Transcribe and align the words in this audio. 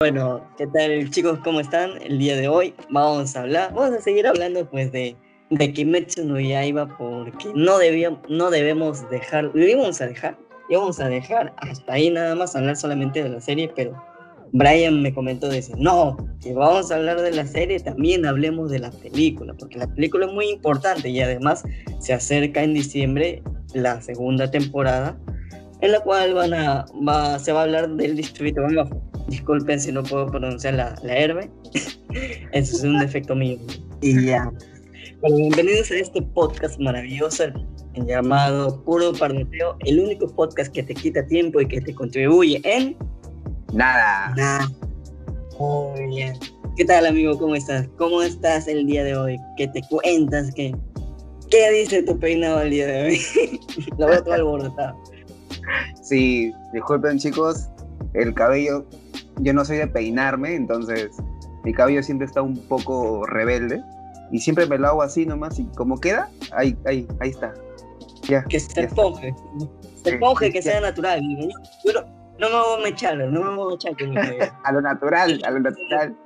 Bueno, 0.00 0.44
¿qué 0.58 0.66
tal 0.66 1.08
chicos? 1.10 1.38
¿Cómo 1.44 1.60
están? 1.60 2.02
El 2.02 2.18
día 2.18 2.36
de 2.36 2.48
hoy 2.48 2.74
vamos 2.90 3.36
a 3.36 3.42
hablar, 3.42 3.72
vamos 3.72 3.96
a 3.96 4.02
seguir 4.02 4.26
hablando 4.26 4.68
pues 4.68 4.90
de, 4.90 5.16
de 5.50 5.72
Kimetsu 5.72 6.24
no 6.24 6.40
Yaiba 6.40 6.98
porque 6.98 7.52
no, 7.54 7.78
debíamos, 7.78 8.18
no 8.28 8.50
debemos 8.50 9.08
dejar, 9.08 9.52
debíamos 9.52 10.00
a 10.00 10.08
dejar, 10.08 10.36
íbamos 10.68 10.98
a 10.98 11.08
dejar 11.08 11.54
hasta 11.58 11.92
ahí 11.92 12.10
nada 12.10 12.34
más 12.34 12.56
hablar 12.56 12.76
solamente 12.76 13.22
de 13.22 13.28
la 13.28 13.40
serie, 13.40 13.70
pero 13.76 13.94
Brian 14.50 15.00
me 15.00 15.14
comentó, 15.14 15.48
dice, 15.48 15.74
no, 15.78 16.16
que 16.42 16.52
vamos 16.54 16.90
a 16.90 16.96
hablar 16.96 17.20
de 17.20 17.30
la 17.30 17.46
serie, 17.46 17.78
también 17.78 18.26
hablemos 18.26 18.72
de 18.72 18.80
la 18.80 18.90
película, 18.90 19.54
porque 19.54 19.78
la 19.78 19.86
película 19.86 20.26
es 20.26 20.32
muy 20.32 20.50
importante 20.50 21.08
y 21.08 21.20
además 21.20 21.62
se 22.00 22.12
acerca 22.12 22.64
en 22.64 22.74
diciembre 22.74 23.44
la 23.74 24.02
segunda 24.02 24.50
temporada, 24.50 25.16
en 25.84 25.92
la 25.92 26.00
cual 26.00 26.32
van 26.32 26.54
a, 26.54 26.86
va, 27.06 27.38
se 27.38 27.52
va 27.52 27.60
a 27.60 27.62
hablar 27.64 27.90
del 27.90 28.16
distrito 28.16 28.62
bajo. 28.74 29.02
Disculpen 29.28 29.78
si 29.78 29.92
no 29.92 30.02
puedo 30.02 30.26
pronunciar 30.26 30.74
la, 30.74 30.94
la 31.02 31.14
herbe. 31.14 31.50
Eso 32.52 32.76
es 32.76 32.82
un 32.82 32.98
defecto 32.98 33.34
mío. 33.34 33.58
Y 34.00 34.24
ya. 34.24 34.50
Bueno, 35.20 35.36
bienvenidos 35.36 35.90
a 35.90 35.96
este 35.96 36.22
podcast 36.22 36.80
maravilloso 36.80 37.44
llamado 37.96 38.82
Puro 38.84 39.12
Parnoteo, 39.12 39.76
el 39.80 40.00
único 40.00 40.26
podcast 40.34 40.72
que 40.72 40.82
te 40.82 40.94
quita 40.94 41.24
tiempo 41.26 41.60
y 41.60 41.68
que 41.68 41.82
te 41.82 41.94
contribuye 41.94 42.62
en... 42.64 42.96
Nada. 43.74 44.34
Nada. 44.36 44.70
Muy 45.58 46.06
bien. 46.06 46.32
¿Qué 46.78 46.86
tal, 46.86 47.04
amigo? 47.04 47.38
¿Cómo 47.38 47.54
estás? 47.54 47.88
¿Cómo 47.98 48.22
estás 48.22 48.68
el 48.68 48.86
día 48.86 49.04
de 49.04 49.16
hoy? 49.16 49.36
¿Qué 49.58 49.68
te 49.68 49.82
cuentas? 49.90 50.50
¿Qué, 50.54 50.74
qué 51.50 51.70
dice 51.72 52.02
tu 52.02 52.18
peinado 52.18 52.62
el 52.62 52.70
día 52.70 52.86
de 52.86 53.02
hoy? 53.04 53.20
Lo 53.98 54.06
veo 54.06 54.24
todo 54.24 54.34
alborotado. 54.34 55.13
Sí, 56.02 56.52
disculpen 56.72 57.18
chicos, 57.18 57.68
el 58.14 58.34
cabello 58.34 58.86
yo 59.40 59.52
no 59.52 59.64
soy 59.64 59.78
de 59.78 59.86
peinarme, 59.86 60.54
entonces 60.54 61.10
mi 61.64 61.72
cabello 61.72 62.02
siempre 62.02 62.26
está 62.26 62.42
un 62.42 62.56
poco 62.68 63.26
rebelde 63.26 63.82
y 64.30 64.38
siempre 64.38 64.66
me 64.66 64.78
lo 64.78 64.88
hago 64.88 65.02
así 65.02 65.26
nomás 65.26 65.58
y 65.58 65.64
como 65.76 65.98
queda, 65.98 66.30
ahí, 66.52 66.76
ahí, 66.86 67.06
ahí 67.20 67.30
está. 67.30 67.52
Ya, 68.22 68.42
que 68.44 68.58
se 68.58 68.82
esponje, 68.82 69.34
se 70.02 70.10
esponje, 70.10 70.50
que 70.50 70.62
sea 70.62 70.80
natural. 70.80 71.20
Pero 71.84 72.06
no 72.38 72.48
me 72.48 72.54
voy 72.54 72.84
a 72.84 72.88
echar, 72.88 73.18
no 73.18 73.42
me 73.42 73.54
voy 73.54 73.74
a 73.74 73.76
echar. 73.76 73.94
a 74.64 74.72
lo 74.72 74.80
natural, 74.80 75.42
a 75.44 75.50
lo 75.50 75.60
natural. 75.60 76.16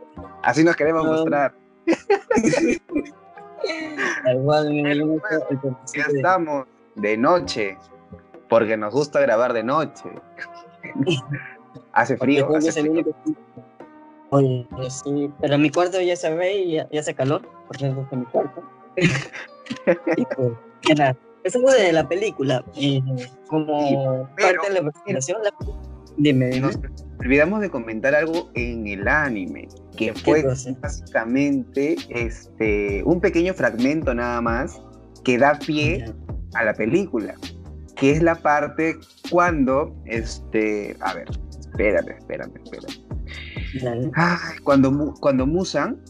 Así 0.42 0.64
nos 0.64 0.76
queremos 0.76 1.04
mostrar. 1.04 1.52
Igual, 4.32 5.20
ya 5.94 6.04
estamos 6.14 6.66
de 6.94 7.16
noche, 7.16 7.76
porque 8.48 8.76
nos 8.76 8.92
gusta 8.92 9.20
grabar 9.20 9.52
de 9.52 9.62
noche. 9.62 10.10
Hace 11.92 12.16
frío. 12.16 12.48
Hace 12.56 12.72
frío. 12.72 13.04
Oye, 14.30 14.66
sí, 14.90 15.30
pero 15.40 15.54
en 15.54 15.62
mi 15.62 15.70
cuarto 15.70 16.00
ya 16.00 16.14
se 16.14 16.34
ve 16.34 16.58
y 16.58 16.72
ya, 16.74 16.88
hace 16.98 17.14
calor, 17.14 17.42
porque 17.66 17.86
es 17.86 17.94
mi 17.94 18.24
cuarto. 18.26 18.62
pues, 19.84 21.16
Es 21.44 21.56
algo 21.56 21.70
de 21.70 21.92
la 21.92 22.06
película, 22.06 22.62
y 22.74 23.02
como 23.46 24.28
parte 24.36 24.70
de 24.70 24.82
la 24.82 24.90
presentación, 24.90 25.38
dime, 26.18 26.48
dime. 26.48 26.60
Nos 26.60 26.78
olvidamos 27.18 27.62
de 27.62 27.70
comentar 27.70 28.14
algo 28.14 28.50
en 28.54 28.86
el 28.86 29.08
anime, 29.08 29.68
que 29.96 30.12
fue 30.12 30.44
básicamente 30.82 31.96
este, 32.10 33.02
un 33.04 33.20
pequeño 33.20 33.54
fragmento 33.54 34.12
nada 34.12 34.42
más 34.42 34.78
que 35.24 35.38
da 35.38 35.58
pie 35.58 36.04
a 36.54 36.64
la 36.64 36.74
película, 36.74 37.34
que 37.98 38.12
es 38.12 38.22
la 38.22 38.36
parte 38.36 38.96
cuando, 39.30 39.94
este, 40.06 40.96
a 41.00 41.14
ver, 41.14 41.28
espérate, 41.58 42.16
espérate, 42.16 42.60
espérate. 42.62 44.10
cuando, 44.62 45.14
cuando 45.20 45.46
Musan 45.46 46.00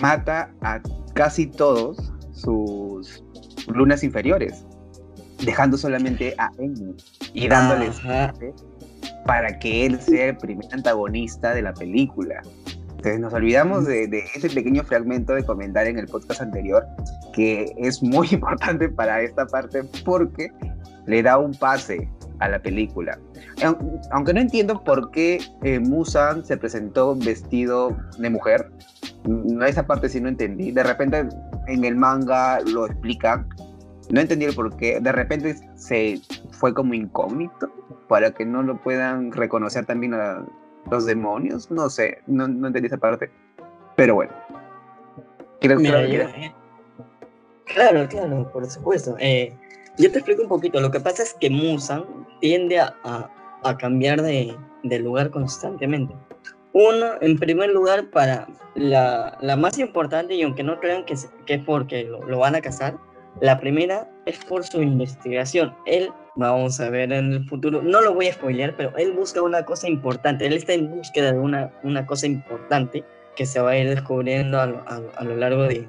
mata 0.00 0.52
a 0.60 0.80
casi 1.14 1.46
todos 1.46 2.12
sus 2.32 3.24
lunas 3.68 4.04
inferiores, 4.04 4.64
dejando 5.44 5.78
solamente 5.78 6.34
a 6.38 6.48
Amy 6.58 6.94
y 7.32 7.48
dándole 7.48 7.90
para 9.24 9.58
que 9.58 9.86
él 9.86 10.00
sea 10.00 10.26
el 10.26 10.36
primer 10.36 10.66
antagonista 10.72 11.54
de 11.54 11.62
la 11.62 11.72
película. 11.72 12.42
Entonces 12.90 13.18
nos 13.18 13.32
olvidamos 13.32 13.86
de, 13.86 14.06
de, 14.08 14.24
ese 14.34 14.50
pequeño 14.50 14.84
fragmento 14.84 15.32
de 15.32 15.42
comentar 15.42 15.86
en 15.86 15.98
el 15.98 16.06
podcast 16.06 16.42
anterior, 16.42 16.84
que 17.32 17.72
es 17.78 18.02
muy 18.02 18.28
importante 18.32 18.90
para 18.90 19.22
esta 19.22 19.46
parte 19.46 19.84
porque 20.04 20.50
le 21.06 21.22
da 21.22 21.38
un 21.38 21.54
pase 21.54 22.08
a 22.40 22.48
la 22.48 22.58
película. 22.58 23.18
Aunque 24.10 24.32
no 24.32 24.40
entiendo 24.40 24.82
por 24.82 25.10
qué 25.10 25.40
eh, 25.62 25.78
Musan 25.78 26.44
se 26.44 26.56
presentó 26.56 27.14
vestido 27.14 27.96
de 28.18 28.30
mujer, 28.30 28.70
no 29.24 29.64
esa 29.64 29.86
parte 29.86 30.08
sí 30.08 30.20
no 30.20 30.28
entendí. 30.28 30.72
De 30.72 30.82
repente 30.82 31.28
en 31.68 31.84
el 31.84 31.96
manga 31.96 32.60
lo 32.60 32.86
explican, 32.86 33.48
no 34.10 34.20
entendí 34.20 34.46
el 34.46 34.54
por 34.54 34.76
qué. 34.76 35.00
De 35.00 35.12
repente 35.12 35.56
se 35.76 36.20
fue 36.50 36.74
como 36.74 36.94
incógnito 36.94 37.70
para 38.08 38.32
que 38.32 38.44
no 38.44 38.62
lo 38.62 38.82
puedan 38.82 39.32
reconocer 39.32 39.86
también 39.86 40.14
a 40.14 40.44
los 40.90 41.06
demonios. 41.06 41.70
No 41.70 41.90
sé, 41.90 42.22
no, 42.26 42.46
entendí 42.46 42.86
esa 42.86 42.96
parte. 42.96 43.30
Pero 43.96 44.14
bueno. 44.14 44.32
Eh, 45.60 46.52
claro, 47.66 48.08
claro, 48.08 48.50
por 48.50 48.66
supuesto. 48.66 49.14
Eh, 49.20 49.54
yo 50.00 50.10
te 50.10 50.18
explico 50.18 50.42
un 50.42 50.48
poquito. 50.48 50.80
Lo 50.80 50.90
que 50.90 51.00
pasa 51.00 51.22
es 51.22 51.34
que 51.34 51.50
Musan 51.50 52.04
tiende 52.40 52.78
a, 52.80 52.96
a, 53.62 53.76
cambiar 53.76 54.22
de, 54.22 54.56
de, 54.82 54.98
lugar 54.98 55.30
constantemente. 55.30 56.14
Uno, 56.72 57.06
en 57.20 57.38
primer 57.38 57.70
lugar, 57.70 58.10
para 58.10 58.46
la, 58.74 59.36
la 59.40 59.56
más 59.56 59.78
importante, 59.78 60.34
y 60.34 60.42
aunque 60.42 60.62
no 60.62 60.78
crean 60.80 61.04
que, 61.04 61.14
que 61.46 61.54
es 61.54 61.64
porque 61.64 62.04
lo, 62.04 62.24
lo, 62.26 62.38
van 62.38 62.54
a 62.54 62.60
casar, 62.60 62.96
la 63.40 63.58
primera 63.58 64.08
es 64.26 64.42
por 64.44 64.64
su 64.64 64.80
investigación. 64.80 65.74
Él, 65.86 66.10
vamos 66.36 66.80
a 66.80 66.88
ver 66.90 67.12
en 67.12 67.32
el 67.32 67.48
futuro, 67.48 67.82
no 67.82 68.00
lo 68.00 68.14
voy 68.14 68.28
a 68.28 68.32
spoilear, 68.32 68.76
pero 68.76 68.96
él 68.96 69.12
busca 69.12 69.42
una 69.42 69.64
cosa 69.64 69.88
importante. 69.88 70.46
Él 70.46 70.54
está 70.54 70.72
en 70.72 70.90
búsqueda 70.90 71.32
de 71.32 71.38
una, 71.38 71.72
una 71.82 72.06
cosa 72.06 72.26
importante 72.26 73.04
que 73.36 73.46
se 73.46 73.60
va 73.60 73.70
a 73.70 73.78
ir 73.78 73.88
descubriendo 73.88 74.58
a 74.58 74.64
a, 74.64 75.00
a 75.16 75.24
lo 75.24 75.36
largo 75.36 75.64
de, 75.64 75.86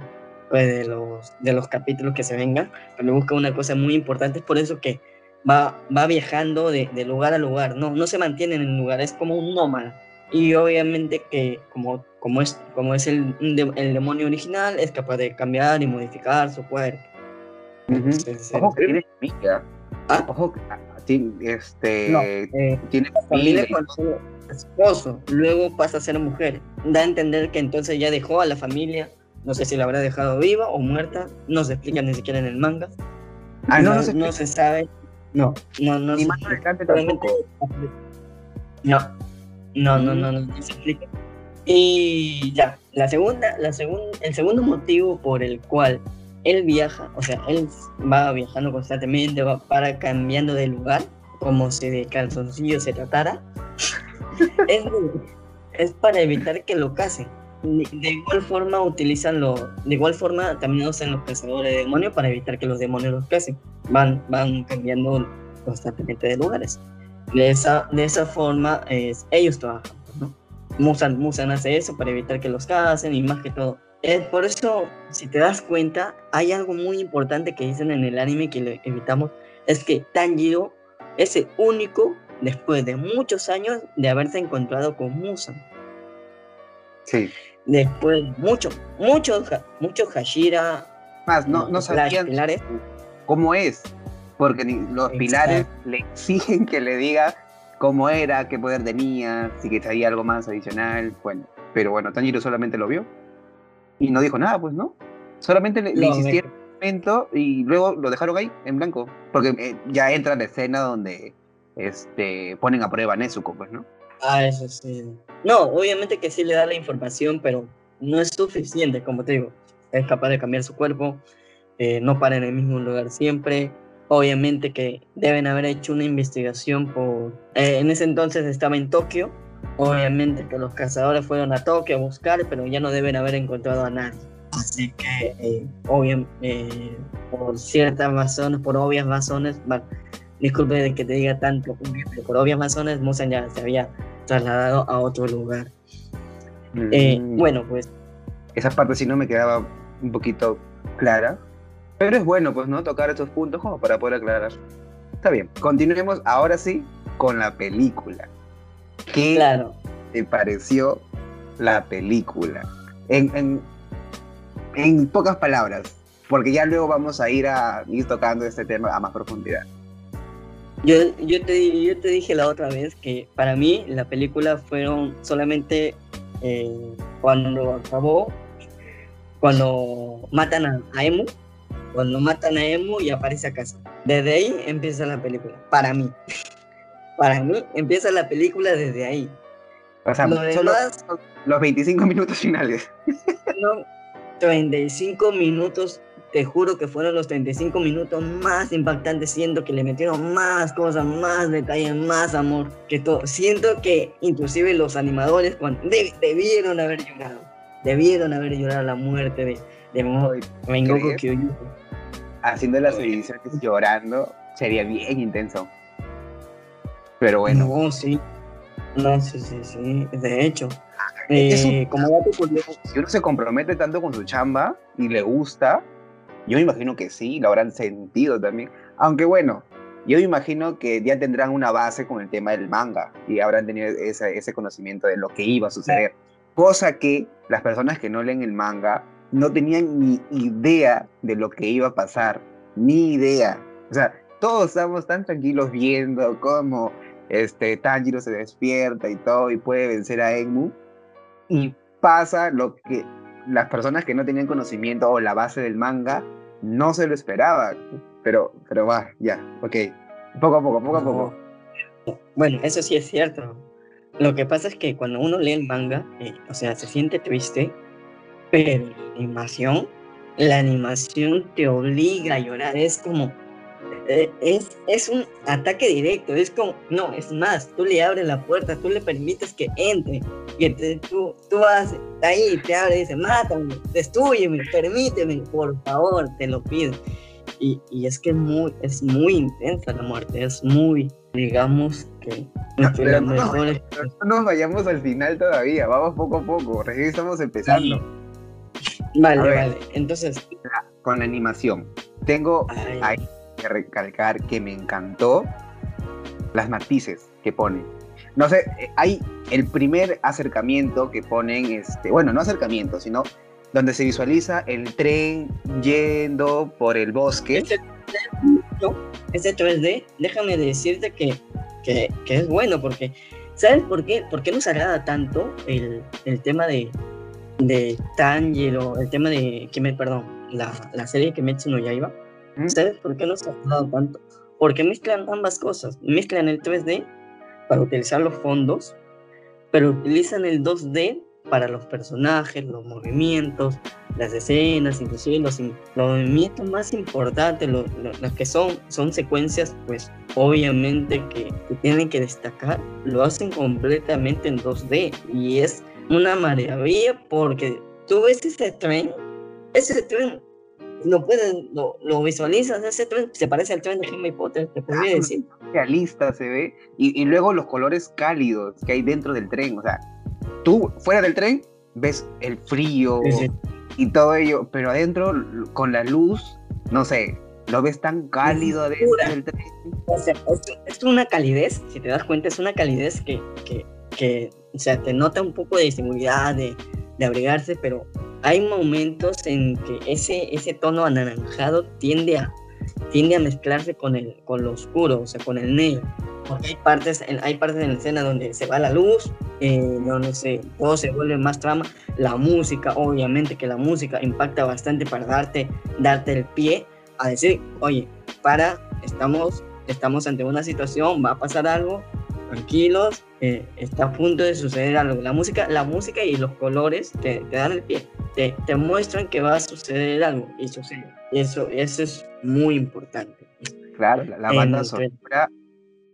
pues, 0.52 0.68
de, 0.68 0.86
los, 0.86 1.34
de 1.40 1.54
los 1.54 1.68
capítulos 1.68 2.14
que 2.14 2.24
se 2.24 2.36
vengan, 2.36 2.70
pero 2.98 3.14
busca 3.14 3.34
una 3.34 3.56
cosa 3.56 3.74
muy 3.74 3.96
importante, 3.96 4.40
es 4.40 4.46
por 4.46 4.58
eso 4.58 4.80
que 4.80 5.00
va, 5.50 5.76
va 5.96 6.06
viajando 6.06 6.70
de, 6.70 6.90
de, 6.94 7.06
lugar 7.06 7.34
a 7.34 7.38
lugar, 7.38 7.76
no, 7.76 7.90
no 7.90 8.06
se 8.06 8.18
mantiene 8.18 8.56
en 8.56 8.62
un 8.62 8.78
lugar, 8.78 9.02
es 9.02 9.14
como 9.14 9.36
un 9.36 9.56
nómada. 9.56 10.00
Y 10.34 10.54
obviamente 10.54 11.22
que 11.32 11.60
como, 11.74 12.06
como 12.20 12.42
es, 12.42 12.62
como 12.76 12.94
es 12.94 13.08
el, 13.08 13.36
el 13.40 13.94
demonio 13.94 14.28
original, 14.28 14.80
es 14.80 14.92
capaz 14.92 15.18
de 15.18 15.36
cambiar 15.36 15.82
y 15.82 15.88
modificar 15.88 16.50
su 16.50 16.64
cuerpo. 16.68 17.00
Ojo 18.54 18.74
que 18.76 18.86
tiene 18.86 19.06
familia. 19.20 19.64
¿Ah? 20.08 20.26
Ojo 20.28 20.54
que 20.54 20.62
este, 21.42 22.12
eh, 22.14 22.80
tiene 22.90 23.12
familia 23.30 23.68
con 23.72 23.86
su 23.90 24.16
esposo, 24.50 25.20
luego 25.30 25.76
pasa 25.76 25.98
a 25.98 26.02
ser 26.02 26.20
mujer. 26.20 26.62
Da 26.86 27.02
a 27.02 27.04
entender 27.04 27.52
que 27.52 27.60
entonces 27.60 28.00
ya 28.00 28.12
dejó 28.12 28.42
a 28.42 28.46
la 28.46 28.56
familia 28.56 29.10
no 29.44 29.54
sé 29.54 29.66
si 29.66 29.76
la 29.76 29.86
habrá 29.86 30.00
dejado 30.00 30.40
viva 30.40 30.68
o 30.68 30.80
muerta. 30.80 31.28
No 31.48 31.64
se 31.64 31.74
explica 31.74 32.02
ni 32.02 32.14
siquiera 32.14 32.40
en 32.40 32.46
el 32.46 32.58
manga. 32.58 32.90
Ah, 33.68 33.82
no, 33.82 33.96
no, 33.96 34.32
se, 34.32 34.48
sabe. 34.48 34.88
No, 35.34 35.54
no, 35.80 36.00
no. 36.00 36.16
Ni 36.16 36.26
más 36.26 36.44
adelante 36.44 36.86
tampoco. 36.86 37.28
No, 38.84 39.00
no, 39.76 40.00
no, 40.00 40.16
no, 40.16 40.32
no, 40.32 40.62
se 40.62 40.74
explica. 40.74 41.08
Y 41.66 42.54
ya, 42.54 42.78
la 42.94 43.08
segunda, 43.08 43.58
la 43.60 43.72
segunda, 43.72 44.18
el 44.22 44.34
segundo 44.34 44.64
motivo 44.64 45.20
por 45.22 45.44
el 45.44 45.60
cual 45.62 46.00
él 46.44 46.64
viaja, 46.64 47.12
o 47.16 47.22
sea, 47.22 47.40
él 47.48 47.68
va 48.12 48.32
viajando 48.32 48.72
constantemente, 48.72 49.44
va 49.44 49.60
para 49.60 50.00
cambiando 50.00 50.56
de 50.56 50.68
lugar, 50.68 51.04
como 51.40 51.70
si 51.70 51.90
de 51.92 52.06
calzoncillo 52.06 52.80
se 52.80 52.94
tratara, 52.94 53.44
es, 54.68 54.84
es 55.74 55.92
para 55.94 56.20
evitar 56.20 56.66
que 56.66 56.76
lo 56.76 56.96
casen 56.96 57.28
de 57.64 58.10
igual 58.10 58.42
forma 58.42 58.82
utilizan 58.82 59.40
lo, 59.40 59.56
de 59.86 59.96
igual 59.96 60.14
forma 60.14 60.58
también 60.60 60.88
usan 60.88 61.12
los 61.12 61.24
cazadores 61.24 61.72
de 61.72 61.80
demonios 61.80 62.14
para 62.14 62.30
evitar 62.30 62.58
que 62.58 62.66
los 62.66 62.80
demonios 62.80 63.14
los 63.14 63.26
casen. 63.28 63.58
Van, 63.90 64.24
van 64.30 64.64
cambiando 64.64 65.28
constantemente 65.66 66.28
de 66.28 66.38
lugares. 66.38 66.80
De 67.34 67.50
esa, 67.50 67.88
de 67.92 68.04
esa 68.04 68.26
forma 68.26 68.82
es, 68.90 69.26
ellos 69.32 69.60
trabajan, 69.60 69.92
¿no? 70.20 70.34
Musan, 70.80 71.20
Musan 71.20 71.52
hace 71.52 71.78
eso 71.78 71.96
para 71.98 72.10
evitar 72.10 72.40
que 72.40 72.50
los 72.50 72.66
casen 72.66 73.14
y 73.14 73.22
más 73.22 73.42
que 73.42 73.52
todo. 73.52 73.78
Es 74.02 74.22
por 74.28 74.44
eso, 74.44 74.86
si 75.12 75.28
te 75.28 75.38
das 75.38 75.62
cuenta, 75.62 76.16
hay 76.32 76.52
algo 76.52 76.74
muy 76.74 77.00
importante 77.00 77.54
que 77.54 77.68
dicen 77.68 77.92
en 77.92 78.04
el 78.04 78.18
anime 78.18 78.50
que 78.50 78.62
le 78.62 78.82
evitamos, 78.84 79.30
es 79.68 79.84
que 79.84 80.04
Tanjiro 80.14 80.74
es 81.18 81.36
el 81.36 81.48
único 81.58 82.16
después 82.42 82.84
de 82.86 82.96
muchos 82.96 83.48
años 83.50 83.82
de 83.96 84.10
haberse 84.10 84.40
encontrado 84.40 84.98
con 84.98 85.12
Musan. 85.12 85.64
Sí. 87.04 87.30
Después, 87.66 88.24
mucho, 88.38 88.70
mucho, 88.98 89.44
mucho 89.80 90.06
Hashira. 90.08 90.86
Más, 91.28 91.48
no, 91.48 91.70
no 91.70 91.82
sabían 91.82 92.28
cómo 93.26 93.54
es, 93.54 93.84
porque 94.38 94.66
los 94.66 95.12
pilares 95.12 95.66
le 95.86 96.00
exigen 96.00 96.66
que 96.66 96.82
le 96.82 96.98
diga 96.98 97.36
cómo 97.78 98.10
era, 98.10 98.48
qué 98.48 98.60
poder 98.60 98.84
tenía, 98.84 99.52
si 99.62 99.70
que 99.70 99.82
sabía 99.82 100.08
algo 100.08 100.24
más 100.24 100.48
adicional, 100.48 101.16
bueno. 101.24 101.46
Pero 101.74 101.92
bueno, 101.92 102.12
Tanjiro 102.12 102.42
solamente 102.42 102.78
lo 102.78 102.88
vio 102.88 103.06
y 104.00 104.12
no 104.12 104.20
dijo 104.20 104.38
nada, 104.38 104.60
pues, 104.60 104.74
¿no? 104.74 104.96
Solamente 105.40 105.82
le, 105.82 106.06
insistieron 106.06 106.52
un 106.52 106.74
momento 106.74 107.30
y 107.32 107.64
luego 107.64 107.94
lo 107.94 108.10
dejaron 108.10 108.38
ahí, 108.38 108.52
en 108.66 108.78
blanco. 108.78 109.08
Porque 109.32 109.50
eh, 109.58 109.76
ya 109.88 110.12
entra 110.12 110.36
la 110.36 110.44
escena 110.44 110.80
donde 110.80 111.34
este, 111.76 112.58
ponen 112.60 112.84
a 112.84 112.90
prueba 112.90 113.14
a 113.14 113.16
Nezuko, 113.16 113.54
pues, 113.54 113.72
¿no? 113.72 113.86
Ah, 114.24 114.46
eso 114.46 114.68
sí. 114.68 115.06
No, 115.44 115.64
obviamente 115.64 116.18
que 116.18 116.30
sí 116.30 116.44
le 116.44 116.54
da 116.54 116.66
la 116.66 116.76
información, 116.76 117.40
pero 117.42 117.66
no 118.00 118.20
es 118.20 118.30
suficiente, 118.30 119.04
como 119.04 119.24
te 119.24 119.34
digo. 119.34 119.52
Es 119.92 120.06
capaz 120.08 120.30
de 120.30 120.40
cambiar 120.40 120.64
su 120.64 120.76
cuerpo, 120.76 121.18
eh, 121.78 122.00
no 122.02 122.20
para 122.20 122.38
en 122.38 122.44
el 122.44 122.54
mismo 122.54 122.80
lugar 122.80 123.10
siempre. 123.10 123.72
Obviamente 124.08 124.74
que 124.74 125.02
deben 125.16 125.48
haber 125.48 125.66
hecho 125.66 125.94
una 125.94 126.04
investigación 126.04 126.94
por... 126.94 127.34
Eh, 127.56 127.80
en 127.80 127.90
ese 127.90 128.04
entonces 128.04 128.46
estaba 128.46 128.76
en 128.76 128.90
Tokio. 128.90 129.32
Obviamente 129.78 130.48
que 130.48 130.58
los 130.58 130.74
cazadores 130.74 131.26
fueron 131.26 131.54
a 131.54 131.64
Tokio 131.64 131.98
a 131.98 132.00
buscar, 132.00 132.42
pero 132.50 132.66
ya 132.68 132.80
no 132.80 132.92
deben 132.92 133.16
haber 133.16 133.36
encontrado 133.36 133.86
a 133.86 133.90
nadie. 133.90 134.20
Así 134.52 134.92
que, 134.92 135.36
eh, 135.40 135.66
eh 136.42 136.98
por 137.32 137.58
ciertas 137.58 138.12
razones, 138.12 138.60
por 138.60 138.76
obvias 138.76 139.08
razones, 139.08 139.62
disculpe 140.42 140.76
de 140.76 140.94
que 140.94 141.06
te 141.06 141.14
diga 141.14 141.40
tanto, 141.40 141.78
por 142.28 142.36
obvias 142.36 142.60
razones, 142.60 143.00
Musan 143.00 143.30
ya 143.30 143.50
se 143.50 143.62
había 143.62 143.90
trasladado 144.26 144.90
a 144.90 145.00
otro 145.00 145.28
lugar. 145.28 145.72
Eh, 146.76 147.20
mm. 147.20 147.38
bueno, 147.38 147.64
pues. 147.68 147.90
Esa 148.56 148.70
parte 148.70 148.96
sí 148.96 149.06
no 149.06 149.16
me 149.16 149.28
quedaba 149.28 149.66
un 150.02 150.12
poquito 150.12 150.58
clara. 150.98 151.38
Pero 151.98 152.18
es 152.18 152.26
bueno, 152.26 152.54
pues, 152.54 152.68
¿no? 152.68 152.84
Tocar 152.84 153.10
estos 153.10 153.30
puntos 153.30 153.62
como 153.62 153.80
para 153.80 154.00
poder 154.00 154.16
aclarar. 154.16 154.52
Está 155.14 155.30
bien. 155.30 155.50
Continuemos 155.60 156.22
ahora 156.26 156.58
sí 156.58 156.84
con 157.18 157.40
la 157.40 157.56
película. 157.56 158.28
¿Qué 159.14 159.36
claro. 159.36 159.74
te 160.12 160.24
pareció 160.24 161.00
la 161.60 161.84
película? 161.86 162.64
En, 163.08 163.32
en, 163.36 163.62
en, 164.76 165.08
pocas 165.08 165.36
palabras, 165.36 165.94
porque 166.28 166.52
ya 166.52 166.66
luego 166.66 166.88
vamos 166.88 167.22
a 167.22 167.30
ir 167.30 167.48
a 167.48 167.84
ir 167.88 168.06
tocando 168.06 168.46
este 168.46 168.66
tema 168.66 168.96
a 168.96 169.00
más 169.00 169.12
profundidad. 169.12 169.64
Yo, 170.84 171.16
yo, 171.20 171.46
te, 171.46 171.84
yo 171.84 171.98
te 172.00 172.08
dije 172.08 172.34
la 172.34 172.48
otra 172.48 172.68
vez 172.70 172.96
que 172.96 173.28
para 173.36 173.56
mí 173.56 173.86
la 173.88 174.06
película 174.06 174.58
fueron 174.58 175.16
solamente 175.22 175.94
eh, 176.42 176.96
cuando 177.22 177.76
acabó, 177.76 178.34
cuando 179.40 180.28
matan 180.32 180.66
a, 180.66 181.04
Emu, 181.04 181.26
cuando 181.94 182.20
matan 182.20 182.58
a 182.58 182.66
Emu 182.66 183.00
y 183.00 183.12
aparece 183.12 183.48
a 183.48 183.54
casa. 183.54 183.78
Desde 184.06 184.34
ahí 184.34 184.64
empieza 184.66 185.06
la 185.06 185.22
película, 185.22 185.54
para 185.70 185.94
mí. 185.94 186.10
para 187.18 187.44
mí 187.44 187.64
empieza 187.76 188.10
la 188.10 188.28
película 188.28 188.72
desde 188.72 189.06
ahí. 189.06 189.30
O 190.06 190.16
sea, 190.16 190.26
los 191.46 191.62
25 191.62 192.06
minutos 192.08 192.40
finales. 192.40 192.90
no, 193.06 193.86
35 194.40 195.32
minutos 195.32 196.02
te 196.32 196.46
juro 196.46 196.78
que 196.78 196.88
fueron 196.88 197.16
los 197.16 197.28
35 197.28 197.80
minutos 197.80 198.24
más 198.24 198.72
impactantes, 198.72 199.32
siento 199.32 199.64
que 199.64 199.74
le 199.74 199.84
metieron 199.84 200.34
más 200.34 200.72
cosas, 200.74 201.06
más 201.06 201.52
detalles, 201.52 201.96
más 201.96 202.34
amor 202.34 202.72
que 202.88 203.00
todo. 203.00 203.26
Siento 203.28 203.82
que 203.82 204.14
inclusive 204.22 204.74
los 204.74 204.96
animadores 204.96 205.56
cuando 205.58 205.82
debieron 206.22 206.80
haber 206.80 207.04
llorado, 207.06 207.40
debieron 207.84 208.34
haber 208.34 208.54
llorado 208.54 208.84
la 208.84 208.96
muerte 208.96 209.46
de, 209.46 209.60
de 209.94 210.04
Mengoku 210.68 211.16
Kyoyu. 211.18 211.50
Haciendo 212.44 212.80
las 212.80 212.98
ediciones 212.98 213.60
llorando 213.62 214.34
sería 214.56 214.84
bien 214.84 215.20
intenso. 215.20 215.68
Pero 217.20 217.42
bueno. 217.42 217.68
No, 217.68 217.92
sí. 217.92 218.20
No, 218.96 219.20
sí, 219.22 219.40
sí, 219.40 219.60
sí. 219.62 220.08
De 220.12 220.46
hecho. 220.46 220.70
Eh, 221.30 221.88
como 221.90 222.08
si 222.84 223.00
uno 223.00 223.08
se 223.08 223.22
compromete 223.22 223.76
tanto 223.76 224.02
con 224.02 224.14
su 224.14 224.24
chamba 224.24 224.76
y 224.98 225.08
le 225.08 225.22
gusta, 225.22 225.82
yo 226.48 226.58
me 226.58 226.62
imagino 226.62 226.96
que 226.96 227.10
sí, 227.10 227.40
lo 227.40 227.50
habrán 227.50 227.72
sentido 227.72 228.40
también. 228.40 228.70
Aunque 228.98 229.26
bueno, 229.26 229.64
yo 230.08 230.18
me 230.18 230.24
imagino 230.24 230.80
que 230.80 231.02
ya 231.04 231.20
tendrán 231.20 231.52
una 231.52 231.72
base 231.72 232.08
con 232.08 232.22
el 232.22 232.30
tema 232.30 232.52
del 232.52 232.68
manga 232.68 233.14
y 233.28 233.40
habrán 233.40 233.68
tenido 233.68 233.88
ese, 233.88 234.54
conocimiento 234.54 235.08
de 235.08 235.18
lo 235.18 235.28
que 235.30 235.44
iba 235.44 235.68
a 235.68 235.72
suceder. 235.72 236.14
Cosa 236.56 236.98
que 236.98 237.28
las 237.50 237.62
personas 237.62 238.00
que 238.00 238.10
no 238.10 238.24
leen 238.24 238.42
el 238.42 238.52
manga 238.52 239.04
no 239.32 239.52
tenían 239.52 240.00
ni 240.00 240.20
idea 240.32 241.08
de 241.22 241.36
lo 241.36 241.50
que 241.50 241.68
iba 241.68 241.88
a 241.88 241.96
pasar. 241.96 242.42
Ni 242.76 243.14
idea. 243.14 243.62
O 243.90 243.94
sea, 243.94 244.14
todos 244.40 244.70
estamos 244.70 245.06
tan 245.06 245.24
tranquilos 245.24 245.72
viendo 245.72 246.40
cómo 246.40 246.92
este, 247.30 247.78
Tanjiro 247.78 248.20
se 248.20 248.32
despierta 248.32 249.08
y 249.10 249.16
todo 249.18 249.52
y 249.52 249.58
puede 249.58 249.88
vencer 249.88 250.20
a 250.20 250.36
Enmu. 250.36 250.72
Y 251.48 251.76
pasa 252.02 252.50
lo 252.50 252.76
que 252.76 253.06
las 253.48 253.70
personas 253.70 254.06
que 254.06 254.14
no 254.14 254.26
tenían 254.26 254.48
conocimiento 254.48 255.10
o 255.10 255.20
la 255.20 255.34
base 255.34 255.62
del 255.62 255.76
manga 255.76 256.24
no 256.62 256.94
se 256.94 257.08
lo 257.08 257.14
esperaban. 257.14 257.78
Pero, 258.24 258.54
pero 258.70 258.86
va, 258.86 259.10
ya, 259.20 259.44
ok. 259.62 259.76
Poco 260.40 260.58
a 260.58 260.62
poco, 260.62 260.82
poco 260.82 260.98
a 260.98 261.04
poco. 261.04 261.36
Bueno, 262.36 262.60
eso 262.64 262.82
sí 262.82 262.96
es 262.96 263.08
cierto. 263.08 263.56
Lo 264.20 264.36
que 264.36 264.46
pasa 264.46 264.68
es 264.68 264.76
que 264.76 264.96
cuando 264.96 265.20
uno 265.20 265.40
lee 265.40 265.54
el 265.54 265.68
manga, 265.68 266.06
eh, 266.20 266.34
o 266.50 266.54
sea, 266.54 266.76
se 266.76 266.86
siente 266.86 267.20
triste, 267.20 267.72
pero 268.52 268.86
la 268.86 269.16
animación, 269.16 269.88
la 270.38 270.60
animación 270.60 271.46
te 271.56 271.68
obliga 271.68 272.36
a 272.36 272.40
llorar. 272.40 272.76
Es 272.76 273.00
como, 273.00 273.32
es, 274.08 274.78
es 274.88 275.10
un 275.10 275.26
ataque 275.48 275.88
directo. 275.88 276.34
Es 276.34 276.52
como, 276.52 276.76
no, 276.90 277.14
es 277.14 277.32
más, 277.32 277.70
tú 277.76 277.86
le 277.86 278.02
abres 278.04 278.28
la 278.28 278.44
puerta, 278.46 278.76
tú 278.76 278.90
le 278.90 279.02
permites 279.02 279.54
que 279.54 279.68
entre 279.78 280.22
que 280.58 281.00
tú, 281.10 281.36
tú 281.50 281.60
vas 281.60 281.96
ahí, 282.22 282.60
te 282.66 282.76
abre 282.76 282.98
y 282.98 283.00
dices, 283.02 283.18
mátame, 283.18 283.76
destruyeme, 283.94 284.60
permíteme, 284.72 285.38
por 285.52 285.82
favor, 285.84 286.28
te 286.38 286.48
lo 286.48 286.64
pido. 286.64 286.94
Y, 287.60 287.80
y, 287.92 288.08
es 288.08 288.20
que 288.20 288.32
es 288.32 288.36
muy, 288.36 288.74
es 288.82 289.04
muy 289.04 289.36
intensa 289.36 289.94
la 289.94 290.02
muerte, 290.04 290.44
es 290.44 290.64
muy, 290.64 291.12
digamos 291.34 292.10
que... 292.22 292.48
No, 292.78 292.90
nos 294.26 294.46
vayamos 294.46 294.88
al 294.88 295.02
final 295.02 295.38
todavía, 295.38 295.86
vamos 295.86 296.16
poco 296.16 296.38
a 296.38 296.44
poco, 296.44 296.84
recién 296.84 297.10
estamos 297.10 297.40
empezando. 297.40 298.02
Vale, 299.20 299.42
vale, 299.42 299.78
entonces... 299.94 300.48
Con 301.04 301.20
la 301.20 301.26
animación, 301.26 301.88
tengo 302.26 302.68
que 303.62 303.70
recalcar 303.70 304.42
que 304.48 304.60
me 304.60 304.74
encantó 304.74 305.46
las 306.54 306.70
matices 306.70 307.30
que 307.44 307.54
pone 307.54 307.84
no 308.36 308.48
sé, 308.48 308.66
eh, 308.80 308.90
hay 308.96 309.20
el 309.52 309.68
primer 309.68 310.20
acercamiento 310.24 311.12
que 311.12 311.22
ponen, 311.22 311.66
este, 311.66 312.12
bueno, 312.12 312.32
no 312.32 312.42
acercamiento, 312.42 313.00
sino 313.00 313.24
donde 313.74 313.94
se 313.94 314.04
visualiza 314.04 314.64
el 314.68 314.94
tren 314.96 315.50
yendo 315.82 316.74
por 316.78 316.98
el 316.98 317.12
bosque. 317.12 317.64
Ese, 319.34 319.56
3D, 319.56 320.06
déjame 320.20 320.58
decirte 320.58 321.12
que, 321.12 321.38
que, 321.84 322.10
es 322.28 322.48
bueno, 322.48 322.82
porque 322.82 323.14
¿sabes 323.56 323.84
por 323.84 324.04
qué? 324.06 324.24
¿Por 324.30 324.44
qué 324.44 324.52
nos 324.52 324.68
agrada 324.68 325.06
tanto 325.06 325.54
el, 325.68 326.02
el 326.26 326.42
tema 326.42 326.68
de, 326.68 326.90
de 327.60 327.98
Tanjiro, 328.18 329.00
el 329.00 329.10
tema 329.10 329.30
de, 329.30 329.70
que 329.72 329.80
me, 329.80 329.94
perdón, 329.94 330.26
la, 330.52 330.74
la 330.94 331.08
serie 331.08 331.34
que 331.34 331.42
Metsu 331.42 331.70
no 331.70 331.78
iba? 331.80 332.12
¿Sabes 332.68 332.98
por 332.98 333.16
qué 333.18 333.26
nos 333.26 333.48
ha 333.48 333.56
tanto? 333.62 334.20
Porque 334.60 334.84
mezclan 334.84 335.28
ambas 335.30 335.58
cosas, 335.58 335.98
mezclan 336.02 336.48
el 336.48 336.62
3D 336.62 337.06
para 337.68 337.82
utilizar 337.82 338.22
los 338.22 338.34
fondos, 338.36 338.96
pero 339.72 339.92
utilizan 339.92 340.46
el 340.46 340.64
2D 340.64 341.24
para 341.50 341.68
los 341.68 341.86
personajes, 341.88 342.64
los 342.66 342.86
movimientos, 342.86 343.78
las 344.18 344.34
escenas, 344.34 345.02
inclusive 345.02 345.40
los, 345.40 345.60
movimientos 345.96 346.70
más 346.70 346.94
importantes, 346.94 347.70
los, 347.70 347.86
que 348.34 348.46
son, 348.46 348.78
son 348.90 349.12
secuencias, 349.12 349.76
pues 349.88 350.12
obviamente 350.36 351.24
que, 351.30 351.52
tienen 351.82 352.10
que 352.10 352.20
destacar, 352.20 352.80
lo 353.06 353.24
hacen 353.24 353.52
completamente 353.52 354.50
en 354.50 354.60
2D 354.60 355.14
y 355.34 355.60
es 355.60 355.84
una 356.10 356.36
maravilla 356.36 357.20
porque 357.30 357.82
tú 358.08 358.22
ves 358.24 358.46
ese 358.46 358.72
tren, 358.74 359.12
ese 359.74 360.02
tren 360.04 360.42
lo 361.06 361.26
pueden, 361.26 361.70
lo, 361.74 361.98
lo, 362.02 362.22
visualizas, 362.24 362.84
ese 362.84 363.06
tren 363.06 363.30
se 363.34 363.48
parece 363.48 363.74
al 363.74 363.82
tren 363.82 364.00
de 364.02 364.08
Harry 364.08 364.32
Potter, 364.32 364.68
te 364.74 364.82
podría 364.82 365.14
ah, 365.14 365.16
decir. 365.16 365.46
Realista 365.74 366.34
se 366.34 366.48
ve, 366.48 366.76
y, 366.98 367.20
y, 367.20 367.26
luego 367.26 367.54
los 367.54 367.66
colores 367.66 368.10
cálidos 368.16 368.76
que 368.86 368.94
hay 368.94 369.02
dentro 369.02 369.34
del 369.34 369.50
tren, 369.50 369.78
o 369.78 369.82
sea, 369.82 370.00
tú 370.64 370.92
fuera 371.00 371.22
del 371.22 371.34
tren 371.34 371.62
ves 371.96 372.28
el 372.40 372.58
frío 372.58 373.22
y 373.98 374.12
todo 374.12 374.36
ello, 374.36 374.68
pero 374.72 374.90
adentro 374.90 375.34
con 375.74 375.92
la 375.92 376.04
luz, 376.04 376.58
no 376.92 377.04
sé, 377.06 377.38
lo 377.68 377.82
ves 377.82 378.00
tan 378.00 378.28
cálido 378.30 378.84
adentro 378.84 379.30
del 379.30 379.44
tren. 379.44 379.66
O 380.08 380.18
sea, 380.18 380.36
es, 380.86 381.04
una 381.04 381.26
calidez, 381.26 381.82
si 381.90 382.00
te 382.00 382.10
das 382.10 382.24
cuenta, 382.24 382.48
es 382.48 382.60
una 382.60 382.74
calidez 382.74 383.22
que, 383.22 383.42
que, 383.66 383.86
que 384.18 384.50
o 384.74 384.80
sea, 384.80 385.02
te 385.02 385.14
nota 385.14 385.42
un 385.42 385.54
poco 385.54 385.78
de 385.78 385.92
seguridad, 385.92 386.56
de, 386.56 386.76
de 387.18 387.26
abrigarse, 387.26 387.76
pero 387.76 388.06
hay 388.44 388.62
momentos 388.62 389.46
en 389.46 389.78
que 389.78 390.00
ese, 390.08 390.54
ese 390.54 390.74
tono 390.74 391.06
anaranjado 391.06 391.86
tiende 392.00 392.38
a, 392.38 392.54
tiende 393.12 393.36
a 393.36 393.40
mezclarse 393.40 393.94
con, 393.94 394.16
el, 394.16 394.36
con 394.46 394.64
lo 394.64 394.72
oscuro, 394.74 395.22
o 395.22 395.28
sea, 395.28 395.44
con 395.44 395.58
el 395.58 395.76
negro. 395.76 396.02
porque 396.48 396.70
hay 396.70 396.76
partes, 396.84 397.24
en, 397.28 397.44
hay 397.44 397.56
partes 397.56 397.84
en 397.84 397.90
la 397.90 397.98
escena 397.98 398.24
donde 398.24 398.54
se 398.54 398.66
va 398.66 398.80
la 398.80 398.92
luz, 398.92 399.32
eh, 399.60 399.80
donde 400.06 400.34
se, 400.34 400.62
todo 400.78 400.98
se 400.98 401.12
vuelve 401.12 401.38
más 401.38 401.60
trama. 401.60 401.86
La 402.18 402.36
música, 402.36 402.94
obviamente 402.96 403.56
que 403.56 403.68
la 403.68 403.78
música 403.78 404.20
impacta 404.22 404.66
bastante 404.66 405.06
para 405.06 405.26
darte, 405.26 405.68
darte 406.00 406.34
el 406.34 406.46
pie 406.46 406.86
a 407.20 407.30
decir, 407.30 407.62
oye, 407.80 408.08
para, 408.42 408.80
estamos, 409.04 409.64
estamos 409.88 410.26
ante 410.26 410.44
una 410.44 410.64
situación, 410.64 411.24
va 411.24 411.32
a 411.32 411.40
pasar 411.40 411.68
algo, 411.68 412.04
tranquilos, 412.50 413.24
eh, 413.40 413.66
está 413.78 414.06
a 414.06 414.14
punto 414.14 414.44
de 414.44 414.56
suceder 414.56 414.98
algo. 414.98 415.22
La 415.22 415.32
música, 415.32 415.68
la 415.70 415.84
música 415.84 416.24
y 416.24 416.36
los 416.36 416.52
colores 416.54 417.12
te, 417.22 417.46
te 417.50 417.56
dan 417.56 417.72
el 417.74 417.84
pie, 417.84 418.08
te, 418.36 418.56
te, 418.66 418.76
muestran 418.76 419.28
que 419.28 419.42
va 419.42 419.56
a 419.56 419.60
suceder 419.60 420.24
algo 420.24 420.48
y 420.58 420.68
sucede. 420.68 421.06
Eso, 421.32 421.68
eso 421.70 422.04
es 422.04 422.26
muy 422.44 422.76
importante. 422.76 423.48
Claro, 423.96 424.24
la, 424.26 424.52
banda 424.52 424.84
sonora 424.84 425.50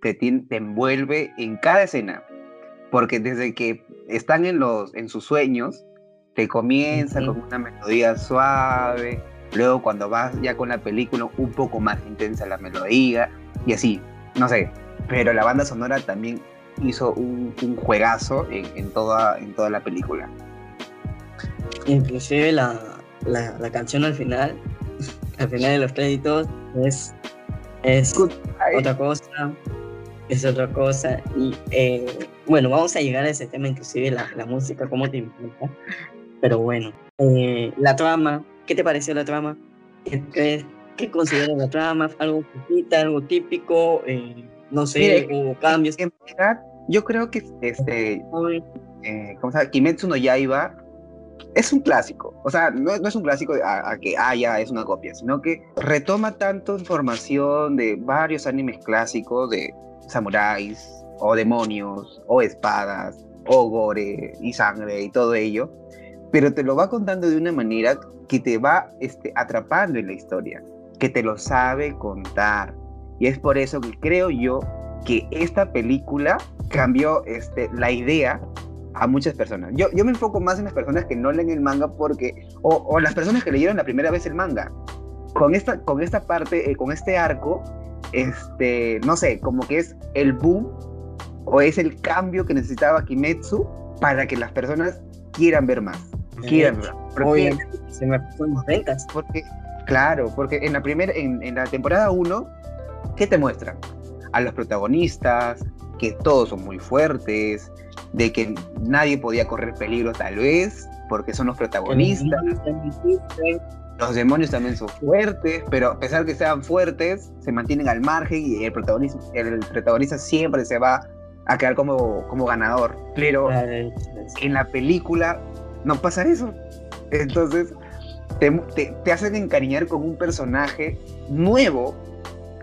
te, 0.01 0.13
te, 0.13 0.55
envuelve 0.55 1.31
en 1.37 1.57
cada 1.57 1.83
escena, 1.83 2.23
porque 2.91 3.19
desde 3.19 3.53
que 3.53 3.85
están 4.07 4.45
en, 4.45 4.59
los, 4.59 4.93
en 4.95 5.09
sus 5.09 5.23
sueños, 5.25 5.85
te 6.35 6.47
comienza 6.47 7.25
con 7.25 7.41
una 7.41 7.57
melodía 7.57 8.15
suave, 8.17 9.21
luego 9.53 9.81
cuando 9.81 10.09
vas 10.09 10.39
ya 10.41 10.55
con 10.55 10.69
la 10.69 10.77
película 10.77 11.27
un 11.37 11.51
poco 11.51 11.79
más 11.79 11.99
intensa 12.05 12.45
la 12.45 12.57
melodía, 12.57 13.29
y 13.65 13.73
así, 13.73 14.01
no 14.37 14.47
sé, 14.47 14.69
pero 15.07 15.33
la 15.33 15.43
banda 15.43 15.65
sonora 15.65 15.99
también 15.99 16.41
hizo 16.83 17.13
un, 17.13 17.55
juegazo 17.77 18.45
en, 18.51 18.91
toda, 18.91 19.39
en 19.39 19.53
toda 19.53 19.69
la 19.69 19.83
película. 19.83 20.29
Inclusive 21.87 22.51
la, 22.51 22.99
la, 23.25 23.71
canción 23.71 24.03
al 24.03 24.13
final, 24.13 24.53
al 25.39 25.49
final 25.49 25.71
de 25.71 25.77
los 25.79 25.93
créditos, 25.93 26.47
es, 26.83 27.13
es 27.83 28.13
otra 28.77 28.97
cosa, 28.97 29.53
es 30.29 30.45
otra 30.45 30.67
cosa. 30.67 31.21
Y 31.37 31.55
eh, 31.71 32.05
bueno, 32.45 32.69
vamos 32.69 32.95
a 32.95 32.99
llegar 32.99 33.23
a 33.23 33.29
ese 33.29 33.47
tema, 33.47 33.69
inclusive 33.69 34.11
la, 34.11 34.29
la 34.35 34.45
música, 34.45 34.87
cómo 34.89 35.09
te 35.09 35.17
importa. 35.17 35.69
Pero 36.41 36.59
bueno, 36.59 36.91
eh, 37.19 37.71
la 37.77 37.95
trama, 37.95 38.43
¿qué 38.65 38.75
te 38.75 38.83
pareció 38.83 39.13
la 39.13 39.23
trama? 39.23 39.57
¿Qué, 40.03 40.21
qué, 40.33 40.65
qué 40.97 41.09
consideras 41.09 41.57
la 41.57 41.69
trama? 41.69 42.09
¿Algo 42.19 42.43
poquita, 42.53 43.01
algo 43.01 43.21
típico? 43.21 44.03
Eh, 44.05 44.45
no 44.71 44.85
sé, 44.85 45.27
hubo 45.31 45.57
cambios. 45.59 45.97
En 45.97 46.11
verdad, 46.25 46.59
yo 46.89 47.03
creo 47.05 47.31
que 47.31 47.43
este, 47.61 48.21
¿cómo 48.29 48.49
se 48.49 49.57
llama? 49.57 49.71
Kimetsu 49.71 50.07
no 50.07 50.17
Yaiba 50.17 50.75
es 51.55 51.73
un 51.73 51.79
clásico. 51.79 52.33
O 52.43 52.49
sea, 52.49 52.69
no, 52.71 52.91
es 52.91 53.15
un 53.15 53.23
clásico 53.23 53.53
a, 53.63 53.97
que, 53.97 54.15
ah, 54.17 54.35
ya 54.35 54.59
es 54.59 54.69
una 54.69 54.83
copia, 54.83 55.13
sino 55.15 55.41
que 55.41 55.61
retoma 55.75 56.37
tanto 56.37 56.77
información 56.77 57.75
de 57.75 57.95
varios 57.95 58.47
animes 58.47 58.77
clásicos 58.83 59.49
de 59.49 59.73
samuráis, 60.07 60.87
o 61.19 61.35
demonios, 61.35 62.21
o 62.27 62.41
espadas, 62.41 63.25
o 63.47 63.69
gore 63.69 64.33
y 64.41 64.53
sangre 64.53 65.01
y 65.01 65.09
todo 65.09 65.33
ello, 65.33 65.71
pero 66.31 66.53
te 66.53 66.63
lo 66.63 66.75
va 66.75 66.89
contando 66.89 67.29
de 67.29 67.37
una 67.37 67.51
manera 67.51 67.97
que 68.27 68.39
te 68.39 68.57
va 68.57 68.91
este, 68.99 69.31
atrapando 69.35 69.99
en 69.99 70.07
la 70.07 70.13
historia, 70.13 70.61
que 70.99 71.09
te 71.09 71.23
lo 71.23 71.37
sabe 71.37 71.97
contar, 71.97 72.73
y 73.19 73.27
es 73.27 73.39
por 73.39 73.57
eso 73.57 73.79
que 73.81 73.97
creo 73.99 74.29
yo 74.29 74.59
que 75.05 75.27
esta 75.31 75.71
película 75.71 76.37
cambió 76.69 77.23
este, 77.25 77.69
la 77.73 77.91
idea 77.91 78.41
a 78.99 79.07
muchas 79.07 79.33
personas. 79.33 79.71
Yo, 79.75 79.87
yo 79.93 80.03
me 80.05 80.11
enfoco 80.11 80.39
más 80.39 80.59
en 80.59 80.65
las 80.65 80.73
personas 80.73 81.05
que 81.05 81.15
no 81.15 81.31
leen 81.31 81.49
el 81.49 81.61
manga 81.61 81.87
porque, 81.91 82.47
o, 82.61 82.99
las 82.99 83.13
personas 83.13 83.43
que 83.43 83.51
leyeron 83.51 83.77
la 83.77 83.83
primera 83.83 84.11
vez 84.11 84.25
el 84.25 84.35
manga. 84.35 84.71
Con 85.33 85.53
esta, 85.53 85.79
con 85.81 86.01
esta 86.01 86.21
parte, 86.21 86.71
eh, 86.71 86.75
con 86.75 86.91
este 86.91 87.17
arco, 87.17 87.63
este, 88.11 88.99
no 89.05 89.15
sé, 89.15 89.39
como 89.39 89.67
que 89.67 89.79
es 89.79 89.95
el 90.13 90.33
boom 90.33 90.67
o 91.45 91.61
es 91.61 91.77
el 91.77 91.99
cambio 92.01 92.45
que 92.45 92.53
necesitaba 92.53 93.05
Kimetsu 93.05 93.67
para 94.01 94.25
que 94.25 94.35
las 94.35 94.51
personas 94.51 94.99
quieran 95.33 95.67
ver 95.67 95.81
más. 95.81 95.97
Quieran 96.47 96.81
ver. 96.81 96.91
Porque, 97.15 97.57
se 97.89 98.05
me 98.05 98.19
ventas. 98.67 99.05
Porque, 99.13 99.43
claro, 99.85 100.31
porque 100.35 100.57
en 100.57 100.73
la 100.73 100.81
primera, 100.81 101.13
en, 101.13 101.41
en 101.43 101.55
la 101.55 101.65
temporada 101.65 102.09
1 102.11 102.57
¿Qué 103.17 103.25
te 103.25 103.37
muestran? 103.37 103.77
A 104.31 104.41
los 104.41 104.53
protagonistas, 104.53 105.65
que 105.97 106.11
todos 106.23 106.49
son 106.49 106.63
muy 106.63 106.79
fuertes, 106.79 107.71
de 108.13 108.31
que 108.31 108.55
nadie 108.81 109.17
podía 109.17 109.47
correr 109.47 109.73
peligro 109.75 110.13
tal 110.13 110.35
vez, 110.35 110.87
porque 111.09 111.33
son 111.33 111.47
los 111.47 111.57
protagonistas. 111.57 112.39
Los 113.99 114.13
demonios 114.13 114.51
también 114.51 114.77
son 114.77 114.89
fuertes, 114.89 115.63
pero 115.71 115.91
a 115.91 115.99
pesar 115.99 116.23
de 116.23 116.31
que 116.31 116.37
sean 116.37 116.63
fuertes, 116.63 117.31
se 117.39 117.51
mantienen 117.51 117.89
al 117.89 118.01
margen 118.01 118.45
y 118.45 118.63
el 118.63 118.71
protagonista, 118.71 119.17
el 119.33 119.59
protagonista 119.59 120.19
siempre 120.19 120.65
se 120.65 120.77
va 120.77 121.07
a 121.47 121.57
quedar 121.57 121.73
como, 121.73 122.27
como 122.27 122.45
ganador. 122.45 122.95
Pero 123.15 123.49
en 123.51 124.53
la 124.53 124.65
película 124.67 125.41
no 125.83 125.95
pasa 125.95 126.23
eso. 126.23 126.53
Entonces 127.11 127.73
te, 128.39 128.51
te 129.03 129.11
hacen 129.11 129.35
encariñar 129.35 129.87
con 129.87 130.03
un 130.03 130.15
personaje 130.15 130.99
nuevo 131.29 131.95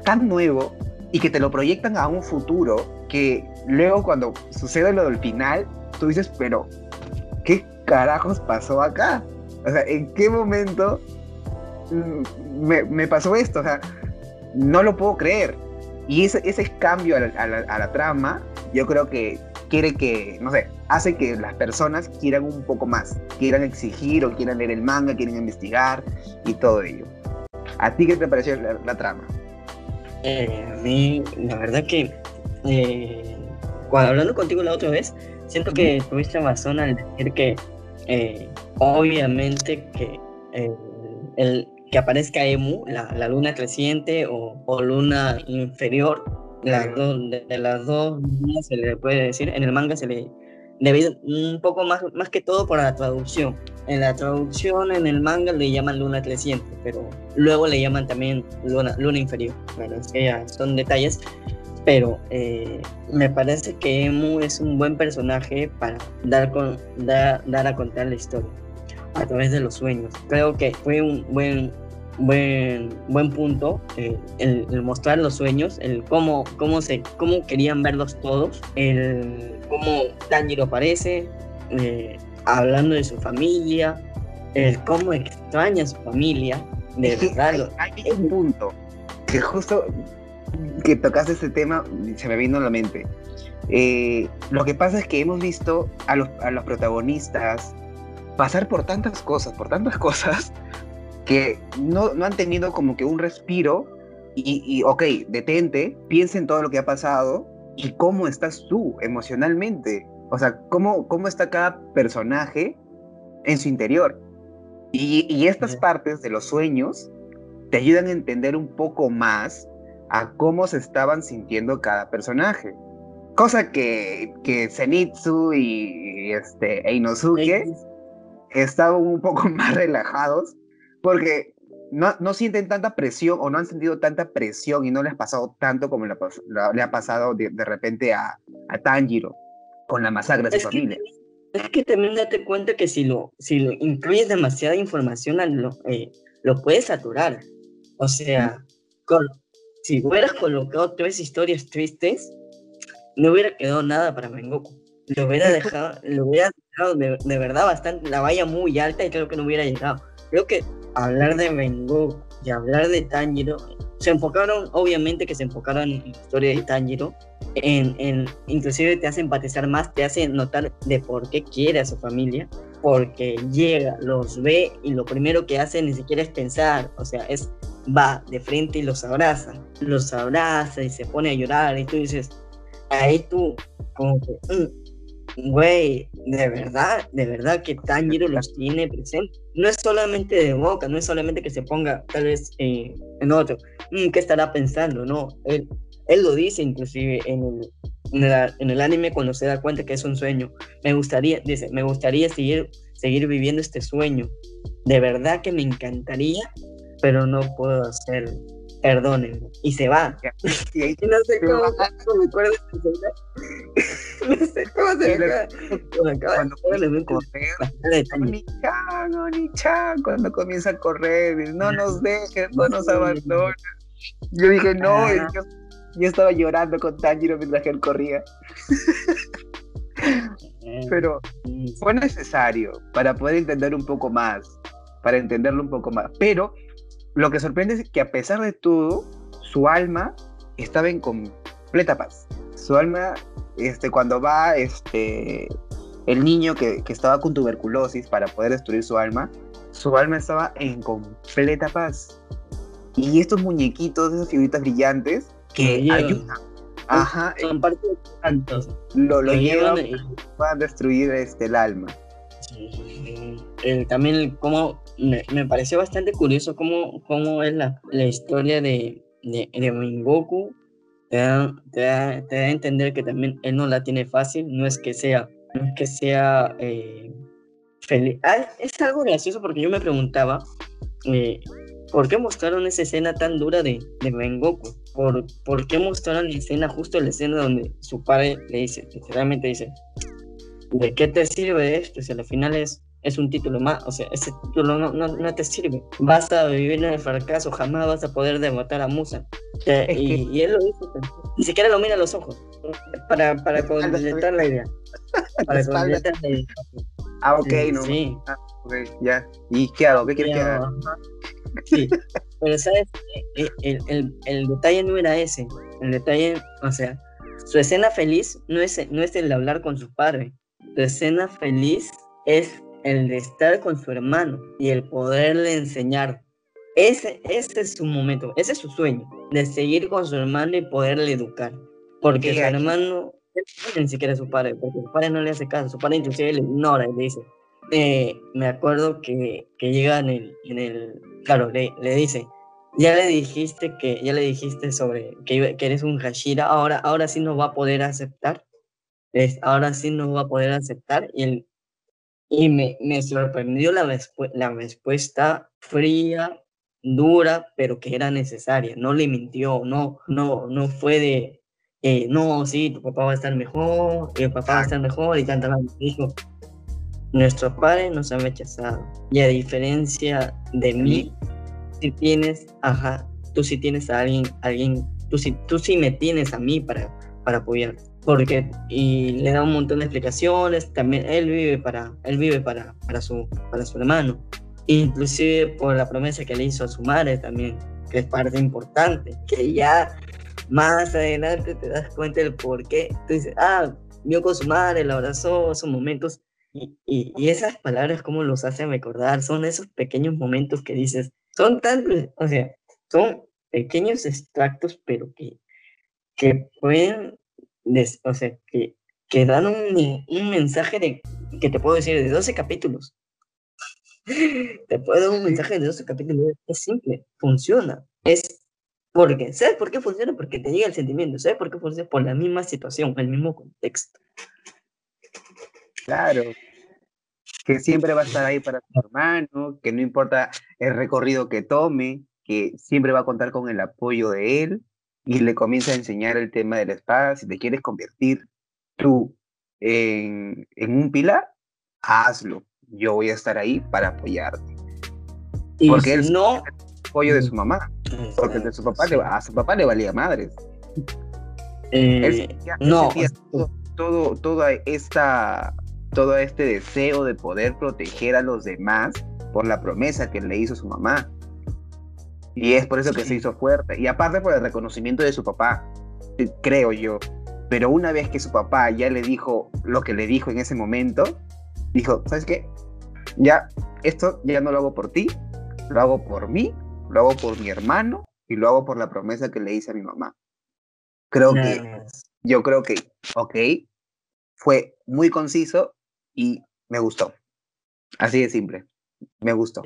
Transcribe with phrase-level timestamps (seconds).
[0.05, 0.73] tan nuevo
[1.15, 5.65] y que te lo proyectan a un futuro que luego cuando sucede lo del final,
[6.01, 6.67] tú dices, pero,
[7.45, 9.23] ¿qué carajos pasó acá?
[9.65, 11.01] O sea, ¿en qué momento
[11.93, 13.61] mm, me, pasó esto?
[13.61, 13.81] O sea,
[14.57, 15.55] no lo puedo creer.
[16.09, 18.43] Y ese, ese cambio a la, trama,
[18.73, 23.21] yo creo que quiere que, no sé, hace que las personas quieran un poco más,
[23.39, 26.03] quieran exigir o quieran leer el manga, quieran investigar
[26.45, 27.07] y todo ello.
[27.79, 29.23] ¿A ti qué te pareció la trama?
[30.25, 32.11] Eh, a mí, la verdad que
[32.65, 33.37] eh,
[33.91, 35.15] cuando hablando contigo la otra vez,
[35.47, 37.55] siento que tuviste razón al decir que
[38.07, 40.19] eh, obviamente que
[41.37, 46.25] el que aparezca Emu, la, luna creciente o, luna inferior,
[46.65, 48.19] las de, las dos
[48.63, 50.27] se le puede decir, en el manga se le
[50.81, 53.57] debido un poco más, más que todo por la traducción.
[53.87, 58.45] En la traducción, en el manga le llaman luna creciente, pero luego le llaman también
[58.65, 59.55] luna, luna inferior.
[59.77, 61.21] Bueno, es que ya son detalles,
[61.85, 62.81] pero eh,
[63.13, 68.07] me parece que Emu es un buen personaje para dar, con, dar, dar a contar
[68.07, 68.49] la historia
[69.15, 70.13] a través de los sueños.
[70.29, 71.71] Creo que fue un buen
[72.19, 78.19] buen, buen punto eh, el, mostrar los sueños, el cómo, cómo, se, cómo querían verlos
[78.21, 81.29] todos, el cómo Tanjiro aparece,
[81.71, 84.01] eh, hablando de su familia,
[84.55, 86.65] el cómo extraña a su familia,
[86.97, 87.71] de verdad.
[87.79, 88.73] Hay, un punto
[89.27, 89.87] que justo
[90.85, 91.85] que tocaste este tema
[92.17, 93.07] se me vino a la mente.
[93.71, 97.75] Eh, lo que pasa es que hemos visto a los, a los protagonistas
[98.37, 100.53] pasar por tantas cosas, por tantas cosas,
[101.25, 103.87] que no, no han tenido como que un respiro
[104.35, 108.97] y, y, ok, detente, piensa en todo lo que ha pasado y cómo estás tú
[109.01, 110.07] emocionalmente.
[110.31, 112.77] O sea, cómo, cómo está cada personaje
[113.45, 114.21] en su interior.
[114.93, 117.11] Y, y estas partes de los sueños
[117.71, 119.69] te ayudan a entender un poco más
[120.11, 122.75] a cómo se estaban sintiendo cada personaje.
[123.37, 127.65] Cosa que, que Zenitsu y, este, Einosuke
[128.51, 130.57] estaban un poco más relajados
[131.05, 131.55] porque
[131.93, 135.17] no, no, sienten tanta presión o no han sentido tanta presión y no les ha
[135.19, 136.15] pasado tanto como le,
[136.83, 139.37] ha pasado de, repente a, a, Tanjiro
[139.87, 140.97] con la masacre de su familia.
[141.53, 146.11] es que también date cuenta que si lo, si lo incluyes demasiada información, lo, eh,
[146.43, 147.41] lo puedes saturar.
[147.99, 148.65] O sea,
[149.05, 149.29] con,
[149.83, 152.33] si hubieras colocado tres historias tristes,
[153.17, 154.73] no hubiera quedado nada para Mengoku.
[155.09, 159.11] Lo hubiera dejado, lo hubiera dejado de, de, verdad bastante, la valla muy alta y
[159.11, 160.03] creo que no hubiera llegado.
[160.35, 160.65] Creo que
[160.97, 163.57] hablar de Mengoku y hablar de Tanjiro,
[164.01, 167.15] se enfocaron, obviamente que se enfocaron en la historia de Tanjiro,
[167.55, 171.85] en, en, inclusive te hace empatizar más, te hace notar de por qué quiere a
[171.85, 172.49] su familia,
[172.83, 177.25] porque llega, los ve y lo primero que hace ni siquiera es pensar, o sea,
[177.27, 177.53] es
[177.97, 181.95] va de frente y los abraza, los abraza y se pone a llorar y tú
[181.95, 182.31] dices,
[182.91, 183.55] ahí tú
[183.95, 184.84] como que, mm,
[185.37, 189.41] güey, de verdad, de verdad que Tanjiro los tiene presentes.
[189.55, 193.33] No es solamente de boca, no es solamente que se ponga tal vez eh, en
[193.33, 193.57] otro,
[193.91, 195.05] mm, ¿qué estará pensando?
[195.05, 195.69] No, él,
[196.09, 200.05] él lo dice inclusive en el, en el, anime cuando se da cuenta que es
[200.05, 200.53] un sueño.
[200.83, 204.29] Me gustaría, dice, me gustaría seguir, seguir viviendo este sueño.
[204.85, 206.43] De verdad que me encantaría,
[207.01, 208.54] pero no puedo hacerlo
[208.85, 209.51] perdónenme.
[209.63, 210.17] Y se va.
[210.75, 211.63] Y ahí no sé cómo,
[212.19, 212.53] me acuerdo
[214.29, 215.49] No sé cómo se me
[215.97, 216.29] Cuando
[219.31, 223.57] correr, cuando comienza a correr, no nos dejes, no nos abandones.
[224.33, 225.23] Yo dije, no, yo,
[225.97, 228.23] yo, estaba llorando con Tanjiro mientras él corría.
[230.91, 231.21] Pero
[231.79, 234.47] fue necesario para poder entender un poco más,
[235.03, 236.11] para entenderlo un poco más.
[236.19, 236.53] Pero
[237.15, 239.05] lo que sorprende es que a pesar de todo,
[239.43, 240.15] su alma
[240.57, 242.27] estaba en completa paz.
[242.57, 243.15] Su alma,
[243.57, 245.49] este, cuando va este,
[246.07, 249.31] el niño que, que estaba con tuberculosis para poder destruir su alma,
[249.71, 252.21] su alma estaba en completa paz.
[252.97, 256.37] Y estos muñequitos, esas figuritas brillantes, que ayudan.
[256.89, 257.35] Ajá.
[257.41, 258.69] Son parte de tantos.
[258.95, 259.79] Lo, lo llevan
[260.39, 261.87] a destruir este, el alma.
[262.41, 263.43] Sí,
[263.89, 270.55] también como me, pareció bastante curioso cómo, cómo es la, la historia de, de, de.
[271.11, 274.47] Te da, te, da, te da, a entender que también él no la tiene fácil,
[274.49, 277.13] no es que sea, no es que sea eh,
[277.81, 278.19] feliz.
[278.59, 280.45] Es algo gracioso porque yo me preguntaba,
[281.05, 281.41] eh,
[281.93, 284.75] ¿por qué mostraron esa escena tan dura de, de Mengoku?
[284.95, 289.49] ¿Por, ¿Por qué mostraron la escena, justo la escena donde su padre le dice, literalmente
[289.49, 289.73] dice,
[290.73, 292.03] ¿de qué te sirve esto?
[292.03, 295.35] Si al final es es un título más, o sea, ese título no, no, no,
[295.35, 295.83] te sirve.
[295.99, 299.27] Vas a vivir en el fracaso, jamás vas a poder derrotar a Musa.
[299.67, 300.79] y, y, él lo dice,
[301.37, 302.43] ni siquiera lo mira a los ojos,
[303.09, 304.65] para, para completar la idea.
[305.47, 306.45] Para completar la idea.
[307.23, 307.83] Ah, ok, no.
[307.83, 308.17] Sí.
[308.27, 309.27] Ah, okay, ya.
[309.51, 310.07] ¿Y qué hago?
[310.07, 310.73] ¿Qué quieres que haga?
[311.65, 311.89] Sí,
[312.41, 312.89] pero sabes,
[313.37, 315.47] el, el, el, el, detalle no era ese.
[315.81, 317.01] El detalle, o sea,
[317.47, 320.33] su escena feliz no es, no es el de hablar con su padre.
[320.75, 321.91] Su escena feliz
[322.27, 326.23] es el de estar con su hermano y el poderle enseñar.
[326.77, 330.63] Ese, ese es su momento, ese es su sueño, de seguir con su hermano y
[330.63, 331.53] poderle educar.
[332.01, 333.13] Porque su hermano
[333.77, 336.41] ni siquiera su padre, porque su padre no le hace caso, su padre inclusive le
[336.41, 337.21] ignora y le dice.
[337.71, 342.27] Eh, me acuerdo que, que llega en el, en el claro, le, le dice,
[342.77, 347.09] ya le dijiste que, ya le dijiste sobre que, que eres un Hashira, ahora, ahora
[347.09, 348.45] sí no va a poder aceptar,
[349.13, 351.47] es, ahora sí no va a poder aceptar, y el,
[352.39, 353.99] y me, me sorprendió la,
[354.35, 356.41] la respuesta fría,
[356.83, 358.75] dura, pero que era necesaria.
[358.77, 361.43] No le mintió, no, no, no fue de,
[361.83, 365.19] eh, no, sí, tu papá va a estar mejor, el papá va a estar mejor
[365.19, 366.15] y tanta Dijo,
[367.13, 368.85] nuestros padres nos han rechazado.
[369.11, 371.13] Y a diferencia de mí,
[371.81, 376.33] si tienes, ajá, tú sí tienes a alguien, alguien, tú sí, tú sí me tienes
[376.33, 376.91] a mí para,
[377.25, 382.19] para apoyarte porque y le da un montón de explicaciones también él vive para él
[382.19, 384.23] vive para, para su para su hermano.
[384.67, 387.59] Inclusive por la promesa que le hizo a su madre también
[387.91, 389.97] que es parte importante que ya
[390.49, 392.89] más adelante te das cuenta del por qué.
[393.07, 396.21] Tú dices ah vio con su madre la abrazó esos momentos
[396.53, 401.11] y, y, y esas palabras cómo los hacen recordar son esos pequeños momentos que dices
[401.31, 401.85] son tan
[402.17, 402.55] o sea
[402.91, 405.39] son pequeños extractos pero que
[406.17, 407.19] que pueden
[408.03, 408.77] o sea, que,
[409.09, 411.03] que dan un, un, mensaje de,
[411.41, 412.95] que te puedo decir, de 12 capítulos.
[414.69, 416.33] te puedo dar un mensaje de 12 capítulos.
[416.47, 417.85] Es simple, funciona.
[418.05, 418.45] Es
[418.93, 420.15] porque, ¿sabes por qué funciona?
[420.15, 421.19] Porque te llega el sentimiento.
[421.19, 421.89] ¿Sabes por qué funciona?
[421.89, 423.99] Por la misma situación, el mismo contexto.
[425.85, 426.23] Claro.
[427.45, 431.43] que siempre va a estar ahí para su hermano, que no importa el recorrido que
[431.43, 434.63] tome, que siempre va a contar con el apoyo de él
[435.07, 437.17] y le comienza a enseñar el tema de la espada.
[437.17, 438.27] Si te quieres convertir
[438.77, 439.15] tú
[439.61, 441.33] en, un pilar,
[441.83, 442.43] hazlo.
[442.69, 444.57] Yo voy a estar ahí para apoyarte.
[445.69, 446.55] porque él no el
[446.89, 447.71] apoyo de su mamá.
[448.17, 450.33] Porque de su papá a su papá le valía madres.
[451.71, 452.29] Eh,
[452.61, 452.89] no.
[453.77, 455.55] todo, toda esta,
[455.91, 458.95] todo este deseo de poder proteger a los demás
[459.33, 461.11] por la promesa que le hizo su mamá.
[462.35, 463.81] Y es por eso que se hizo fuerte.
[463.81, 465.65] Y aparte por el reconocimiento de su papá,
[466.43, 466.99] creo yo.
[467.49, 470.55] Pero una vez que su papá ya le dijo lo que le dijo en ese
[470.55, 471.05] momento,
[471.73, 472.49] dijo, ¿sabes qué?
[473.17, 473.49] Ya,
[473.83, 475.07] esto ya no lo hago por ti,
[475.71, 476.55] lo hago por mí,
[476.91, 479.75] lo hago por mi hermano y lo hago por la promesa que le hice a
[479.75, 480.17] mi mamá.
[481.11, 481.83] Creo que,
[482.23, 482.75] yo creo que,
[483.15, 483.37] ok,
[484.35, 485.75] fue muy conciso
[486.13, 487.15] y me gustó.
[487.99, 488.67] Así de simple,
[489.21, 489.63] me gustó.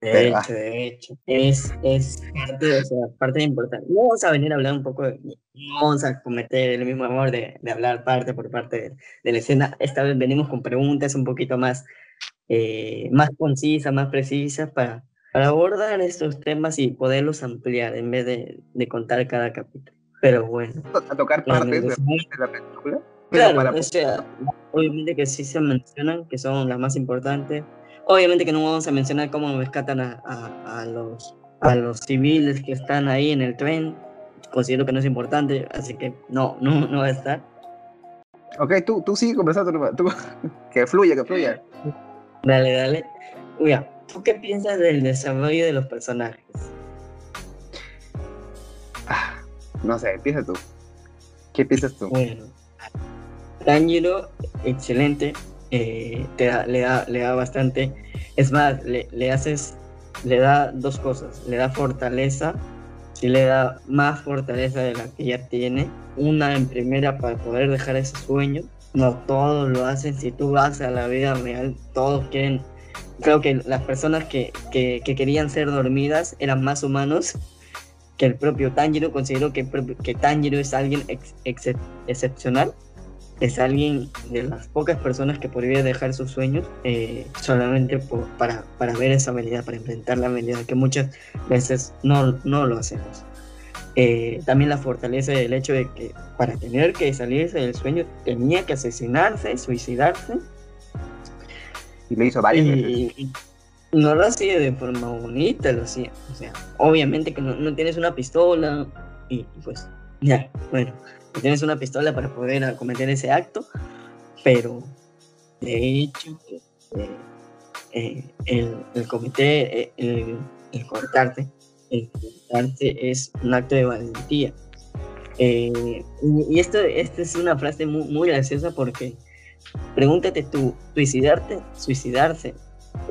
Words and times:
De 0.00 0.28
hecho, 0.28 0.52
de 0.52 0.86
hecho. 0.86 1.18
Es, 1.26 1.72
es 1.82 2.22
parte, 2.46 2.78
o 2.78 2.84
sea, 2.84 2.98
parte 3.18 3.42
importante. 3.42 3.86
Vamos 3.88 4.22
a 4.24 4.30
venir 4.30 4.52
a 4.52 4.56
hablar 4.56 4.74
un 4.74 4.82
poco, 4.82 5.04
de, 5.04 5.18
no 5.54 5.74
vamos 5.74 6.04
a 6.04 6.22
cometer 6.22 6.70
el 6.70 6.84
mismo 6.84 7.06
error 7.06 7.30
de, 7.30 7.58
de 7.60 7.70
hablar 7.72 8.04
parte 8.04 8.34
por 8.34 8.50
parte 8.50 8.96
de, 9.24 9.32
la 9.32 9.38
escena. 9.38 9.76
Esta 9.78 10.02
vez 10.02 10.16
venimos 10.18 10.48
con 10.48 10.62
preguntas 10.62 11.14
un 11.14 11.24
poquito 11.24 11.56
más, 11.56 11.84
eh, 12.48 13.08
más 13.10 13.30
concisas, 13.38 13.92
más 13.92 14.08
precisas 14.08 14.70
para, 14.70 15.04
para 15.32 15.48
abordar 15.48 16.00
estos 16.02 16.40
temas 16.40 16.78
y 16.78 16.88
poderlos 16.88 17.42
ampliar 17.42 17.96
en 17.96 18.10
vez 18.10 18.26
de, 18.26 18.60
de 18.74 18.88
contar 18.88 19.26
cada 19.26 19.52
capítulo. 19.52 19.96
Pero 20.20 20.46
bueno. 20.46 20.82
A 21.10 21.16
tocar 21.16 21.44
partes 21.44 21.82
de, 21.82 21.88
la 22.38 22.52
película. 22.52 23.00
Claro, 23.30 23.76
o 23.76 23.82
sea, 23.82 24.24
obviamente 24.72 25.16
que 25.16 25.26
sí 25.26 25.44
se 25.44 25.60
mencionan, 25.60 26.28
que 26.28 26.38
son 26.38 26.68
las 26.68 26.78
más 26.78 26.96
importantes, 26.96 27.64
Obviamente 28.08 28.44
que 28.44 28.52
no 28.52 28.62
vamos 28.62 28.86
a 28.86 28.92
mencionar 28.92 29.30
cómo 29.30 29.58
rescatan 29.58 30.00
a, 30.00 30.22
a, 30.64 30.84
los, 30.86 31.34
a 31.60 31.74
los 31.74 31.98
civiles 31.98 32.62
que 32.62 32.72
están 32.72 33.08
ahí 33.08 33.32
en 33.32 33.42
el 33.42 33.56
tren. 33.56 33.96
Considero 34.52 34.86
que 34.86 34.92
no 34.92 35.00
es 35.00 35.04
importante, 35.04 35.66
así 35.72 35.94
que 35.94 36.14
no, 36.28 36.56
no, 36.60 36.86
no 36.86 36.98
va 36.98 37.06
a 37.06 37.10
estar. 37.10 37.42
Ok, 38.60 38.74
tú, 38.86 39.02
tú 39.04 39.16
sigue 39.16 39.34
conversando, 39.34 39.72
tú, 39.96 40.08
que 40.72 40.86
fluya, 40.86 41.16
que 41.16 41.24
fluya. 41.24 41.60
Dale, 42.44 42.72
dale. 42.74 43.04
Uy, 43.58 43.76
¿tú 44.12 44.22
qué 44.22 44.34
piensas 44.34 44.78
del 44.78 45.02
desarrollo 45.02 45.64
de 45.64 45.72
los 45.72 45.86
personajes? 45.86 46.44
Ah, 49.08 49.42
no 49.82 49.98
sé, 49.98 50.12
empieza 50.12 50.44
tú. 50.44 50.52
¿Qué 51.52 51.64
piensas 51.64 51.94
tú? 51.94 52.08
Bueno, 52.08 52.44
Tanjiro, 53.64 54.30
excelente. 54.64 55.32
Eh, 55.70 56.24
te 56.36 56.50
le, 56.66 56.80
da, 56.80 57.04
le 57.08 57.20
da 57.20 57.34
bastante. 57.34 57.92
Es 58.36 58.52
más, 58.52 58.82
le, 58.84 59.08
le, 59.12 59.32
haces, 59.32 59.74
le 60.24 60.38
da 60.38 60.72
dos 60.72 60.98
cosas. 60.98 61.42
Le 61.48 61.56
da 61.56 61.70
fortaleza, 61.70 62.54
si 63.14 63.28
le 63.28 63.44
da 63.44 63.80
más 63.88 64.20
fortaleza 64.20 64.80
de 64.80 64.94
la 64.94 65.08
que 65.16 65.24
ya 65.24 65.48
tiene. 65.48 65.88
Una 66.16 66.54
en 66.54 66.66
primera 66.66 67.18
para 67.18 67.36
poder 67.36 67.70
dejar 67.70 67.96
ese 67.96 68.16
sueño. 68.16 68.62
No 68.94 69.14
todos 69.26 69.68
lo 69.68 69.84
hacen. 69.84 70.14
Si 70.18 70.30
tú 70.32 70.52
vas 70.52 70.80
a 70.80 70.90
la 70.90 71.08
vida 71.08 71.34
real, 71.34 71.76
todos 71.92 72.26
quieren. 72.28 72.62
Creo 73.20 73.40
que 73.40 73.54
las 73.66 73.82
personas 73.82 74.24
que, 74.24 74.52
que, 74.72 75.02
querían 75.02 75.50
ser 75.50 75.70
dormidas 75.70 76.36
eran 76.38 76.62
más 76.62 76.82
humanos 76.82 77.38
que 78.16 78.26
el 78.26 78.36
propio 78.36 78.72
Tanjiro. 78.72 79.10
Considero 79.10 79.52
que, 79.52 79.66
que 80.02 80.14
Tanjiro 80.14 80.58
es 80.58 80.72
alguien 80.72 81.02
excepcional 81.44 82.74
es 83.40 83.58
alguien 83.58 84.08
de 84.30 84.44
las 84.44 84.66
pocas 84.68 84.98
personas 84.98 85.38
que 85.38 85.48
podría 85.48 85.82
dejar 85.82 86.14
sus 86.14 86.30
sueños 86.30 86.66
eh, 86.84 87.26
solamente 87.40 87.98
para, 88.38 88.64
para, 88.78 88.94
ver 88.94 89.12
esa 89.12 89.30
habilidad, 89.30 89.64
para 89.64 89.76
enfrentar 89.76 90.18
la 90.18 90.28
habilidad 90.28 90.60
que 90.64 90.74
muchas 90.74 91.14
veces 91.48 91.92
no, 92.02 92.38
no 92.44 92.66
lo 92.66 92.78
hacemos. 92.78 93.24
Eh, 93.94 94.42
también 94.44 94.70
la 94.70 94.78
fortaleza 94.78 95.32
del 95.32 95.52
hecho 95.52 95.72
de 95.72 95.88
que 95.94 96.12
para 96.36 96.56
tener 96.56 96.92
que 96.92 97.12
salirse 97.12 97.58
del 97.58 97.74
sueño 97.74 98.04
tenía 98.24 98.64
que 98.64 98.74
asesinarse, 98.74 99.56
suicidarse. 99.58 100.38
Y 102.08 102.16
lo 102.16 102.24
hizo 102.24 102.40
varias 102.40 102.66
y, 102.66 103.30
no 103.92 104.14
lo 104.14 104.26
hacía 104.26 104.58
de 104.58 104.72
forma 104.72 105.08
bonita, 105.08 105.72
lo 105.72 105.84
hacía. 105.84 106.10
O 106.30 106.34
sea, 106.34 106.52
obviamente 106.78 107.32
que 107.32 107.40
no, 107.40 107.54
no 107.54 107.74
tienes 107.74 107.96
una 107.96 108.14
pistola 108.14 108.86
y 109.28 109.44
pues 109.62 109.88
ya, 110.20 110.50
bueno 110.70 110.92
tienes 111.40 111.62
una 111.62 111.78
pistola 111.78 112.14
para 112.14 112.34
poder 112.34 112.76
cometer 112.76 113.08
ese 113.08 113.30
acto, 113.30 113.66
pero 114.44 114.82
de 115.60 116.02
hecho 116.02 116.38
eh, 116.96 117.10
eh, 117.92 118.24
el, 118.46 118.76
el, 118.94 119.08
comité, 119.08 119.92
eh, 119.96 120.36
el, 120.72 120.86
cortarte, 120.86 121.48
el 121.90 122.10
cortarte 122.10 123.10
es 123.10 123.32
un 123.42 123.54
acto 123.54 123.74
de 123.74 123.84
valentía. 123.84 124.52
y 125.38 126.58
esto, 126.58 126.78
esta 126.78 127.22
es 127.22 127.34
una 127.36 127.58
frase 127.58 127.86
muy, 127.86 128.04
muy 128.04 128.28
graciosa 128.28 128.70
porque 128.70 129.16
pregúntate 129.94 130.42
tú, 130.42 130.74
suicidarte, 130.94 131.60
suicidarse, 131.76 132.54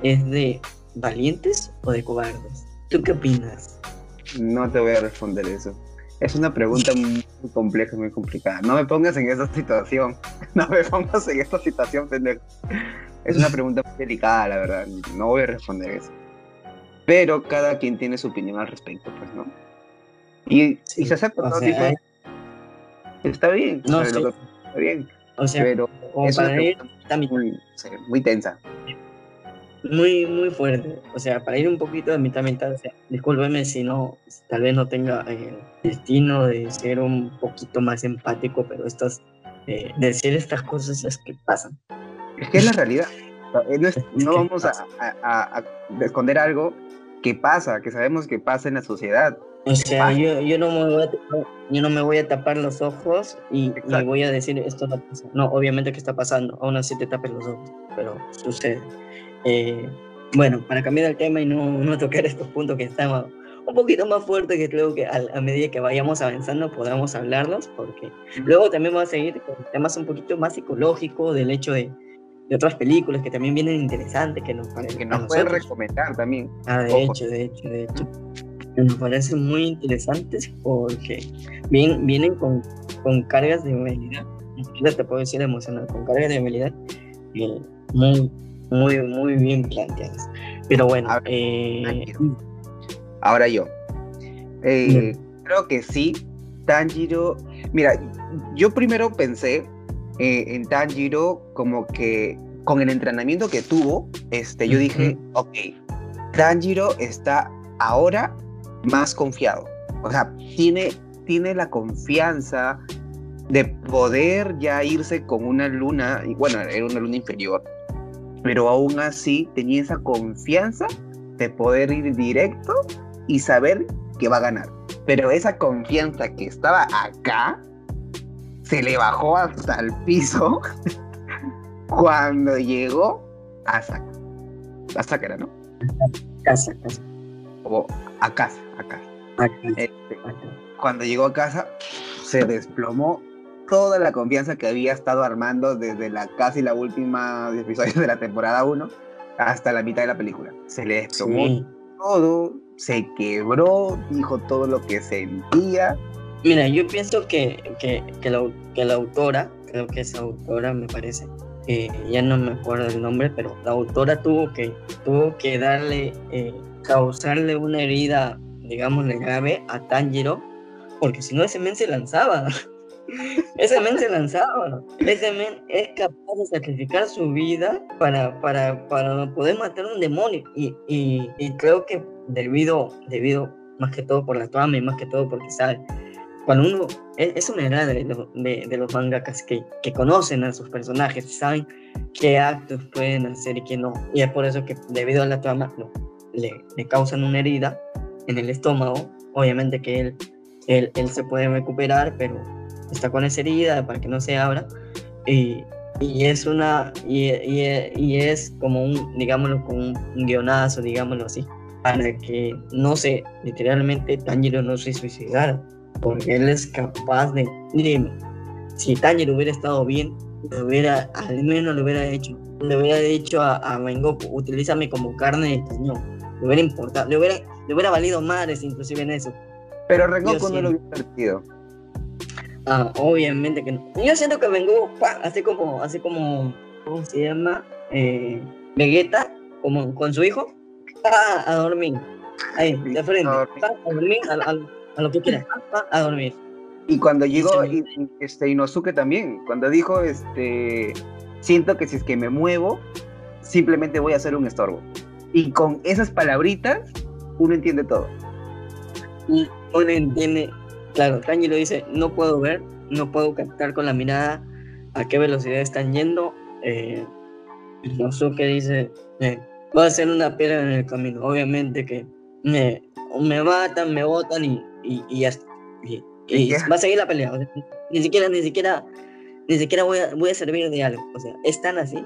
¿es 0.04 0.26
de 0.30 0.60
valientes 0.96 1.72
o 1.84 1.92
de 1.92 2.04
cobardes? 2.04 2.66
¿Tú 2.90 3.02
qué 3.02 3.12
opinas? 3.12 3.80
No 4.40 4.70
te 4.70 4.80
voy 4.80 4.96
a 4.96 5.02
responder 5.02 5.46
eso. 5.48 5.76
Es 6.26 6.34
una 6.34 6.52
pregunta 6.52 6.92
muy 6.96 7.24
compleja, 7.54 7.96
muy 7.96 8.10
complicada. 8.10 8.60
No 8.64 8.74
me 8.74 8.84
pongas 8.84 9.16
en 9.16 9.30
esa 9.30 9.46
situación. 9.54 10.18
No 10.56 10.68
me 10.70 10.84
pongas 10.84 11.28
en 11.28 11.40
esta 11.40 11.60
situación, 11.60 12.10
pendejo. 12.10 12.42
Es 13.26 13.38
una 13.38 13.48
pregunta 13.50 13.84
muy 13.86 13.96
delicada, 13.96 14.48
la 14.48 14.58
verdad. 14.58 14.88
No 15.16 15.28
voy 15.28 15.44
a 15.44 15.46
responder 15.46 15.92
eso. 15.92 16.12
Pero 17.06 17.44
cada 17.44 17.78
quien 17.78 18.00
tiene 18.00 18.18
su 18.18 18.30
opinión 18.30 18.60
al 18.60 18.66
respecto, 18.66 19.12
pues, 19.20 19.36
¿no? 19.36 19.46
Y, 20.48 20.80
se 20.86 21.14
acepta 21.14 21.48
todo 21.48 21.60
tipo 21.60 21.80
Está 23.24 23.50
bien. 23.50 23.84
No, 23.88 24.02
está 24.02 24.20
bien. 24.76 25.08
O 25.38 25.48
sea, 25.48 25.62
pero 25.62 25.88
es 26.26 26.38
una 26.40 26.48
pregunta 26.48 27.18
muy, 27.18 27.60
muy 28.08 28.22
tensa 28.22 28.58
muy, 29.92 30.26
muy 30.26 30.50
fuerte. 30.50 31.00
O 31.14 31.20
sea, 31.20 31.44
para 31.44 31.58
ir 31.58 31.68
un 31.68 31.78
poquito 31.78 32.12
de 32.12 32.18
mitad 32.18 32.40
a 32.40 32.44
mitad, 32.44 32.72
o 32.72 32.78
sea, 32.78 32.92
discúlpeme 33.10 33.66
si 33.66 33.84
no, 33.84 34.18
tal 34.50 34.62
vez 34.62 34.76
no 34.76 34.88
tenga 34.88 35.22
el 35.22 35.38
eh, 35.38 35.58
destino 35.84 36.48
de 36.48 36.70
ser 36.72 37.00
un 37.00 37.38
poquito 37.40 37.82
más 37.82 38.04
empático, 38.04 38.66
pero 38.68 38.86
estas, 38.86 39.22
eh, 39.68 39.92
decir 39.98 40.34
estas 40.34 40.64
cosas 40.64 41.04
es 41.04 41.18
que 41.18 41.36
pasan. 41.46 41.78
Es 42.38 42.50
que 42.50 42.58
es 42.60 42.66
la 42.66 42.72
realidad. 42.72 43.08
No, 44.16 44.34
vamos 44.36 44.66
a, 44.66 44.74
a, 45.00 45.64
esconder 46.02 46.38
algo 46.38 46.74
que 47.24 47.34
pasa, 47.34 47.82
que 47.82 47.92
sabemos 47.92 48.28
que 48.28 48.40
pasa 48.40 48.68
en 48.68 48.76
la 48.76 48.82
sociedad. 48.82 49.38
O 49.68 49.76
sea, 49.76 50.12
yo, 50.12 50.42
yo, 50.42 50.60
no 50.60 50.70
me 50.70 50.84
voy 50.84 51.04
a 51.04 51.10
tapar, 51.10 51.48
yo 51.72 51.82
no 51.82 51.90
me 51.90 52.02
voy 52.02 52.18
a 52.20 52.28
tapar 52.28 52.56
los 52.58 52.84
ojos 52.84 53.36
y, 53.50 53.74
y, 53.88 54.04
voy 54.04 54.22
a 54.22 54.30
decir 54.30 54.60
esto 54.60 54.86
no 54.86 55.00
pasa. 55.00 55.26
No, 55.34 55.46
obviamente 55.46 55.92
que 55.92 55.98
está 55.98 56.16
pasando, 56.16 56.56
aún 56.62 56.78
así 56.78 56.96
te 57.00 57.08
tapes 57.08 57.32
los 57.32 57.48
ojos, 57.48 57.72
pero 57.96 58.16
sucede. 58.32 58.80
Eh, 59.46 59.88
bueno, 60.36 60.60
para 60.68 60.84
cambiar 60.84 61.12
el 61.12 61.18
tema 61.18 61.42
y 61.42 61.46
no, 61.46 61.72
no, 61.72 61.98
tocar 61.98 62.26
estos 62.26 62.48
puntos 62.50 62.78
que 62.78 62.84
están 62.84 63.26
un 63.68 63.74
poquito 63.74 64.06
más 64.06 64.24
fuertes, 64.26 64.58
que 64.58 64.70
creo 64.70 64.94
que 64.94 65.06
a, 65.06 65.42
medida 65.42 65.70
que 65.72 65.80
vayamos 65.80 66.22
avanzando 66.22 66.72
podamos 66.72 67.16
hablarlos, 67.16 67.68
porque 67.76 68.12
luego 68.44 68.70
también 68.70 68.94
vamos 68.94 69.10
a 69.10 69.12
seguir 69.12 69.42
con 69.42 69.56
temas 69.72 69.98
un 69.98 70.06
poquito 70.06 70.38
más 70.38 70.54
psicológicos, 70.54 71.36
del 71.36 71.52
hecho 71.52 71.72
de, 71.72 71.92
de 72.50 72.56
otras 72.56 72.76
películas 72.76 73.22
que 73.22 73.32
también 73.32 73.56
vienen 73.56 73.82
interesantes, 73.82 74.44
que 74.44 74.54
nos 74.54 74.68
parecen. 74.70 74.98
Que 74.98 75.06
nos 75.06 75.28
pueden 75.28 75.48
recomendar 75.48 76.16
también. 76.16 76.50
Ah, 76.68 76.84
de 76.84 77.04
hecho, 77.04 77.26
de 77.28 77.44
hecho, 77.44 77.70
de 77.70 77.84
hecho. 77.84 78.08
Nos 78.78 78.96
parecen 78.96 79.48
muy 79.48 79.68
interesantes 79.68 80.52
porque 80.62 81.26
vienen, 81.70 82.06
vienen 82.06 82.36
con, 82.36 82.62
con 83.04 83.24
cargas 83.24 83.64
de 83.64 83.72
habilidad, 83.72 84.26
te 84.84 85.04
puedo 85.04 85.20
decir 85.20 85.42
emocional, 85.42 85.88
con 85.88 86.06
cargas 86.06 86.28
de 86.28 86.38
habilidad 86.38 86.74
eh, 87.36 87.62
muy, 87.94 88.30
muy, 88.76 89.02
muy 89.02 89.36
bien 89.36 89.64
planteadas. 89.64 90.30
Pero 90.70 90.88
bueno. 90.88 91.10
Eh, 91.26 92.14
ahora 93.22 93.48
yo. 93.48 93.68
Eh, 94.64 95.16
creo 95.44 95.68
que 95.68 95.82
sí. 95.82 96.14
Tanjiro. 96.66 97.38
Mira, 97.74 98.00
yo 98.56 98.72
primero 98.72 99.12
pensé 99.12 99.64
eh, 100.20 100.46
en 100.48 100.66
Tanjiro 100.66 101.42
como 101.54 101.86
que 101.88 102.38
con 102.64 102.82
el 102.82 102.90
entrenamiento 102.90 103.48
que 103.48 103.62
tuvo, 103.62 104.10
este, 104.32 104.68
yo 104.68 104.80
dije, 104.80 105.18
ok, 105.34 105.56
Tanjiro 106.36 106.98
está 107.00 107.52
ahora 107.80 108.36
más 108.84 109.14
confiado. 109.14 109.66
O 110.04 110.12
sea, 110.12 110.34
tiene, 110.56 110.90
tiene 111.26 111.54
la 111.54 111.70
confianza 111.70 112.80
de 113.50 113.66
poder 113.66 114.58
ya 114.60 114.84
irse 114.84 115.24
con 115.26 115.46
una 115.46 115.68
luna, 115.68 116.24
y 116.26 116.34
bueno, 116.34 116.60
era 116.62 116.86
una 116.86 117.00
luna 117.00 117.18
inferior, 117.18 117.64
pero 118.46 118.70
aún 118.70 119.00
así 119.00 119.50
tenía 119.56 119.82
esa 119.82 119.98
confianza 119.98 120.86
de 121.38 121.50
poder 121.50 121.92
ir 121.92 122.16
directo 122.16 122.74
y 123.26 123.40
saber 123.40 123.88
que 124.20 124.28
va 124.28 124.38
a 124.38 124.42
ganar. 124.42 124.70
Pero 125.08 125.32
esa 125.32 125.58
confianza 125.58 126.30
que 126.30 126.46
estaba 126.46 126.88
acá 126.94 127.60
se 128.62 128.84
le 128.84 128.98
bajó 128.98 129.36
hasta 129.36 129.80
el 129.80 129.92
piso 130.06 130.62
cuando 131.88 132.56
llegó 132.60 133.28
a 133.66 133.82
Saka. 133.82 134.12
A 134.96 135.02
Sakura, 135.02 135.38
¿no? 135.38 135.50
Casa, 136.44 136.76
casa. 136.84 137.02
O 137.64 137.88
a 138.20 138.30
casa, 138.30 138.62
a 138.78 138.84
casa. 138.84 139.56
Este, 139.76 140.20
cuando 140.80 141.04
llegó 141.04 141.26
a 141.26 141.34
casa, 141.34 141.68
se 142.24 142.46
desplomó 142.46 143.24
toda 143.68 144.00
la 144.00 144.12
confianza 144.12 144.56
que 144.56 144.68
había 144.68 144.94
estado 144.94 145.24
armando 145.24 145.76
desde 145.76 146.10
la 146.10 146.28
casi 146.38 146.62
la 146.62 146.74
última 146.74 147.52
episodio 147.58 147.94
de 148.02 148.08
la 148.08 148.20
temporada 148.20 148.64
1 148.64 148.90
hasta 149.38 149.74
la 149.74 149.84
mitad 149.84 150.04
de 150.04 150.08
la 150.08 150.18
película. 150.18 150.54
Se 150.68 150.86
le 150.86 151.02
desplomó 151.02 151.66
todo, 151.98 152.54
se 152.78 153.08
quebró, 153.18 154.00
dijo 154.10 154.38
todo 154.40 154.68
lo 154.68 154.82
que 154.82 155.02
sentía. 155.02 155.98
Mira, 156.44 156.68
yo 156.68 156.86
pienso 156.88 157.28
que, 157.28 157.58
que, 157.80 158.04
que, 158.22 158.30
la, 158.30 158.44
que 158.76 158.86
la 158.86 158.96
autora, 158.96 159.50
creo 159.68 159.88
que 159.88 160.02
esa 160.02 160.20
autora 160.20 160.74
me 160.74 160.88
parece, 160.88 161.28
ya 162.10 162.22
no 162.22 162.38
me 162.38 162.52
acuerdo 162.52 162.88
el 162.88 163.02
nombre, 163.02 163.32
pero 163.36 163.56
la 163.64 163.72
autora 163.72 164.22
tuvo 164.22 164.52
que, 164.54 164.72
tuvo 165.04 165.36
que 165.38 165.58
darle, 165.58 166.14
eh, 166.32 166.54
causarle 166.84 167.56
una 167.56 167.82
herida, 167.82 168.40
digamos, 168.60 169.08
grave 169.08 169.64
a 169.68 169.80
Tanjiro, 169.88 170.42
porque 171.00 171.22
si 171.22 171.36
no 171.36 171.44
ese 171.44 171.60
men 171.60 171.76
se 171.76 171.88
lanzaba. 171.88 172.48
ese 173.58 173.80
men 173.82 173.98
se 173.98 174.10
lanzaba. 174.10 174.84
Ese 175.00 175.32
men 175.32 175.64
es 175.70 175.90
capaz 175.96 176.36
de 176.38 176.46
sacrificar 176.46 177.08
su 177.08 177.32
vida 177.32 177.82
para, 178.00 178.40
para, 178.42 178.88
para 178.88 179.34
poder 179.34 179.58
matar 179.58 179.86
a 179.86 179.94
un 179.94 180.00
demonio. 180.00 180.44
Y, 180.56 180.76
y, 180.88 181.30
y 181.38 181.52
creo 181.58 181.86
que 181.86 182.04
debido, 182.28 182.90
debido 183.10 183.54
más 183.80 183.96
que 183.96 184.04
todo 184.04 184.26
por 184.26 184.38
la 184.38 184.48
trama 184.48 184.78
y 184.78 184.82
más 184.82 184.96
que 184.98 185.06
todo 185.08 185.30
porque 185.30 185.50
sabe 185.52 185.80
cuando 186.46 186.68
uno 186.68 186.88
es, 187.18 187.50
una 187.50 187.68
edad 187.68 187.88
de, 187.88 188.68
de, 188.70 188.78
los 188.78 188.94
mangakas 188.94 189.42
que, 189.44 189.64
que, 189.82 189.92
conocen 189.92 190.44
a 190.44 190.54
sus 190.54 190.70
personajes, 190.70 191.38
saben 191.38 191.68
qué 192.14 192.38
actos 192.38 192.84
pueden 192.94 193.26
hacer 193.26 193.58
y 193.58 193.64
qué 193.64 193.78
no. 193.78 193.94
Y 194.14 194.22
es 194.22 194.32
por 194.32 194.46
eso 194.46 194.64
que 194.64 194.76
debido 194.90 195.24
a 195.24 195.26
la 195.26 195.42
trama 195.42 195.74
no, 195.78 195.92
le, 196.34 196.52
le, 196.78 196.88
causan 196.88 197.24
una 197.24 197.40
herida 197.40 197.80
en 198.28 198.38
el 198.38 198.50
estómago. 198.50 199.10
Obviamente 199.34 199.82
que 199.82 200.00
él, 200.00 200.18
él, 200.68 200.92
él, 200.96 201.10
se 201.10 201.24
puede 201.24 201.48
recuperar, 201.50 202.16
pero 202.18 202.40
está 202.92 203.10
con 203.10 203.24
esa 203.24 203.42
herida 203.42 203.86
para 203.86 204.00
que 204.00 204.08
no 204.08 204.20
se 204.20 204.38
abra. 204.38 204.68
Y, 205.26 205.64
y 206.00 206.26
es 206.26 206.46
una 206.46 206.92
y, 207.08 207.32
y, 207.32 207.92
y, 207.96 208.18
es 208.20 208.54
como 208.60 208.84
un, 208.84 209.18
digámoslo, 209.18 209.64
como 209.66 209.80
un 209.80 210.26
guionazo, 210.26 210.82
digámoslo 210.82 211.26
así, 211.26 211.46
para 211.84 212.18
que 212.18 212.56
no 212.72 212.96
se, 212.96 213.24
literalmente 213.44 214.18
Tanjiro 214.18 214.62
no 214.62 214.78
se 214.78 214.94
suicidara 214.94 215.62
porque 216.02 216.36
él 216.36 216.50
es 216.50 216.68
capaz 216.68 217.32
de, 217.34 217.48
dime, 217.74 218.12
si 218.76 218.96
Tanjiro 218.96 219.36
hubiera 219.36 219.52
estado 219.52 219.86
bien, 219.86 220.16
le 220.52 220.64
hubiera, 220.64 221.10
al 221.14 221.44
menos 221.44 221.76
le 221.76 221.84
hubiera 221.84 222.06
hecho, 222.06 222.38
le 222.62 222.78
hubiera 222.78 223.00
dicho 223.00 223.42
a, 223.42 223.56
a 223.58 223.80
Rengoku, 223.80 224.28
utilízame 224.32 224.90
como 224.90 225.16
carne 225.16 225.50
de 225.50 225.64
cañón, 225.66 226.20
le 226.42 226.48
hubiera 226.48 226.62
importado, 226.62 227.10
le 227.10 227.18
hubiera, 227.18 227.36
le 227.68 227.74
hubiera 227.74 227.90
valido 227.90 228.22
madres 228.22 228.64
inclusive 228.64 229.02
en 229.02 229.12
eso. 229.12 229.34
Pero 229.88 230.08
Rengoku 230.08 230.50
no 230.50 230.62
lo 230.62 230.70
hubiera 230.70 230.90
perdido. 230.90 231.44
Ah, 232.68 232.92
obviamente 232.98 233.64
que 233.64 233.74
no. 233.74 233.92
Yo 234.04 234.16
siento 234.16 234.40
que 234.40 234.48
Rengoku, 234.48 234.90
así 235.24 235.42
como, 235.42 235.82
así 235.84 236.00
como, 236.00 236.54
¿cómo 236.84 237.06
se 237.06 237.26
llama? 237.26 237.64
Eh, 237.92 238.42
Vegeta, 238.76 239.32
como 239.62 239.94
con 239.94 240.14
su 240.14 240.24
hijo, 240.24 240.54
a 241.48 241.56
dormir. 241.56 241.94
Ahí, 242.58 242.76
de 242.76 243.04
frente. 243.04 243.30
A 243.30 243.48
dormir, 243.86 244.20
a 244.30 245.02
lo 245.02 245.12
que 245.12 245.22
quieras, 245.22 245.46
a 245.92 246.00
dormir. 246.02 246.34
Y 246.88 247.00
cuando 247.00 247.26
llegó 247.26 247.64
este, 248.20 248.50
Inosuke 248.50 248.94
también, 248.94 249.44
cuando 249.46 249.70
dijo, 249.70 250.02
este, 250.02 250.94
siento 251.40 251.78
que 251.78 251.88
si 251.88 251.96
es 251.98 252.04
que 252.04 252.16
me 252.16 252.30
muevo, 252.30 252.80
simplemente 253.42 254.00
voy 254.00 254.14
a 254.14 254.18
hacer 254.18 254.36
un 254.36 254.46
estorbo. 254.46 254.82
Y 255.34 255.52
con 255.52 255.82
esas 255.84 256.12
palabritas, 256.12 256.92
uno 257.40 257.56
entiende 257.56 257.84
todo. 257.84 258.08
Y 259.28 259.48
uno 259.74 259.90
entiende, 259.90 260.52
claro, 260.96 261.22
lo 261.28 261.56
dice, 261.56 261.86
no 261.92 262.14
puedo 262.14 262.40
ver, 262.40 262.62
no 262.90 263.12
puedo 263.12 263.36
captar 263.36 263.74
con 263.74 263.86
la 263.86 263.94
mirada 263.94 264.44
a 264.96 265.08
qué 265.08 265.20
velocidad 265.20 265.60
están 265.60 265.94
yendo. 265.94 266.34
Eh, 266.64 267.06
Inosuke 267.84 268.46
dice, 268.48 268.90
eh, 269.20 269.40
voy 269.74 269.84
a 269.84 269.88
hacer 269.88 270.10
una 270.10 270.36
piedra 270.36 270.62
en 270.62 270.72
el 270.72 270.86
camino. 270.88 271.24
Obviamente 271.24 271.86
que 271.86 272.06
me, 272.44 272.82
me 273.20 273.44
matan, 273.44 273.94
me 273.94 274.04
botan 274.04 274.44
y 274.44 274.60
y, 274.88 275.04
y 275.10 275.20
ya 275.22 275.32
Y, 276.28 276.52
va 276.70 276.76
a 276.76 276.78
seguir 276.78 276.98
la 276.98 277.08
pelea. 277.08 277.32
ni 277.92 278.02
siquiera, 278.02 278.30
ni 278.30 278.42
siquiera, 278.42 278.84
ni 279.48 279.58
siquiera 279.58 279.84
voy 279.84 280.00
a, 280.00 280.16
voy 280.16 280.32
a 280.32 280.34
servir 280.34 280.70
de 280.70 280.84
algo. 280.84 281.04
O 281.16 281.20
sea, 281.20 281.36
es 281.44 281.62
tan 281.62 281.78
así. 281.78 281.98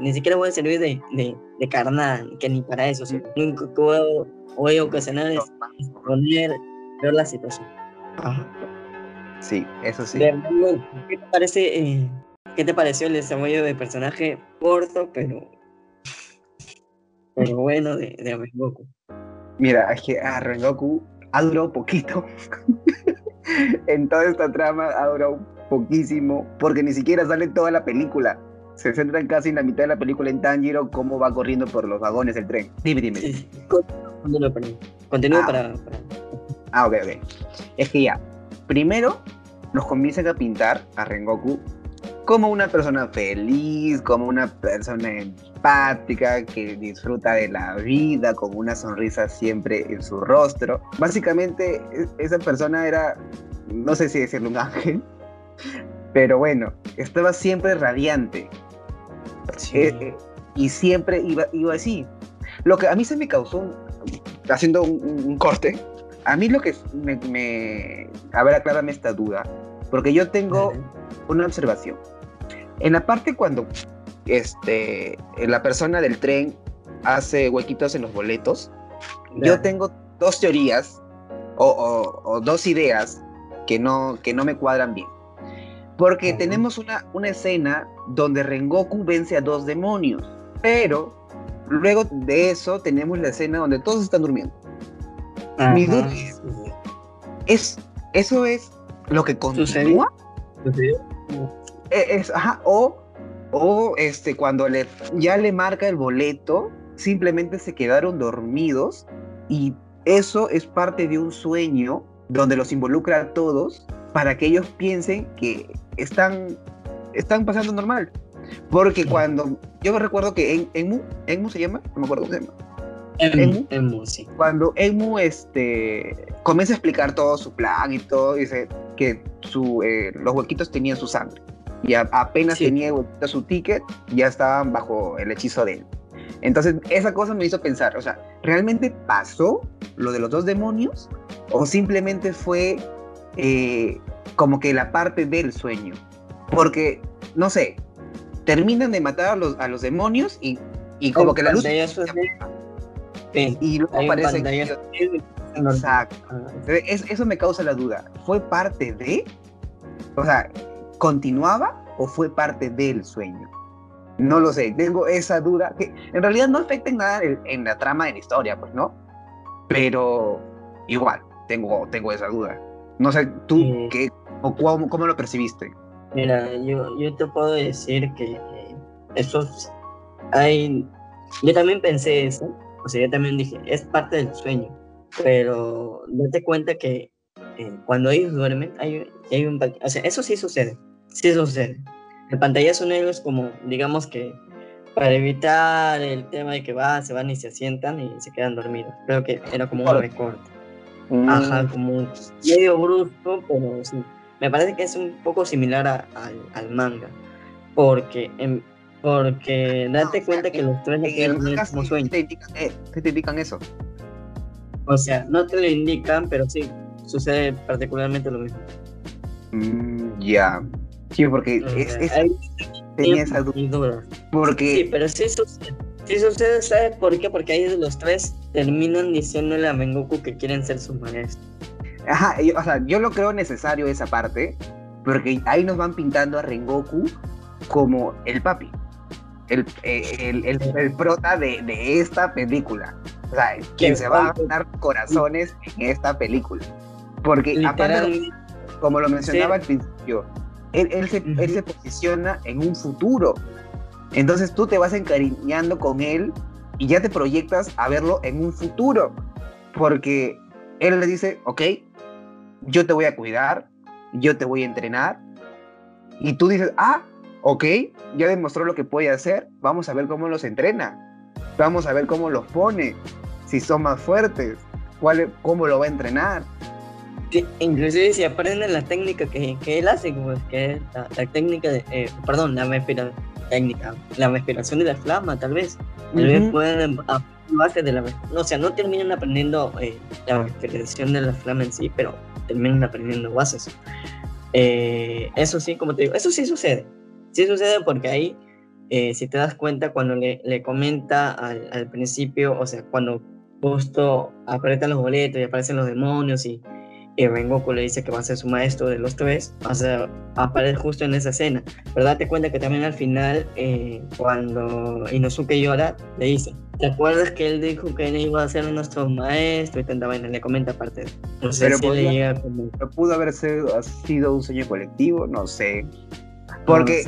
Ni 0.00 0.12
siquiera 0.12 0.36
voy 0.36 0.48
a 0.48 0.52
servir 0.52 0.80
de, 0.80 1.00
de, 1.12 1.36
de 1.60 1.68
carnal, 1.68 2.36
que 2.38 2.48
ni 2.48 2.62
para 2.62 2.88
eso. 2.88 3.04
O 3.04 3.06
sea, 3.06 3.22
lo 3.36 3.44
único 3.44 3.72
que 3.72 3.82
voy, 4.56 4.76
a 4.78 4.84
ocasionar 4.84 5.30
es 5.30 5.40
poner 6.04 6.50
ver 7.02 7.14
la 7.14 7.24
situación. 7.24 7.66
Sí, 9.40 9.66
eso 9.84 10.04
sí. 10.04 10.18
¿Qué 10.18 11.16
te 11.16 11.26
parece? 11.30 11.78
Eh, 11.78 12.10
¿Qué 12.56 12.64
te 12.64 12.74
pareció 12.74 13.06
el 13.06 13.12
desarrollo 13.12 13.62
de 13.62 13.74
personaje 13.74 14.38
corto, 14.60 15.10
pero, 15.12 15.48
pero 17.36 17.56
bueno, 17.56 17.96
de, 17.96 18.16
de 18.18 18.36
Rengoku? 18.36 18.86
Mira, 19.58 19.92
es 19.92 20.02
que 20.02 20.20
a 20.20 20.40
Rengoku 20.40 21.02
ha 21.32 21.42
durado 21.42 21.72
poquito. 21.72 22.24
en 23.86 24.08
toda 24.08 24.24
esta 24.24 24.50
trama 24.50 24.86
ha 24.86 25.06
durado 25.06 25.38
poquísimo, 25.68 26.46
porque 26.58 26.82
ni 26.82 26.92
siquiera 26.92 27.26
sale 27.26 27.48
toda 27.48 27.70
la 27.70 27.84
película. 27.84 28.38
Se 28.74 28.94
centran 28.94 29.26
casi 29.26 29.48
en 29.50 29.56
la 29.56 29.62
mitad 29.62 29.84
de 29.84 29.88
la 29.88 29.98
película 29.98 30.30
en 30.30 30.40
Tanjiro, 30.40 30.90
cómo 30.90 31.18
va 31.18 31.32
corriendo 31.32 31.66
por 31.66 31.86
los 31.86 32.00
vagones 32.00 32.36
del 32.36 32.46
tren. 32.46 32.70
Dime, 32.84 33.00
dime. 33.00 33.20
Continúo, 35.10 35.44
para, 35.46 35.74
Ah, 36.72 36.86
ok, 36.86 36.94
ok. 37.02 37.10
Es 37.76 37.88
que 37.90 38.02
ya, 38.02 38.20
primero 38.66 39.22
nos 39.72 39.86
comienzan 39.86 40.26
a 40.26 40.34
pintar 40.34 40.82
a 40.96 41.04
Rengoku 41.04 41.58
como 42.24 42.50
una 42.50 42.68
persona 42.68 43.08
feliz, 43.08 44.02
como 44.02 44.26
una 44.26 44.46
persona 44.60 45.10
empática, 45.20 46.44
que 46.44 46.76
disfruta 46.76 47.32
de 47.32 47.48
la 47.48 47.76
vida, 47.76 48.34
con 48.34 48.54
una 48.54 48.74
sonrisa 48.74 49.28
siempre 49.28 49.86
en 49.88 50.02
su 50.02 50.20
rostro. 50.20 50.80
Básicamente, 50.98 51.82
e-, 51.92 52.06
esa 52.18 52.38
persona 52.38 52.86
era, 52.86 53.16
no 53.72 53.94
sé 53.94 54.10
si 54.10 54.20
decirlo 54.20 54.50
un 54.50 54.58
ángel, 54.58 55.02
pero 56.12 56.38
bueno, 56.38 56.72
estaba 56.98 57.32
siempre 57.32 57.74
radiante. 57.74 58.48
Eh, 59.72 59.96
eh, 60.00 60.14
y 60.54 60.68
siempre 60.68 61.20
iba, 61.20 61.46
iba 61.52 61.74
así. 61.74 62.06
Lo 62.64 62.76
que 62.76 62.88
a 62.88 62.94
mí 62.94 63.04
se 63.04 63.16
me 63.16 63.26
causó, 63.26 63.74
haciendo 64.50 64.82
un, 64.82 65.38
corte, 65.38 65.78
a 66.28 66.36
mí 66.36 66.48
lo 66.48 66.60
que 66.60 66.74
me, 66.94 67.16
me... 67.28 68.08
A 68.32 68.42
ver, 68.42 68.54
aclárame 68.54 68.92
esta 68.92 69.12
duda, 69.12 69.42
porque 69.90 70.12
yo 70.12 70.30
tengo 70.30 70.72
una 71.28 71.46
observación 71.46 71.96
en 72.80 72.92
la 72.92 73.04
parte 73.04 73.34
cuando 73.34 73.66
este, 74.26 75.18
la 75.38 75.62
persona 75.62 76.00
del 76.00 76.18
tren 76.18 76.56
hace 77.04 77.48
huequitos 77.48 77.94
en 77.94 78.02
los 78.02 78.12
boletos, 78.12 78.70
yo 79.36 79.60
tengo 79.60 79.90
dos 80.18 80.40
teorías 80.40 81.00
o, 81.56 82.40
dos 82.42 82.66
ideas 82.66 83.22
que 83.66 83.78
no, 83.78 84.18
que 84.22 84.32
no 84.34 84.44
me 84.44 84.56
cuadran 84.56 84.94
bien. 84.94 85.06
Porque 85.96 86.32
tenemos 86.32 86.78
una, 86.78 87.04
una 87.12 87.30
escena 87.30 87.88
donde 88.08 88.42
Rengoku 88.42 89.04
vence 89.04 89.36
a 89.36 89.40
dos 89.40 89.66
demonios, 89.66 90.22
pero 90.62 91.12
luego 91.68 92.04
de 92.10 92.50
eso 92.50 92.80
tenemos 92.80 93.18
la 93.18 93.28
escena 93.28 93.58
donde 93.58 93.80
todos 93.80 94.04
están 94.04 94.22
durmiendo. 94.22 94.54
Mi 95.74 95.86
duda 95.86 96.08
es, 97.46 97.78
¿eso 98.14 98.44
es 98.46 98.70
lo 99.08 99.24
que 99.24 99.36
continúa? 99.36 100.12
¿Sucedió? 100.64 101.02
Eh, 101.90 102.06
es, 102.08 102.32
o, 102.64 102.96
o 103.52 103.94
este, 103.96 104.36
cuando 104.36 104.68
le, 104.68 104.86
ya 105.14 105.36
le 105.36 105.52
marca 105.52 105.88
el 105.88 105.96
boleto, 105.96 106.70
simplemente 106.96 107.58
se 107.58 107.74
quedaron 107.74 108.18
dormidos 108.18 109.06
y 109.48 109.74
eso 110.04 110.48
es 110.48 110.66
parte 110.66 111.08
de 111.08 111.18
un 111.18 111.32
sueño 111.32 112.04
donde 112.28 112.56
los 112.56 112.72
involucra 112.72 113.20
a 113.20 113.32
todos 113.32 113.86
para 114.12 114.36
que 114.36 114.46
ellos 114.46 114.66
piensen 114.76 115.26
que 115.36 115.70
están, 115.96 116.58
están 117.14 117.44
pasando 117.44 117.72
normal. 117.72 118.10
Porque 118.70 119.04
cuando, 119.04 119.58
yo 119.82 119.98
recuerdo 119.98 120.34
que 120.34 120.54
en, 120.54 120.70
Enmu, 120.74 121.00
Enmu 121.26 121.50
se 121.50 121.60
llama, 121.60 121.82
no 121.94 122.00
me 122.00 122.04
acuerdo 122.06 122.24
cómo 122.24 122.34
se 122.34 122.40
llama. 122.40 122.67
Enmu, 123.18 123.66
Enmu, 123.70 124.06
sí. 124.06 124.26
Cuando 124.36 124.72
Enmu 124.76 125.18
este, 125.18 126.26
comienza 126.42 126.72
a 126.72 126.76
explicar 126.76 127.14
todo 127.14 127.36
su 127.36 127.52
plan 127.52 127.92
y 127.92 127.98
todo, 127.98 128.34
dice 128.34 128.68
que 128.96 129.22
su, 129.40 129.82
eh, 129.82 130.12
los 130.14 130.34
huequitos 130.34 130.70
tenían 130.70 130.96
su 130.96 131.06
sangre. 131.06 131.40
Y 131.82 131.94
apenas 131.94 132.58
tenía 132.58 132.92
su 133.22 133.42
ticket, 133.42 133.82
ya 134.08 134.26
estaban 134.26 134.72
bajo 134.72 135.16
el 135.18 135.30
hechizo 135.30 135.64
de 135.64 135.74
él. 135.74 135.86
Entonces, 136.40 136.76
esa 136.90 137.12
cosa 137.14 137.34
me 137.34 137.46
hizo 137.46 137.60
pensar, 137.60 137.96
o 137.96 138.02
sea, 138.02 138.18
¿realmente 138.42 138.90
pasó 139.06 139.60
lo 139.96 140.12
de 140.12 140.18
los 140.18 140.30
dos 140.30 140.44
demonios? 140.44 141.08
¿O 141.50 141.66
simplemente 141.66 142.32
fue 142.32 142.76
eh, 143.36 143.98
como 144.36 144.60
que 144.60 144.72
la 144.72 144.92
parte 144.92 145.24
del 145.26 145.52
sueño? 145.52 145.94
Porque, 146.50 147.00
no 147.34 147.50
sé, 147.50 147.76
terminan 148.44 148.92
de 148.92 149.00
matar 149.00 149.26
a 149.30 149.36
los, 149.36 149.56
a 149.58 149.68
los 149.68 149.82
demonios 149.82 150.38
y, 150.40 150.58
y 151.00 151.12
como 151.12 151.34
que 151.34 151.42
la 151.42 151.52
luz... 151.52 151.64
y 153.34 153.78
luego 153.78 154.00
aparece... 154.00 154.38
Exacto. 155.54 156.16
eso 156.66 157.26
me 157.26 157.36
causa 157.36 157.62
la 157.62 157.74
duda. 157.74 158.04
¿Fue 158.24 158.40
parte 158.40 158.92
de? 158.92 159.24
O 160.16 160.24
sea, 160.24 160.50
¿continuaba 160.98 161.84
o 161.98 162.06
fue 162.06 162.34
parte 162.34 162.70
del 162.70 163.04
sueño? 163.04 163.50
No 164.18 164.40
lo 164.40 164.52
sé, 164.52 164.74
tengo 164.76 165.06
esa 165.06 165.40
duda, 165.40 165.74
que 165.78 165.94
en 166.12 166.22
realidad 166.22 166.48
no 166.48 166.58
afecta 166.58 166.90
en 166.90 166.96
nada 166.96 167.20
en, 167.22 167.64
la 167.64 167.78
trama 167.78 168.06
de 168.06 168.12
la 168.12 168.18
historia, 168.18 168.58
pues, 168.58 168.74
¿no? 168.74 168.92
Pero 169.68 170.40
igual, 170.88 171.20
tengo, 171.46 171.86
tengo 171.90 172.10
esa 172.10 172.26
duda. 172.26 172.60
No 172.98 173.12
sé, 173.12 173.26
tú, 173.46 173.88
¿qué, 173.90 174.10
o 174.42 174.54
cómo, 174.56 174.88
cómo, 174.88 175.06
lo 175.06 175.16
percibiste? 175.16 175.70
Mira, 176.14 176.52
yo, 176.56 176.98
yo 176.98 177.14
te 177.14 177.26
puedo 177.28 177.52
decir 177.52 178.12
que 178.14 178.32
eh, 178.32 178.76
eso 179.14 179.48
hay... 180.32 180.84
Yo 181.44 181.54
también 181.54 181.80
pensé 181.80 182.26
eso, 182.26 182.52
o 182.88 182.90
sea, 182.90 183.02
yo 183.02 183.10
también 183.10 183.36
dije, 183.36 183.60
es 183.66 183.82
parte 183.82 184.16
del 184.16 184.34
sueño, 184.34 184.68
pero 185.22 186.02
date 186.08 186.42
cuenta 186.42 186.74
que 186.74 187.10
eh, 187.58 187.72
cuando 187.86 188.10
ellos 188.10 188.32
duermen, 188.32 188.72
hay, 188.78 189.06
hay 189.30 189.46
un... 189.46 189.60
O 189.82 189.88
sea, 189.88 190.02
eso 190.02 190.22
sí 190.22 190.36
sucede, 190.36 190.76
sí 191.08 191.32
sucede 191.32 191.78
el 192.30 192.38
pantallazo 192.38 192.84
negro 192.86 193.08
es 193.08 193.20
como, 193.20 193.50
digamos 193.64 194.06
que 194.06 194.34
para 194.94 195.12
evitar 195.12 196.00
el 196.00 196.28
tema 196.30 196.52
de 196.52 196.62
que 196.62 196.72
va, 196.72 197.00
se 197.02 197.12
van 197.12 197.30
y 197.30 197.36
se 197.36 197.50
sientan 197.50 198.00
y 198.00 198.10
se 198.18 198.32
quedan 198.32 198.56
dormidos. 198.56 198.92
Creo 199.06 199.22
que 199.22 199.40
era 199.52 199.68
como 199.68 199.84
un 199.84 200.00
recorte. 200.00 200.50
Mm. 201.08 201.28
Ajá, 201.28 201.68
como 201.68 202.06
medio 202.44 202.78
brusco, 202.78 203.42
pero 203.46 203.84
sí. 203.84 204.02
Me 204.40 204.50
parece 204.50 204.74
que 204.74 204.82
es 204.82 204.96
un 204.96 205.16
poco 205.22 205.44
similar 205.44 206.06
al 206.54 206.70
manga. 206.70 207.08
Porque, 207.74 208.30
en, 208.38 208.62
porque 209.02 209.88
date 209.92 210.22
cuenta 210.24 210.50
que 210.50 210.62
los 210.62 210.82
tres 210.82 211.02
tienen 211.02 211.46
el 211.46 211.56
mismo 211.56 211.84
sueño. 211.84 212.10
¿Qué 212.10 213.02
te 213.02 213.08
indican 213.08 213.38
eso? 213.38 213.58
O 214.86 214.96
sea, 214.96 215.24
no 215.28 215.46
te 215.46 215.60
lo 215.60 215.66
indican, 215.66 216.28
pero 216.28 216.48
sí, 216.48 216.70
sucede 217.06 217.52
particularmente 217.52 218.30
lo 218.30 218.38
mismo. 218.40 218.58
Mm, 219.52 220.20
ya. 220.20 220.62
Sí, 221.10 221.26
porque 221.26 221.62
es, 221.76 221.98
tenía 222.96 223.22
esa 223.22 223.42
duda. 223.42 224.02
Porque... 224.32 224.76
Sí, 224.76 224.88
pero 224.90 225.08
si 225.08 225.28
sucede. 225.28 225.74
Sí 226.04 226.18
sucede, 226.18 226.62
¿sabes 226.62 226.96
por 226.96 227.18
qué? 227.18 227.28
Porque 227.28 227.52
ahí 227.52 227.76
los 227.76 227.98
tres 227.98 228.34
terminan 228.54 229.12
diciéndole 229.12 229.68
a 229.68 229.74
Mengoku 229.74 230.22
que 230.22 230.34
quieren 230.36 230.64
ser 230.64 230.78
sus 230.78 230.98
maestros. 231.00 231.46
Ajá, 232.06 232.36
o 232.56 232.62
sea, 232.62 232.82
yo 232.86 232.98
lo 232.98 233.10
creo 233.10 233.34
necesario 233.34 233.86
esa 233.86 234.06
parte, 234.06 234.56
porque 235.04 235.42
ahí 235.44 235.64
nos 235.64 235.76
van 235.76 235.92
pintando 235.92 236.38
a 236.38 236.42
Rengoku 236.42 237.04
como 237.68 238.14
el 238.24 238.40
papi, 238.40 238.70
el, 239.48 239.66
el, 239.82 240.44
el, 240.44 240.92
prota 240.92 241.36
de, 241.36 241.62
de, 241.62 242.00
esta 242.00 242.32
película. 242.34 242.94
O 243.30 243.34
sea, 243.34 243.56
quien 243.76 243.96
se 243.96 244.08
va 244.08 244.28
a 244.28 244.34
dar 244.48 244.66
corazones 244.80 245.56
en 245.76 245.90
esta 245.90 246.18
película. 246.18 246.64
Porque 247.22 247.64
aparte, 247.66 248.30
como 248.80 249.00
lo 249.00 249.08
mencionaba 249.08 249.56
al 249.56 249.60
principio, 249.62 250.24
él, 250.72 251.08
se, 251.08 251.62
posiciona 251.62 252.40
en 252.44 252.66
un 252.66 252.74
futuro. 252.74 253.34
Entonces 254.12 254.54
tú 254.54 254.66
te 254.66 254.78
vas 254.78 254.92
encariñando 254.92 255.78
con 255.78 256.00
él 256.00 256.32
y 256.78 256.86
ya 256.86 257.00
te 257.00 257.10
proyectas 257.10 257.72
a 257.76 257.88
verlo 257.88 258.20
en 258.22 258.44
un 258.44 258.52
futuro. 258.52 259.12
Porque 259.74 260.38
él 260.80 261.00
le 261.00 261.06
dice, 261.06 261.40
ok, 261.44 261.62
yo 262.62 262.86
te 262.86 262.92
voy 262.92 263.04
a 263.04 263.16
cuidar, 263.16 263.68
yo 264.14 264.36
te 264.36 264.44
voy 264.44 264.62
a 264.62 264.66
entrenar. 264.66 265.20
Y 266.20 266.34
tú 266.34 266.48
dices, 266.48 266.72
ah, 266.76 267.02
ok, 267.42 267.64
ya 268.16 268.28
demostró 268.28 268.64
lo 268.64 268.74
que 268.74 268.84
puede 268.84 269.10
hacer, 269.10 269.48
vamos 269.60 269.88
a 269.88 269.94
ver 269.94 270.06
cómo 270.06 270.28
los 270.28 270.44
entrena. 270.44 271.04
Vamos 271.56 271.86
a 271.86 271.92
ver 271.92 272.06
cómo 272.06 272.30
los 272.30 272.46
pone, 272.46 272.94
si 273.46 273.60
son 273.60 273.82
más 273.82 274.00
fuertes, 274.00 274.58
cuál, 275.00 275.32
cómo 275.42 275.66
lo 275.66 275.80
va 275.80 275.86
a 275.86 275.88
entrenar 275.88 276.44
inclusive 277.60 278.12
si 278.12 278.24
aprenden 278.24 278.72
la 278.72 278.82
técnica 278.82 279.26
que, 279.26 279.56
que 279.62 279.78
él 279.78 279.88
hace, 279.88 280.14
como 280.14 280.34
que 280.48 280.72
es 280.72 280.80
la, 280.94 281.26
técnica 281.26 281.70
de, 281.70 281.84
eh, 281.90 282.10
perdón, 282.26 282.54
la 282.54 282.68
técnica, 283.50 283.94
la 284.16 284.28
respiración 284.28 284.78
de 284.80 284.86
la 284.86 284.96
flama, 284.96 285.38
tal 285.38 285.54
vez. 285.54 285.78
Tal 286.14 286.26
vez 286.26 286.50
pueden 286.50 286.98
base 287.50 287.82
de 287.82 287.92
la 287.92 288.04
o 288.34 288.44
sea, 288.44 288.58
no 288.58 288.72
terminan 288.72 289.12
aprendiendo 289.12 289.72
eh, 289.80 289.96
la 290.26 290.42
respiración 290.42 291.12
de 291.12 291.22
la 291.22 291.32
flama 291.32 291.64
en 291.64 291.72
sí, 291.72 291.90
pero 291.94 292.14
terminan 292.46 292.82
aprendiendo 292.84 293.30
bases. 293.30 293.68
Eh, 294.54 295.30
eso 295.36 295.60
sí, 295.60 295.76
como 295.76 295.94
te 295.94 296.02
digo, 296.02 296.14
eso 296.14 296.30
sí 296.30 296.46
sucede. 296.46 296.86
Sí 297.38 297.46
sucede 297.46 297.84
porque 297.84 298.08
ahí, 298.08 298.36
si 298.90 299.28
te 299.28 299.38
das 299.38 299.54
cuenta, 299.54 299.92
cuando 299.92 300.16
le, 300.16 300.40
le 300.44 300.60
comenta 300.60 301.30
al, 301.30 301.68
al 301.72 301.88
principio, 301.88 302.58
o 302.58 302.66
sea, 302.66 302.82
cuando 302.90 303.22
justo 303.62 304.32
apretan 304.48 304.90
los 304.90 304.98
boletos 304.98 305.40
y 305.40 305.44
aparecen 305.44 305.76
los 305.76 305.86
demonios 305.86 306.44
y 306.44 306.60
y 307.18 307.26
Rengoku 307.26 307.72
le 307.72 307.82
dice 307.82 308.04
que 308.04 308.12
va 308.12 308.20
a 308.20 308.22
ser 308.22 308.36
su 308.36 308.46
maestro 308.46 308.86
de 308.86 308.96
los 308.96 309.16
tres, 309.16 309.52
va 309.66 309.72
a 309.72 309.74
ser, 309.74 310.08
aparecer 310.36 310.76
justo 310.76 311.04
en 311.04 311.14
esa 311.14 311.30
escena. 311.30 311.64
Pero 311.92 312.06
date 312.06 312.28
cuenta 312.28 312.50
que 312.52 312.60
también 312.60 312.84
al 312.84 312.92
final, 312.94 313.44
eh, 313.56 314.00
cuando 314.16 315.04
Inosuke 315.10 315.60
llora, 315.60 315.96
le 316.20 316.26
dice, 316.26 316.54
¿te 316.78 316.86
acuerdas 316.86 317.32
que 317.32 317.48
él 317.48 317.60
dijo 317.60 317.92
que 317.92 318.06
él 318.06 318.16
iba 318.18 318.44
a 318.44 318.48
ser 318.48 318.72
nuestro 318.72 319.08
maestro? 319.08 319.80
Y 319.80 319.84
tanta 319.84 320.06
vaina, 320.06 320.28
le 320.28 320.40
comenta 320.40 320.70
aparte. 320.70 321.06
No 321.42 321.50
sé 321.50 321.64
pero, 321.64 321.78
si 321.78 321.88
le 321.88 322.12
llega 322.12 322.40
como... 322.40 322.70
pudo 322.94 323.14
haber 323.14 323.32
sido, 323.32 323.82
un 324.32 324.42
sueño 324.44 324.64
colectivo, 324.68 325.26
no 325.26 325.44
sé. 325.48 325.84
Porque 326.68 327.02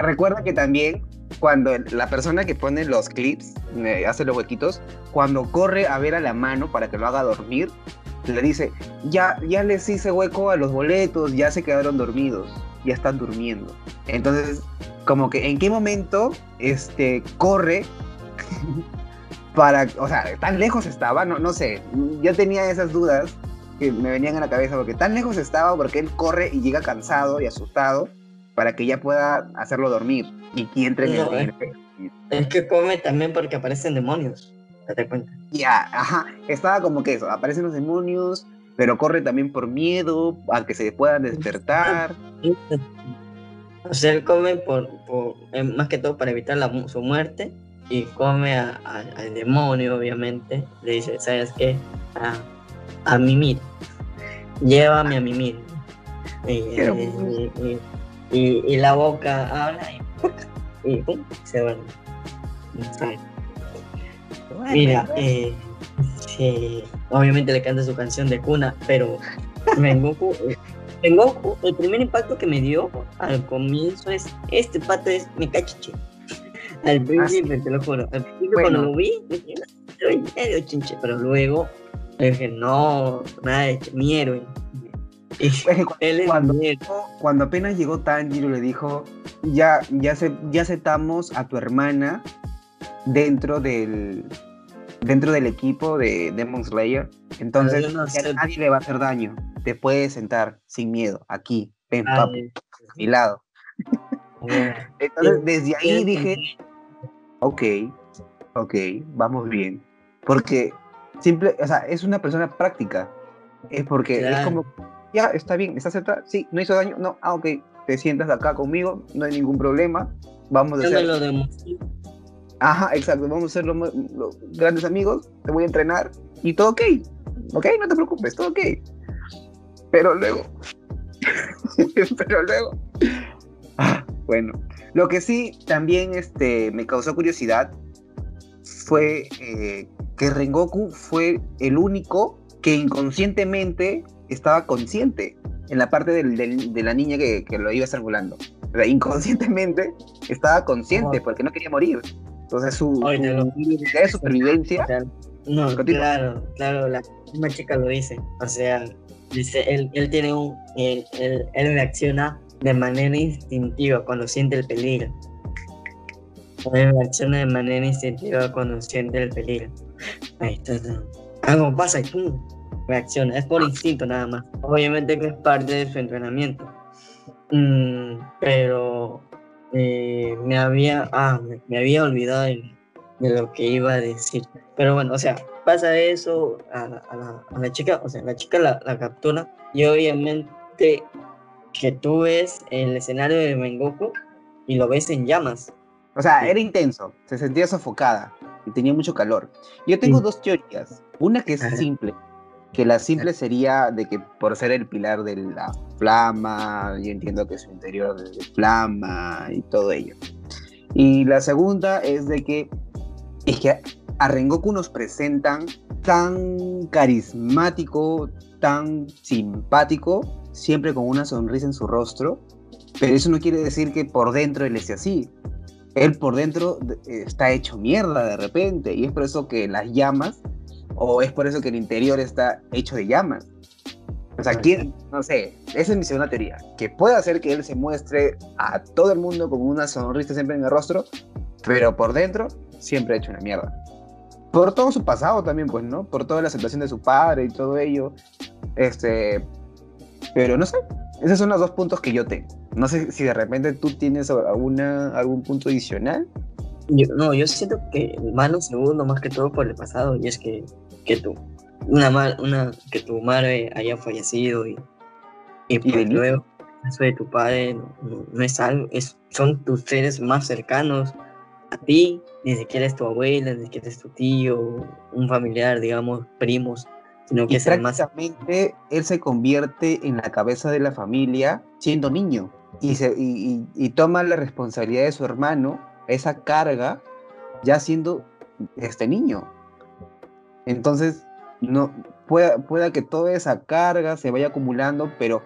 recuerda 0.00 0.42
que 0.42 0.54
también 0.54 1.02
cuando 1.40 1.76
la 1.90 2.08
persona 2.08 2.44
que 2.44 2.54
pone 2.54 2.86
los 2.86 3.10
clips, 3.10 3.52
eh, 3.76 4.06
hace 4.06 4.24
los 4.24 4.34
huequitos, 4.34 4.80
cuando 5.12 5.44
corre 5.52 5.86
a 5.86 5.98
ver 5.98 6.14
a 6.14 6.20
la 6.20 6.32
mano 6.32 6.72
para 6.72 6.88
que 6.90 6.96
lo 6.96 7.06
haga 7.06 7.22
dormir, 7.22 7.70
le 8.26 8.40
dice, 8.40 8.72
ya, 9.04 9.38
ya 9.46 9.62
les 9.62 9.86
hice 9.90 10.10
hueco 10.10 10.50
a 10.50 10.56
los 10.56 10.72
boletos, 10.72 11.34
ya 11.34 11.50
se 11.50 11.62
quedaron 11.62 11.98
dormidos, 11.98 12.50
ya 12.86 12.94
están 12.94 13.18
durmiendo. 13.18 13.76
Entonces, 14.06 14.62
como 15.04 15.28
que 15.28 15.48
en 15.48 15.58
qué 15.58 15.68
momento 15.68 16.32
este, 16.58 17.22
corre 17.36 17.84
para, 19.54 19.86
o 19.98 20.08
sea, 20.08 20.34
tan 20.40 20.58
lejos 20.58 20.86
estaba, 20.86 21.26
no, 21.26 21.38
no 21.38 21.52
sé, 21.52 21.82
yo 22.22 22.34
tenía 22.34 22.70
esas 22.70 22.90
dudas 22.90 23.34
que 23.78 23.92
me 23.92 24.10
venían 24.10 24.36
a 24.36 24.40
la 24.40 24.48
cabeza, 24.48 24.76
porque 24.76 24.94
tan 24.94 25.14
lejos 25.14 25.36
estaba, 25.36 25.76
porque 25.76 25.98
él 25.98 26.10
corre 26.16 26.48
y 26.52 26.62
llega 26.62 26.80
cansado 26.80 27.38
y 27.40 27.46
asustado 27.46 28.08
para 28.58 28.74
que 28.74 28.84
ya 28.86 28.98
pueda 28.98 29.48
hacerlo 29.54 29.88
dormir 29.88 30.26
y 30.52 30.64
que 30.64 30.84
entre 30.84 31.06
en 31.06 31.32
el... 31.32 31.54
Es 32.30 32.48
que 32.48 32.66
come 32.66 32.98
también 32.98 33.32
porque 33.32 33.54
aparecen 33.54 33.94
demonios 33.94 34.52
date 34.88 35.06
cuenta. 35.06 35.30
Ya, 35.52 35.88
ajá, 35.92 36.26
estaba 36.48 36.80
como 36.80 37.02
que 37.02 37.14
eso, 37.14 37.30
aparecen 37.30 37.62
los 37.62 37.74
demonios, 37.74 38.46
pero 38.76 38.98
corre 38.98 39.20
también 39.20 39.52
por 39.52 39.68
miedo 39.68 40.36
a 40.52 40.64
que 40.66 40.74
se 40.74 40.90
puedan 40.90 41.22
despertar. 41.22 42.14
O 43.84 43.94
sea, 43.94 44.12
él 44.12 44.24
come 44.24 44.56
por, 44.56 44.88
eh, 45.52 45.62
más 45.62 45.88
que 45.88 45.98
todo 45.98 46.16
para 46.16 46.30
evitar 46.30 46.56
la, 46.56 46.88
su 46.88 47.00
muerte 47.00 47.52
y 47.90 48.02
come 48.02 48.56
al 48.56 49.34
demonio, 49.34 49.96
obviamente. 49.96 50.64
Le 50.82 50.92
dice, 50.92 51.20
¿sabes 51.20 51.52
qué? 51.52 51.76
A, 52.16 52.34
a 53.04 53.18
mimir. 53.18 53.58
Llévame 54.60 55.16
a 55.16 55.20
mimir. 55.20 55.60
Y, 56.46 56.52
y, 56.52 57.50
y, 57.62 57.78
la 58.30 58.94
boca 58.94 59.66
habla 59.66 59.88
y, 59.92 60.90
y 60.92 61.02
pum, 61.02 61.22
se 61.44 61.60
duerme. 61.60 61.82
Mira, 64.70 65.08
eh, 65.16 65.52
obviamente 67.10 67.52
le 67.52 67.62
canta 67.62 67.82
su 67.82 67.94
canción 67.94 68.28
de 68.28 68.40
cuna, 68.40 68.74
pero 68.86 69.18
Rengoku, 69.76 70.34
eh, 70.48 70.56
el 71.02 71.74
primer 71.76 72.00
impacto 72.00 72.36
que 72.36 72.46
me 72.46 72.60
dio 72.60 72.90
al 73.18 73.44
comienzo 73.46 74.10
es, 74.10 74.26
este 74.50 74.80
pato 74.80 75.10
es 75.10 75.28
mi 75.36 75.48
cachiche. 75.48 75.92
Al 76.84 77.02
principio, 77.02 77.56
ah, 77.58 77.64
te 77.64 77.70
lo 77.70 77.82
juro, 77.82 78.08
al 78.12 78.22
principio 78.22 78.58
cuando 78.60 78.82
lo 78.82 78.94
vi, 78.94 79.12
dije, 79.28 79.54
no, 79.56 80.22
medio 80.36 80.60
chinche, 80.60 80.96
pero 81.00 81.18
luego 81.18 81.68
dije, 82.18 82.48
no, 82.48 83.22
nada 83.42 83.62
de 83.62 83.80
mi 83.92 84.14
héroe. 84.16 84.42
Él 86.00 86.24
cuando, 86.26 86.54
cuando 87.20 87.44
apenas 87.44 87.76
llegó 87.76 88.00
Tanjiro 88.00 88.48
le 88.48 88.60
dijo, 88.60 89.04
ya, 89.42 89.80
ya, 89.90 90.14
ya 90.50 90.62
aceptamos 90.62 91.36
a 91.36 91.48
tu 91.48 91.56
hermana 91.56 92.22
dentro 93.06 93.60
del, 93.60 94.24
dentro 95.00 95.32
del 95.32 95.46
equipo 95.46 95.98
de 95.98 96.32
Demon 96.32 96.64
Slayer. 96.64 97.08
Entonces, 97.38 97.94
nadie 97.94 98.58
le 98.58 98.70
va 98.70 98.76
a 98.76 98.80
hacer 98.80 98.98
daño. 98.98 99.36
Te 99.64 99.74
puedes 99.74 100.14
sentar 100.14 100.60
sin 100.66 100.90
miedo, 100.90 101.24
aquí, 101.28 101.72
ven, 101.90 102.04
papi, 102.04 102.52
a 102.56 102.94
mi 102.96 103.06
lado. 103.06 103.42
Entonces, 104.98 105.44
desde 105.44 105.76
ahí 105.76 106.04
dije, 106.04 106.36
ok, 107.40 107.62
ok, 108.54 108.74
vamos 109.14 109.48
bien. 109.48 109.82
Porque 110.24 110.72
simple, 111.20 111.56
o 111.60 111.66
sea, 111.66 111.78
es 111.78 112.04
una 112.04 112.20
persona 112.20 112.56
práctica. 112.56 113.10
Es 113.70 113.84
porque 113.84 114.28
es 114.28 114.38
como, 114.44 114.64
ya, 115.14 115.26
está 115.26 115.56
bien, 115.56 115.76
¿estás 115.76 115.94
sentada? 115.94 116.22
Sí, 116.26 116.46
no 116.52 116.60
hizo 116.60 116.74
daño, 116.74 116.96
no, 116.98 117.18
ah, 117.22 117.34
ok, 117.34 117.46
te 117.86 117.98
sientas 117.98 118.30
acá 118.30 118.54
conmigo, 118.54 119.04
no 119.14 119.24
hay 119.24 119.32
ningún 119.32 119.58
problema. 119.58 120.12
Vamos 120.50 120.82
a 120.82 120.86
hacer. 120.86 121.04
Lo 121.04 121.44
Ajá, 122.60 122.90
exacto, 122.94 123.28
vamos 123.28 123.44
a 123.44 123.48
ser 123.48 123.66
los, 123.66 123.92
grandes 124.56 124.84
amigos, 124.84 125.28
te 125.44 125.52
voy 125.52 125.62
a 125.62 125.66
entrenar 125.66 126.10
y 126.42 126.52
todo 126.52 126.70
ok. 126.70 126.82
Ok, 127.54 127.66
no 127.80 127.88
te 127.88 127.94
preocupes, 127.94 128.34
todo 128.34 128.48
ok. 128.48 128.58
Pero 129.90 130.14
luego, 130.14 130.42
pero 132.16 132.42
luego, 132.42 132.78
ah, 133.78 134.04
bueno, 134.26 134.52
lo 134.94 135.08
que 135.08 135.20
sí 135.20 135.58
también 135.66 136.14
este, 136.14 136.70
me 136.72 136.86
causó 136.86 137.14
curiosidad 137.14 137.70
fue 138.64 139.28
eh, 139.40 139.88
que 140.18 140.30
Rengoku 140.30 140.90
fue 140.90 141.40
el 141.60 141.78
único 141.78 142.38
que 142.60 142.74
inconscientemente 142.74 144.04
estaba 144.28 144.66
consciente 144.66 145.36
en 145.68 145.78
la 145.78 145.90
parte 145.90 146.12
de 146.12 146.82
la 146.82 146.94
niña 146.94 147.18
que, 147.18 147.44
lo 147.58 147.72
iba 147.72 147.84
estrangulando. 147.84 148.36
O 148.36 148.76
sea, 148.76 148.86
inconscientemente 148.86 149.92
estaba 150.28 150.64
consciente 150.64 151.20
porque 151.20 151.42
no 151.42 151.50
quería 151.52 151.70
morir. 151.70 152.00
Entonces 152.42 152.74
su, 152.74 152.94
su, 152.96 154.08
supervivencia. 154.10 154.86
No, 155.46 155.74
claro, 155.76 156.42
claro, 156.56 156.88
la 156.88 157.02
misma 157.32 157.48
chica 157.48 157.76
lo 157.76 157.88
dice. 157.88 158.18
O 158.40 158.46
sea, 158.46 158.84
dice, 159.32 159.62
él, 159.68 159.90
él 159.92 160.10
tiene 160.10 160.32
un. 160.32 160.56
Él, 160.76 161.04
él, 161.18 161.74
reacciona 161.74 162.40
de 162.60 162.74
manera 162.74 163.16
instintiva 163.16 164.04
cuando 164.04 164.26
siente 164.26 164.56
el 164.56 164.66
peligro. 164.66 165.12
Él 166.74 166.92
reacciona 166.98 167.38
de 167.38 167.46
manera 167.46 167.86
instintiva 167.86 168.50
cuando 168.52 168.80
siente 168.80 169.22
el 169.22 169.28
peligro. 169.30 169.70
Ahí 170.40 170.54
está. 170.54 171.02
Algo 171.42 171.74
pasa 171.76 172.00
y 172.00 172.04
pum, 172.04 172.38
reacciona. 172.88 173.38
Es 173.38 173.46
por 173.46 173.62
instinto 173.62 174.06
nada 174.06 174.26
más. 174.26 174.44
Obviamente 174.62 175.18
que 175.18 175.28
es 175.28 175.34
parte 175.34 175.72
de 175.72 175.92
su 175.92 175.98
entrenamiento. 175.98 176.66
Mm, 177.50 178.18
pero 178.40 179.22
eh, 179.72 180.36
me 180.44 180.58
había, 180.58 181.08
ah, 181.12 181.40
me, 181.68 181.78
había 181.78 182.02
olvidado 182.02 182.44
de, 182.44 182.64
lo 183.20 183.52
que 183.52 183.64
iba 183.64 183.92
a 183.92 184.00
decir. 184.00 184.42
Pero 184.76 184.94
bueno, 184.94 185.14
o 185.14 185.18
sea, 185.18 185.36
pasa 185.64 185.96
eso 185.96 186.58
a, 186.72 186.88
la, 187.58 187.72
chica, 187.72 188.00
o 188.02 188.08
sea, 188.08 188.22
la 188.22 188.34
chica 188.34 188.58
la, 188.58 188.98
captura 188.98 189.54
y 189.74 189.84
obviamente 189.84 191.02
que 191.72 191.92
tú 191.92 192.20
ves 192.20 192.64
el 192.70 192.96
escenario 192.96 193.36
de 193.36 193.54
Mengoku 193.54 194.12
y 194.66 194.76
lo 194.76 194.88
ves 194.88 195.10
en 195.10 195.26
llamas. 195.26 195.72
O 196.14 196.22
sea, 196.22 196.48
era 196.48 196.58
intenso, 196.58 197.12
se 197.26 197.38
sentía 197.38 197.66
sofocada 197.66 198.32
y 198.66 198.70
tenía 198.72 198.92
mucho 198.92 199.14
calor. 199.14 199.50
Yo 199.86 199.98
tengo 199.98 200.20
dos 200.20 200.40
teorías. 200.42 201.02
Una 201.20 201.42
que 201.42 201.54
es 201.54 201.60
simple, 201.76 202.14
que 202.72 202.84
la 202.84 202.98
simple 202.98 203.32
sería 203.32 203.90
de 203.90 204.06
que 204.06 204.18
por 204.40 204.56
ser 204.56 204.70
el 204.70 204.86
pilar 204.86 205.24
de 205.24 205.36
la 205.36 205.72
flama, 205.98 206.96
yo 207.02 207.10
entiendo 207.10 207.46
que 207.46 207.58
su 207.58 207.70
interior 207.70 208.16
es 208.22 208.36
de 208.36 208.44
flama 208.54 209.48
y 209.50 209.62
todo 209.62 209.92
ello. 209.92 210.14
Y 210.94 211.24
la 211.24 211.40
segunda 211.40 211.98
es 211.98 212.26
de 212.28 212.44
que 212.44 212.70
es 213.46 213.60
que 213.60 213.80
a 214.18 214.28
Rengoku 214.28 214.72
nos 214.72 214.88
presentan 214.88 215.66
tan 216.02 216.86
carismático, 216.90 218.28
tan 218.60 219.08
simpático, 219.08 220.20
siempre 220.52 220.92
con 220.92 221.08
una 221.08 221.24
sonrisa 221.24 221.66
en 221.66 221.72
su 221.72 221.86
rostro, 221.86 222.40
pero 223.00 223.14
eso 223.14 223.30
no 223.30 223.38
quiere 223.38 223.58
decir 223.58 223.92
que 223.92 224.04
por 224.04 224.32
dentro 224.32 224.64
él 224.64 224.76
esté 224.76 224.94
así. 224.94 225.30
Él 225.94 226.16
por 226.18 226.36
dentro 226.36 226.78
está 227.06 227.50
hecho 227.50 227.76
mierda 227.76 228.24
de 228.24 228.36
repente 228.36 228.94
y 228.94 229.04
es 229.04 229.12
por 229.12 229.22
eso 229.22 229.48
que 229.48 229.66
las 229.66 229.90
llamas 229.92 230.40
o 230.98 231.22
es 231.22 231.32
por 231.32 231.46
eso 231.46 231.60
que 231.60 231.68
el 231.68 231.76
interior 231.76 232.18
está 232.18 232.60
hecho 232.72 232.96
de 232.96 233.06
llamas. 233.06 233.46
O 234.38 234.42
sea, 234.42 234.54
¿quién? 234.54 234.94
No 235.10 235.22
sé, 235.22 235.54
esa 235.74 235.92
es 235.92 235.98
mi 235.98 236.04
segunda 236.04 236.28
teoría. 236.28 236.58
Que 236.76 236.88
puede 236.88 237.16
hacer 237.16 237.40
que 237.40 237.52
él 237.52 237.64
se 237.64 237.74
muestre 237.74 238.36
a 238.56 238.82
todo 238.82 239.12
el 239.12 239.18
mundo 239.18 239.50
como 239.50 239.64
una 239.64 239.88
sonrisa 239.88 240.34
siempre 240.34 240.56
en 240.56 240.64
el 240.64 240.70
rostro, 240.70 241.04
pero 241.64 241.96
por 241.96 242.12
dentro 242.12 242.46
siempre 242.78 243.14
ha 243.14 243.18
hecho 243.18 243.30
una 243.30 243.40
mierda. 243.40 243.72
Por 244.52 244.72
todo 244.74 244.92
su 244.92 245.04
pasado 245.04 245.42
también, 245.42 245.68
pues, 245.68 245.84
¿no? 245.84 246.04
Por 246.04 246.24
toda 246.24 246.40
la 246.40 246.48
aceptación 246.48 246.80
de 246.80 246.88
su 246.88 247.00
padre 247.00 247.44
y 247.44 247.48
todo 247.48 247.78
ello. 247.78 248.12
Este. 248.76 249.44
Pero 250.34 250.56
no 250.56 250.66
sé. 250.66 250.76
Esos 251.20 251.38
son 251.38 251.48
los 251.48 251.58
dos 251.58 251.72
puntos 251.72 252.00
que 252.00 252.12
yo 252.12 252.24
tengo. 252.24 252.46
No 252.76 252.86
sé 252.86 253.10
si 253.10 253.24
de 253.24 253.34
repente 253.34 253.72
tú 253.72 253.90
tienes 253.98 254.30
alguna, 254.30 255.08
algún 255.18 255.42
punto 255.42 255.68
adicional. 255.68 256.28
no, 256.88 257.34
yo 257.34 257.46
siento 257.48 257.80
que 257.90 258.16
mano 258.32 258.60
segundo 258.60 259.04
más 259.04 259.20
que 259.20 259.28
todo 259.28 259.50
por 259.50 259.66
el 259.66 259.74
pasado. 259.74 260.14
Y 260.14 260.28
es 260.28 260.38
que 260.38 260.64
que 261.08 261.16
tu, 261.16 261.34
una, 261.86 262.10
una, 262.38 262.70
que 262.92 263.00
tu 263.00 263.20
madre 263.20 263.70
haya 263.74 263.96
fallecido 263.96 264.66
y, 264.66 264.76
y, 265.68 265.78
pues 265.78 266.08
luego 266.08 266.44
eso 266.86 267.02
de 267.02 267.12
tu 267.14 267.28
padre 267.28 267.74
no, 267.74 268.42
es 268.42 268.60
algo, 268.60 268.88
es, 268.92 269.18
son 269.30 269.64
tus 269.64 269.80
seres 269.82 270.20
más 270.20 270.46
cercanos 270.46 271.14
a 271.70 271.78
ti, 271.78 272.22
ni 272.44 272.54
siquiera 272.54 272.86
es 272.86 272.94
tu 272.94 273.04
abuela, 273.04 273.52
ni 273.54 273.64
siquiera 273.64 273.88
es 273.88 273.98
tu 273.98 274.08
tío, 274.10 274.86
un 275.12 275.28
familiar, 275.28 275.80
digamos, 275.80 276.24
primos, 276.38 276.86
sino 277.26 277.46
que 277.46 277.56
es 277.56 277.66
el 277.66 277.80
más... 277.80 278.02
él 278.46 279.04
se 279.04 279.20
convierte 279.20 280.00
en 280.02 280.16
la 280.16 280.30
cabeza 280.30 280.70
de 280.70 280.80
la 280.80 280.92
familia 280.92 281.62
siendo 281.78 282.10
niño 282.10 282.50
y, 282.80 282.94
se, 282.94 283.14
y, 283.16 283.66
y, 283.74 283.88
toma 283.90 284.22
la 284.22 284.36
responsabilidad 284.36 285.04
de 285.04 285.12
su 285.12 285.24
hermano, 285.24 285.80
esa 286.06 286.42
carga, 286.42 287.02
ya 287.64 287.80
siendo 287.80 288.24
este 288.76 289.06
niño. 289.06 289.57
Entonces, 290.68 291.26
no, 291.62 291.90
pueda, 292.26 292.58
pueda 292.58 292.92
que 292.92 293.00
toda 293.00 293.32
esa 293.32 293.60
carga 293.60 294.18
se 294.18 294.30
vaya 294.30 294.48
acumulando, 294.48 295.10
pero 295.18 295.42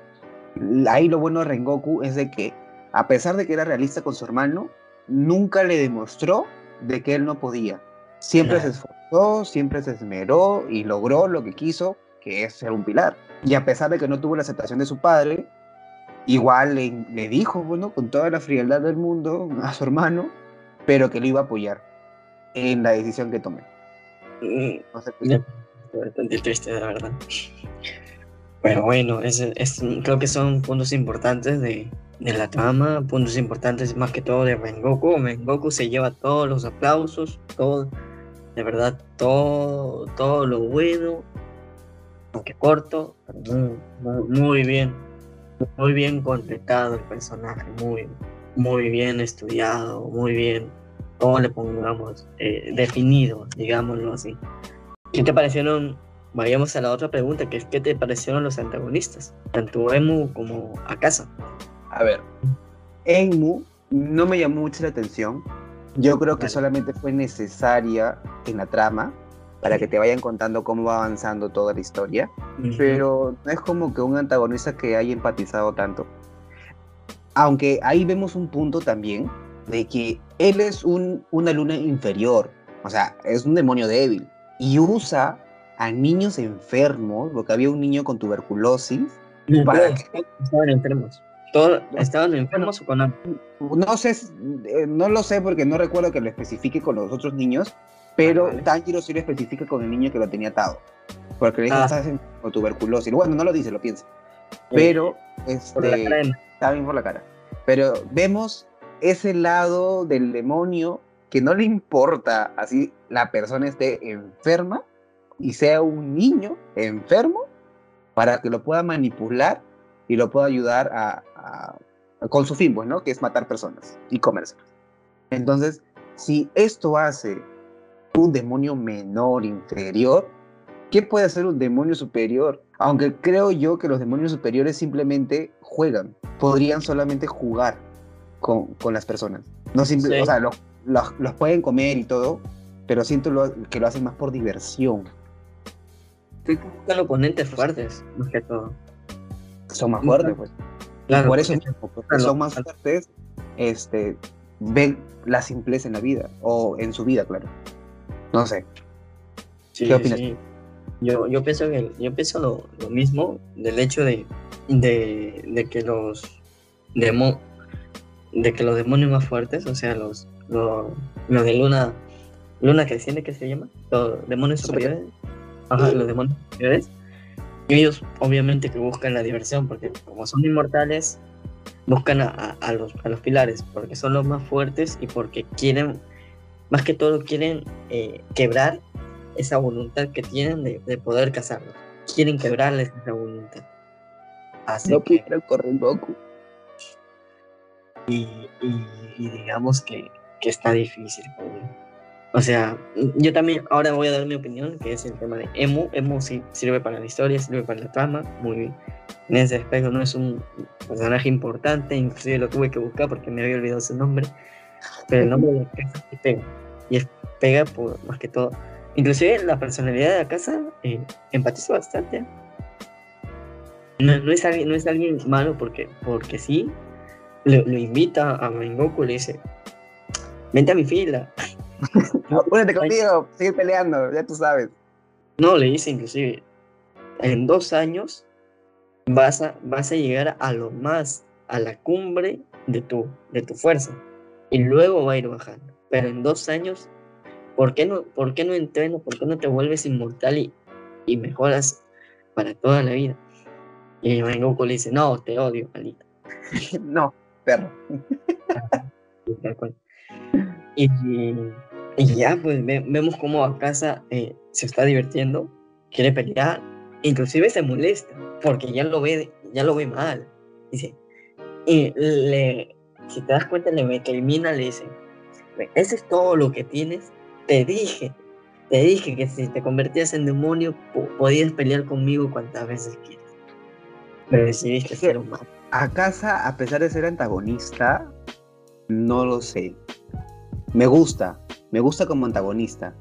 ahí 0.88 1.08
lo 1.08 1.20
bueno 1.20 1.38
de 1.38 1.44
Rengoku 1.44 2.02
es 2.02 2.16
de 2.16 2.28
que, 2.28 2.52
a 2.92 3.06
pesar 3.06 3.36
de 3.36 3.46
que 3.46 3.52
era 3.52 3.64
realista 3.64 4.02
con 4.02 4.16
su 4.16 4.24
hermano, 4.24 4.68
nunca 5.06 5.62
le 5.62 5.78
demostró 5.78 6.44
de 6.80 7.04
que 7.04 7.14
él 7.14 7.24
no 7.24 7.38
podía. 7.38 7.80
Siempre 8.18 8.60
se 8.60 8.68
esforzó, 8.70 9.44
siempre 9.44 9.80
se 9.84 9.92
esmeró 9.92 10.64
y 10.68 10.82
logró 10.82 11.28
lo 11.28 11.44
que 11.44 11.52
quiso, 11.52 11.96
que 12.20 12.42
es 12.42 12.54
ser 12.54 12.72
un 12.72 12.82
pilar. 12.82 13.16
Y 13.44 13.54
a 13.54 13.64
pesar 13.64 13.90
de 13.90 14.00
que 14.00 14.08
no 14.08 14.18
tuvo 14.18 14.34
la 14.34 14.42
aceptación 14.42 14.80
de 14.80 14.86
su 14.86 14.98
padre, 14.98 15.46
igual 16.26 16.74
le, 16.74 16.90
le 17.12 17.28
dijo, 17.28 17.62
bueno, 17.62 17.94
con 17.94 18.10
toda 18.10 18.28
la 18.28 18.40
frialdad 18.40 18.80
del 18.80 18.96
mundo 18.96 19.48
a 19.62 19.72
su 19.72 19.84
hermano, 19.84 20.30
pero 20.84 21.10
que 21.10 21.20
lo 21.20 21.26
iba 21.26 21.40
a 21.42 21.44
apoyar 21.44 21.80
en 22.54 22.82
la 22.82 22.90
decisión 22.90 23.30
que 23.30 23.38
tomé. 23.38 23.62
No 24.43 25.45
bastante 26.01 26.38
triste, 26.38 26.72
la 26.72 26.86
verdad. 26.86 27.12
Pero 28.62 28.82
bueno, 28.82 29.20
es, 29.20 29.43
creo 30.05 30.18
que 30.18 30.26
son 30.26 30.62
puntos 30.62 30.93
importantes 30.93 31.61
de, 31.61 31.90
de, 32.20 32.32
la 32.32 32.49
trama, 32.49 33.05
puntos 33.07 33.36
importantes 33.36 33.97
más 33.97 34.12
que 34.12 34.22
todo 34.22 34.45
de 34.45 34.55
Rengoku. 34.57 35.16
Rengoku 35.18 35.70
se 35.70 35.88
lleva 35.88 36.12
todos 36.12 36.49
los 36.49 36.64
aplausos, 36.64 37.40
todo, 37.57 37.90
de 38.55 38.62
verdad, 38.62 39.01
todo, 39.16 40.07
todo 40.16 40.47
lo 40.47 40.61
bueno, 40.61 41.24
aunque 42.32 42.55
corto, 42.55 43.16
muy, 44.01 44.28
muy, 44.28 44.64
bien, 44.64 44.95
muy 45.76 45.93
bien 45.93 46.22
completado 46.22 46.95
el 46.95 47.03
personaje, 47.03 47.64
muy, 47.82 48.09
muy 48.55 48.90
bien 48.90 49.20
estudiado, 49.20 50.03
muy 50.09 50.34
bien 50.34 50.82
¿cómo 51.22 51.38
le 51.38 51.48
pongamos? 51.48 52.26
Eh, 52.38 52.72
definido, 52.74 53.46
digámoslo 53.56 54.12
así. 54.12 54.36
¿Qué 55.12 55.22
te 55.22 55.32
parecieron? 55.32 55.96
Vayamos 56.34 56.74
a 56.74 56.80
la 56.80 56.90
otra 56.90 57.10
pregunta, 57.10 57.48
que 57.48 57.58
es 57.58 57.64
¿qué 57.66 57.80
te 57.80 57.94
parecieron 57.94 58.42
los 58.42 58.58
antagonistas? 58.58 59.32
Tanto 59.52 59.92
Emu 59.92 60.32
como 60.32 60.72
Akasa. 60.88 61.28
A 61.90 62.02
ver, 62.02 62.20
Emu 63.04 63.62
no 63.90 64.26
me 64.26 64.38
llamó 64.38 64.62
mucho 64.62 64.82
la 64.82 64.88
atención. 64.88 65.44
Yo 65.94 66.18
creo 66.18 66.38
que 66.38 66.48
solamente 66.48 66.92
fue 66.92 67.12
necesaria 67.12 68.18
en 68.46 68.56
la 68.56 68.66
trama 68.66 69.12
para 69.60 69.78
que 69.78 69.86
te 69.86 69.98
vayan 69.98 70.18
contando 70.18 70.64
cómo 70.64 70.84
va 70.84 71.04
avanzando 71.04 71.50
toda 71.50 71.72
la 71.72 71.80
historia, 71.80 72.28
pero 72.76 73.36
no 73.44 73.52
es 73.52 73.60
como 73.60 73.94
que 73.94 74.00
un 74.00 74.16
antagonista 74.16 74.76
que 74.76 74.96
haya 74.96 75.12
empatizado 75.12 75.72
tanto. 75.74 76.04
Aunque 77.34 77.78
ahí 77.82 78.04
vemos 78.04 78.34
un 78.34 78.48
punto 78.48 78.80
también 78.80 79.30
de 79.68 79.84
que 79.84 80.20
él 80.49 80.61
es 80.61 80.84
un, 80.84 81.24
una 81.30 81.53
luna 81.53 81.76
inferior, 81.76 82.51
o 82.82 82.90
sea, 82.90 83.16
es 83.24 83.45
un 83.45 83.55
demonio 83.55 83.86
débil 83.86 84.28
y 84.59 84.78
usa 84.78 85.38
a 85.78 85.90
niños 85.90 86.38
enfermos, 86.38 87.30
porque 87.32 87.53
había 87.53 87.70
un 87.70 87.80
niño 87.80 88.05
con 88.05 88.18
tuberculosis, 88.18 89.01
para 89.64 89.95
que... 89.95 90.24
estaban 90.43 90.68
enfermos. 90.68 91.22
¿Todos 91.53 91.82
estaban 91.99 92.34
enfermos 92.34 92.80
o 92.80 92.86
con 92.86 93.14
No 93.61 93.97
sé, 93.97 94.11
eh, 94.11 94.86
no 94.86 95.09
lo 95.09 95.22
sé 95.22 95.40
porque 95.40 95.66
no 95.66 95.76
recuerdo 95.76 96.11
que 96.11 96.20
lo 96.20 96.28
especifique 96.28 96.80
con 96.80 96.95
los 96.97 97.12
otros 97.12 97.34
niños, 97.34 97.74
pero 98.16 98.47
ah, 98.47 98.62
Tanjiro 98.64 99.03
sí 99.03 99.12
lo 99.12 99.20
especifica 99.20 99.66
con 99.66 99.82
el 99.82 99.90
niño 99.90 100.11
que 100.11 100.18
lo 100.18 100.28
tenía 100.28 100.49
atado. 100.49 100.78
Porque 101.38 101.62
le 101.62 101.64
dice, 101.64 101.76
ah. 101.76 101.84
estás 101.84 102.07
con 102.40 102.53
tuberculosis. 102.53 103.12
Bueno, 103.12 103.34
no 103.34 103.45
lo 103.45 103.53
dice, 103.53 103.70
lo 103.70 103.80
piensa. 103.80 104.07
Pero, 104.70 105.16
este, 105.47 106.20
está 106.53 106.72
bien 106.72 106.86
por 106.86 106.95
la 106.95 107.03
cara. 107.03 107.22
Pero 107.66 107.93
vemos 108.11 108.66
ese 109.03 109.34
lado 109.34 110.07
del 110.07 110.32
demonio 110.32 111.00
que 111.28 111.40
no 111.40 111.55
le 111.55 111.64
importa 111.64 112.53
así 112.57 112.92
la 113.09 113.30
persona 113.30 113.68
esté 113.68 114.11
enferma 114.11 114.84
y 115.38 115.55
sea 115.55 115.82
un 115.82 116.14
niño 116.14 116.57
enfermo 116.76 117.46
para 118.14 118.40
que 118.40 118.48
lo 118.48 118.62
pueda 118.62 118.82
manipular 118.82 119.61
y 120.09 120.16
lo 120.16 120.30
pueda 120.30 120.46
ayudar 120.46 120.90
a, 120.94 121.74
con 122.28 122.46
su 122.46 122.55
fin, 122.55 122.74
pues, 122.74 122.86
¿no? 122.86 123.03
Que 123.03 123.11
es 123.11 123.22
matar 123.22 123.48
personas 123.48 123.98
y 124.11 124.18
comerse. 124.18 124.55
Entonces, 125.30 125.82
si 126.14 126.48
esto 126.55 126.96
hace 126.96 127.42
un 128.14 128.32
demonio 128.32 128.76
menor, 128.76 129.44
inferior, 129.44 130.28
¿qué 130.90 131.03
puede 131.03 131.24
hacer 131.24 131.46
un 131.46 131.59
demonio 131.59 131.94
superior? 131.94 132.62
Aunque 132.78 133.16
creo 133.16 133.50
yo 133.50 133.78
que 133.78 133.88
los 133.88 133.98
demonios 133.98 134.32
superiores 134.32 134.76
simplemente 134.76 135.50
juegan, 135.62 136.14
podrían 136.38 136.82
solamente 136.82 137.26
jugar 137.26 137.78
con, 138.43 138.74
con 138.74 138.93
las 138.93 139.07
personas. 139.07 139.40
No 139.72 139.86
simple, 139.86 140.20
O 140.20 140.26
sea, 140.26 140.38
los 140.40 141.32
pueden 141.38 141.62
comer 141.62 141.97
y 141.97 142.05
todo, 142.05 142.40
pero 142.86 143.05
siento 143.05 143.55
que 143.70 143.80
lo 143.80 143.86
hacen 143.86 144.05
más 144.05 144.14
por 144.14 144.32
diversión. 144.32 145.05
Estoy 146.40 146.57
buscando 146.57 147.05
oponentes 147.05 147.49
fuertes, 147.49 148.05
más 148.18 148.28
que 148.28 148.43
todo. 148.43 148.72
Son 149.68 149.93
más 149.93 150.05
fuertes, 150.05 150.34
pues. 150.36 150.51
Claro, 151.07 151.28
por 151.28 151.38
eso, 151.38 151.55
porque 151.80 152.18
son 152.18 152.38
más 152.38 152.55
fuertes, 152.55 153.09
este, 153.57 154.16
ven 154.61 154.99
la 155.24 155.40
simpleza 155.40 155.88
en 155.88 155.95
la 155.95 156.01
vida, 156.01 156.28
o 156.43 156.76
en 156.78 156.93
su 156.93 157.05
vida, 157.05 157.24
claro. 157.24 157.49
No 158.32 158.47
sé. 158.47 158.64
¿Qué 159.74 159.95
opinas? 159.95 160.20
Yo, 161.01 161.26
yo 161.26 161.43
pienso 161.43 161.68
que 161.68 161.90
yo 161.99 162.14
pienso 162.14 162.38
lo, 162.38 162.64
lo 162.80 162.90
mismo 162.90 163.38
del 163.57 163.78
hecho 163.78 164.05
de, 164.05 164.24
de, 164.68 165.45
de 165.49 165.64
que 165.64 165.82
los 165.82 166.40
demo, 166.95 167.40
de 168.33 168.53
que 168.53 168.64
los 168.64 168.76
demonios 168.76 169.11
más 169.11 169.24
fuertes, 169.24 169.66
o 169.66 169.74
sea, 169.74 169.95
los, 169.95 170.26
los, 170.49 170.87
los 171.28 171.45
de 171.45 171.55
luna 171.55 171.93
luna 172.62 172.87
creciente 172.87 173.22
que 173.22 173.35
se 173.35 173.49
llama, 173.49 173.68
los 173.91 174.26
demonios 174.28 174.61
superiores, 174.61 175.01
ajá, 175.68 175.91
los 175.93 176.07
demonios 176.07 176.39
superiores, 176.51 176.89
ellos 177.68 178.03
obviamente 178.20 178.70
que 178.70 178.78
buscan 178.78 179.14
la 179.14 179.22
diversión, 179.22 179.68
porque 179.68 179.91
como 180.05 180.26
son 180.26 180.45
inmortales, 180.45 181.18
buscan 181.87 182.20
a, 182.20 182.57
a, 182.61 182.72
los, 182.72 182.93
a 183.05 183.09
los 183.09 183.20
pilares, 183.20 183.64
porque 183.74 183.97
son 183.97 184.14
los 184.14 184.24
más 184.24 184.43
fuertes 184.45 184.97
y 185.01 185.07
porque 185.09 185.45
quieren, 185.57 186.01
más 186.70 186.83
que 186.83 186.95
todo 186.95 187.24
quieren 187.24 187.64
eh, 187.91 188.20
quebrar 188.35 188.80
esa 189.37 189.57
voluntad 189.59 190.09
que 190.09 190.22
tienen 190.22 190.62
de, 190.62 190.80
de, 190.87 190.99
poder 190.99 191.33
cazarlos. 191.33 191.74
Quieren 192.14 192.39
quebrarles 192.39 192.93
esa 193.03 193.12
voluntad. 193.12 193.62
Así 194.66 194.91
no 194.91 195.03
que, 195.03 195.24
correr 195.49 195.78
poco. 195.80 196.09
Y, 198.09 198.26
y, 198.61 198.86
y, 199.18 199.30
digamos 199.30 199.80
que, 199.80 200.11
que 200.40 200.48
está 200.48 200.72
difícil. 200.72 201.24
O 202.34 202.40
sea, 202.40 202.78
yo 203.16 203.32
también 203.32 203.62
ahora 203.70 203.92
voy 203.92 204.09
a 204.09 204.12
dar 204.12 204.26
mi 204.26 204.34
opinión, 204.34 204.78
que 204.78 204.92
es 204.92 205.05
el 205.05 205.12
tema 205.14 205.36
de 205.36 205.48
Emu. 205.55 205.88
Emu 205.92 206.20
sí 206.20 206.42
sirve 206.53 206.80
para 206.80 206.98
la 206.98 207.05
historia, 207.05 207.38
sirve 207.38 207.62
para 207.62 207.80
la 207.80 207.92
trama, 207.92 208.22
muy 208.40 208.57
bien. 208.57 208.74
En 209.28 209.36
ese 209.36 209.57
aspecto 209.57 209.90
no 209.90 210.00
es 210.00 210.14
un 210.14 210.42
personaje 210.88 211.28
importante, 211.28 211.94
inclusive 211.94 212.38
lo 212.38 212.48
tuve 212.48 212.70
que 212.70 212.78
buscar 212.78 213.09
porque 213.09 213.30
me 213.30 213.42
había 213.42 213.57
olvidado 213.57 213.80
su 213.80 213.94
nombre. 213.94 214.26
Pero 215.09 215.24
el 215.24 215.30
nombre 215.30 215.53
de 215.53 215.59
la 215.61 215.70
casa 215.70 216.05
sí 216.11 216.18
pega. 216.22 216.42
Y 216.88 216.96
es, 216.96 217.09
pega 217.38 217.64
por 217.66 218.03
más 218.05 218.18
que 218.18 218.28
todo. 218.28 218.50
Inclusive 218.96 219.44
la 219.44 219.59
personalidad 219.59 220.12
de 220.12 220.18
la 220.18 220.28
casa 220.28 220.62
eh, 220.82 221.00
empatiza 221.32 221.74
bastante. 221.74 222.24
No, 223.98 224.18
no, 224.18 224.32
es 224.32 224.44
no 224.66 224.74
es 224.74 224.86
alguien 224.86 225.18
malo 225.26 225.57
porque, 225.59 225.88
porque 226.03 226.38
sí. 226.38 226.70
Lo, 227.45 227.62
lo 227.62 227.78
invita 227.78 228.36
a 228.36 228.51
Mangoku, 228.51 229.03
le 229.03 229.14
dice, 229.14 229.40
vente 230.53 230.72
a 230.72 230.74
mi 230.74 230.84
fila. 230.84 231.32
Únete 232.51 232.74
conmigo, 232.74 233.28
sigue 233.36 233.53
peleando, 233.53 234.12
ya 234.12 234.24
tú 234.24 234.34
sabes. 234.34 234.68
No, 235.38 235.57
le 235.57 235.66
dice 235.66 235.90
inclusive, 235.90 236.43
en 237.20 237.47
dos 237.47 237.72
años 237.72 238.24
vas 239.07 239.43
a, 239.43 239.55
vas 239.62 239.90
a 239.93 239.97
llegar 239.97 240.36
a 240.38 240.53
lo 240.53 240.70
más, 240.70 241.24
a 241.49 241.59
la 241.59 241.76
cumbre 241.78 242.40
de 242.66 242.80
tu, 242.82 243.07
de 243.32 243.43
tu 243.43 243.55
fuerza. 243.55 243.90
Y 244.51 244.59
luego 244.59 245.05
va 245.05 245.14
a 245.14 245.18
ir 245.18 245.28
bajando. 245.28 245.72
Pero 245.90 246.09
en 246.09 246.22
dos 246.22 246.49
años, 246.49 246.88
¿por 247.57 247.74
qué 247.74 247.86
no, 247.86 248.03
por 248.03 248.34
qué 248.34 248.45
no 248.45 248.55
entreno? 248.55 248.99
¿Por 248.99 249.18
qué 249.18 249.26
no 249.26 249.38
te 249.38 249.49
vuelves 249.49 249.86
inmortal 249.86 250.38
y, 250.38 250.53
y 251.07 251.16
mejoras 251.16 251.82
para 252.34 252.55
toda 252.55 252.82
la 252.82 252.93
vida? 252.93 253.16
Y 254.03 254.20
Goku 254.20 254.64
le 254.64 254.74
dice, 254.74 254.90
no, 254.90 255.18
te 255.22 255.38
odio, 255.38 255.68
malita. 255.72 256.05
no, 256.80 257.14
perro. 257.45 257.70
y, 260.76 260.88
y 261.97 262.14
ya, 262.14 262.38
pues 262.43 262.64
vemos 262.64 263.16
cómo 263.16 263.45
a 263.45 263.59
casa 263.59 264.03
eh, 264.11 264.34
se 264.53 264.66
está 264.66 264.84
divirtiendo, 264.84 265.51
quiere 265.90 266.12
pelear, 266.12 266.62
inclusive 267.03 267.51
se 267.51 267.62
molesta, 267.62 268.14
porque 268.43 268.72
ya 268.72 268.84
lo 268.84 269.01
ve, 269.01 269.30
ya 269.53 269.64
lo 269.64 269.74
ve 269.74 269.86
mal. 269.86 270.26
Dice, 270.70 270.95
y 271.66 271.93
le, 271.97 272.74
si 273.09 273.20
te 273.22 273.32
das 273.32 273.47
cuenta, 273.47 273.70
le 273.70 274.01
termina, 274.01 274.53
le 274.53 274.64
dice, 274.64 274.84
ese 275.74 275.97
es 275.97 276.09
todo 276.09 276.36
lo 276.36 276.51
que 276.51 276.64
tienes, 276.64 277.12
te 277.47 277.64
dije, 277.64 278.12
te 278.70 278.82
dije 278.82 279.14
que 279.14 279.26
si 279.26 279.49
te 279.49 279.62
convertías 279.62 280.14
en 280.14 280.24
demonio, 280.24 280.74
podías 281.18 281.53
pelear 281.53 281.84
conmigo 281.84 282.30
cuantas 282.30 282.66
veces 282.66 282.99
quieras. 283.07 283.34
Pero 284.30 284.47
decidiste 284.47 284.97
ser 284.97 285.18
humano. 285.18 285.47
A 285.72 285.88
casa, 285.88 286.46
a 286.46 286.56
pesar 286.56 286.80
de 286.82 286.90
ser 286.90 287.06
antagonista, 287.06 288.06
no 288.88 289.24
lo 289.24 289.40
sé. 289.40 289.74
Me 290.74 290.86
gusta, 290.86 291.40
me 291.70 291.80
gusta 291.80 292.06
como 292.06 292.26
antagonista. 292.26 292.94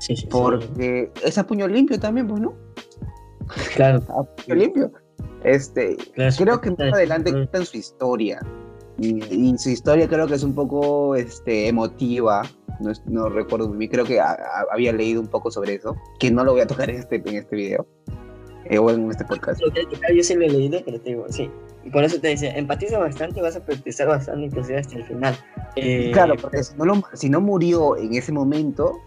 Sí, 0.00 0.16
sí, 0.16 0.26
porque 0.30 1.12
es 1.22 1.36
a 1.36 1.46
puño 1.46 1.68
limpio 1.68 2.00
también, 2.00 2.26
pues, 2.26 2.40
¿no? 2.40 2.54
Claro. 3.74 4.02
a 4.08 4.22
puño 4.24 4.54
limpio. 4.54 4.92
Este, 5.44 5.96
creo 6.38 6.60
que 6.60 6.70
más 6.70 6.94
adelante 6.94 7.32
cuentan 7.32 7.66
su 7.66 7.76
historia. 7.76 8.40
Y, 8.98 9.56
su 9.58 9.68
historia 9.68 10.08
creo 10.08 10.26
que 10.26 10.34
es 10.36 10.42
un 10.42 10.54
poco 10.54 11.14
este, 11.16 11.68
emotiva. 11.68 12.42
No, 12.80 12.92
no 13.04 13.28
recuerdo 13.28 13.68
muy 13.68 13.76
bien, 13.76 13.90
creo 13.90 14.04
que 14.06 14.20
había 14.70 14.92
leído 14.92 15.20
un 15.20 15.28
poco 15.28 15.50
sobre 15.50 15.74
eso. 15.74 15.94
Que 16.18 16.30
no 16.30 16.44
lo 16.44 16.52
voy 16.52 16.62
a 16.62 16.66
tocar 16.66 16.88
en 16.88 16.96
este, 16.96 17.16
en 17.16 17.36
este 17.36 17.56
video. 17.56 17.86
Eh, 18.64 18.78
o 18.78 18.90
en 18.90 19.10
este 19.10 19.24
podcast. 19.24 19.60
Yo 19.60 20.22
sí 20.22 20.34
lo 20.34 20.46
he 20.46 20.48
leído, 20.48 20.80
pero 20.84 20.98
te 20.98 21.10
digo, 21.10 21.26
sí. 21.28 21.50
Y 21.86 21.90
por 21.90 22.02
eso 22.02 22.20
te 22.20 22.28
dice, 22.28 22.48
empatiza 22.48 22.98
bastante 22.98 23.38
y 23.38 23.42
vas 23.42 23.54
a 23.54 23.58
empatizar 23.58 24.08
bastante 24.08 24.46
inclusive 24.46 24.80
hasta 24.80 24.96
el 24.96 25.04
final. 25.04 25.38
Eh, 25.76 26.10
claro, 26.12 26.34
porque 26.34 26.64
si 26.64 26.74
no, 26.76 27.04
si 27.12 27.30
no, 27.30 27.40
murió 27.40 27.96
en 27.96 28.12
ese 28.12 28.32
momento, 28.32 28.98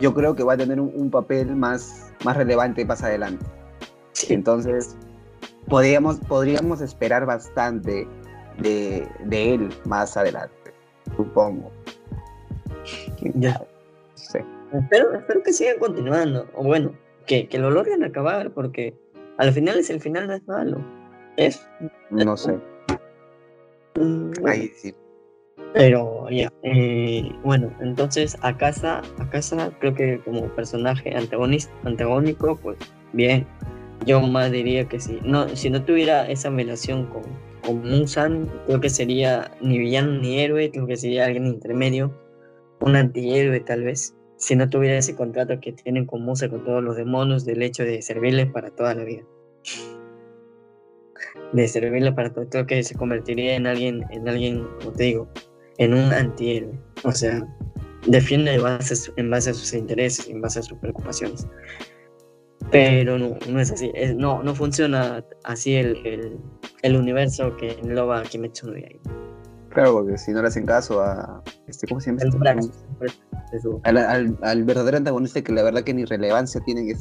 yo 0.00 0.14
creo 0.14 0.36
que 0.36 0.44
va 0.44 0.52
a 0.52 0.56
tener 0.56 0.78
un, 0.78 1.10
papel 1.10 1.56
más, 1.56 2.12
más 2.24 2.36
relevante 2.36 2.84
más 2.84 3.02
adelante. 3.02 3.44
Entonces, 4.28 4.96
podríamos, 5.66 6.18
podríamos 6.20 6.80
esperar 6.80 7.26
bastante 7.26 8.06
de, 8.58 9.08
de 9.24 9.54
él 9.54 9.68
más 9.84 10.16
adelante, 10.16 10.72
supongo. 11.16 11.72
Ya. 13.34 13.60
Sí. 14.14 14.38
Espero, 14.72 15.16
espero 15.16 15.42
que 15.42 15.52
sigan 15.52 15.80
continuando, 15.80 16.48
o 16.54 16.62
bueno, 16.62 16.92
que, 17.26 17.48
que 17.48 17.58
lo 17.58 17.72
logren 17.72 18.04
acabar, 18.04 18.52
porque 18.52 18.94
al 19.36 19.52
final 19.52 19.80
es 19.80 19.90
el 19.90 20.00
final, 20.00 20.28
no 20.28 20.34
es 20.34 20.46
malo. 20.46 20.99
Es. 21.40 21.66
No 22.10 22.36
sé. 22.36 22.58
Mm, 23.96 24.30
Ahí 24.46 24.68
sí. 24.76 24.94
Pero 25.72 26.28
ya, 26.28 26.52
eh, 26.62 27.32
bueno, 27.42 27.72
entonces 27.80 28.36
a 28.42 28.54
casa, 28.58 29.00
a 29.18 29.30
casa 29.30 29.72
creo 29.80 29.94
que 29.94 30.20
como 30.20 30.48
personaje 30.54 31.16
antagonista, 31.16 31.72
antagónico, 31.84 32.56
pues 32.56 32.76
bien, 33.14 33.46
yo 34.04 34.20
más 34.20 34.52
diría 34.52 34.86
que 34.86 35.00
sí. 35.00 35.18
No, 35.24 35.48
si 35.56 35.70
no 35.70 35.82
tuviera 35.82 36.28
esa 36.28 36.50
relación 36.50 37.06
con, 37.06 37.22
con 37.64 37.88
Musan, 37.88 38.46
creo 38.66 38.80
que 38.80 38.90
sería 38.90 39.50
ni 39.62 39.78
villano 39.78 40.20
ni 40.20 40.40
héroe, 40.40 40.70
creo 40.70 40.86
que 40.86 40.96
sería 40.98 41.24
alguien 41.24 41.46
intermedio, 41.46 42.12
un 42.80 42.96
antihéroe 42.96 43.60
tal 43.60 43.84
vez 43.84 44.14
si 44.36 44.56
no 44.56 44.68
tuviera 44.68 44.98
ese 44.98 45.14
contrato 45.14 45.58
que 45.58 45.72
tienen 45.72 46.04
con 46.04 46.22
Musa, 46.22 46.50
con 46.50 46.64
todos 46.64 46.82
los 46.82 46.96
demonios, 46.96 47.46
del 47.46 47.62
hecho 47.62 47.84
de 47.84 48.02
servirles 48.02 48.50
para 48.50 48.70
toda 48.70 48.94
la 48.94 49.04
vida. 49.04 49.22
De 51.52 51.66
servirle 51.66 52.12
para 52.12 52.32
todo, 52.32 52.48
creo 52.48 52.66
que 52.66 52.82
se 52.82 52.94
convertiría 52.94 53.56
en 53.56 53.66
alguien, 53.66 54.04
en 54.10 54.28
alguien, 54.28 54.66
como 54.78 54.92
te 54.92 55.04
digo, 55.04 55.28
en 55.78 55.94
un 55.94 56.12
antihéroe. 56.12 56.78
O 57.04 57.12
sea, 57.12 57.46
defiende 58.06 58.54
en 58.54 58.62
base, 58.62 59.12
en 59.16 59.30
base 59.30 59.50
a 59.50 59.54
sus 59.54 59.72
intereses, 59.72 60.28
en 60.28 60.40
base 60.40 60.60
a 60.60 60.62
sus 60.62 60.78
preocupaciones. 60.78 61.46
Pero 62.70 63.18
no, 63.18 63.36
no 63.48 63.60
es 63.60 63.72
así. 63.72 63.90
no, 64.16 64.42
no 64.42 64.54
funciona 64.54 65.24
así 65.44 65.74
el, 65.74 66.38
el, 66.82 66.96
universo 66.96 67.56
que 67.56 67.72
engloba 67.72 68.22
Kimetsu 68.22 68.68
no 68.68 68.76
Yaiba. 68.76 69.00
Claro, 69.70 69.92
porque 69.94 70.18
si 70.18 70.32
no 70.32 70.42
le 70.42 70.48
hacen 70.48 70.66
caso 70.66 71.00
a. 71.00 71.42
Este, 71.66 71.86
¿Cómo 71.86 72.00
se 72.00 72.10
llama? 72.10 72.22
Este? 72.22 73.68
Al, 73.84 74.36
al, 74.42 74.64
verdadero 74.64 74.96
antagonista 74.96 75.42
que 75.42 75.52
la 75.52 75.62
verdad 75.62 75.82
que 75.82 75.94
ni 75.94 76.04
relevancia 76.04 76.60
tiene 76.64 76.86
que 76.86 76.94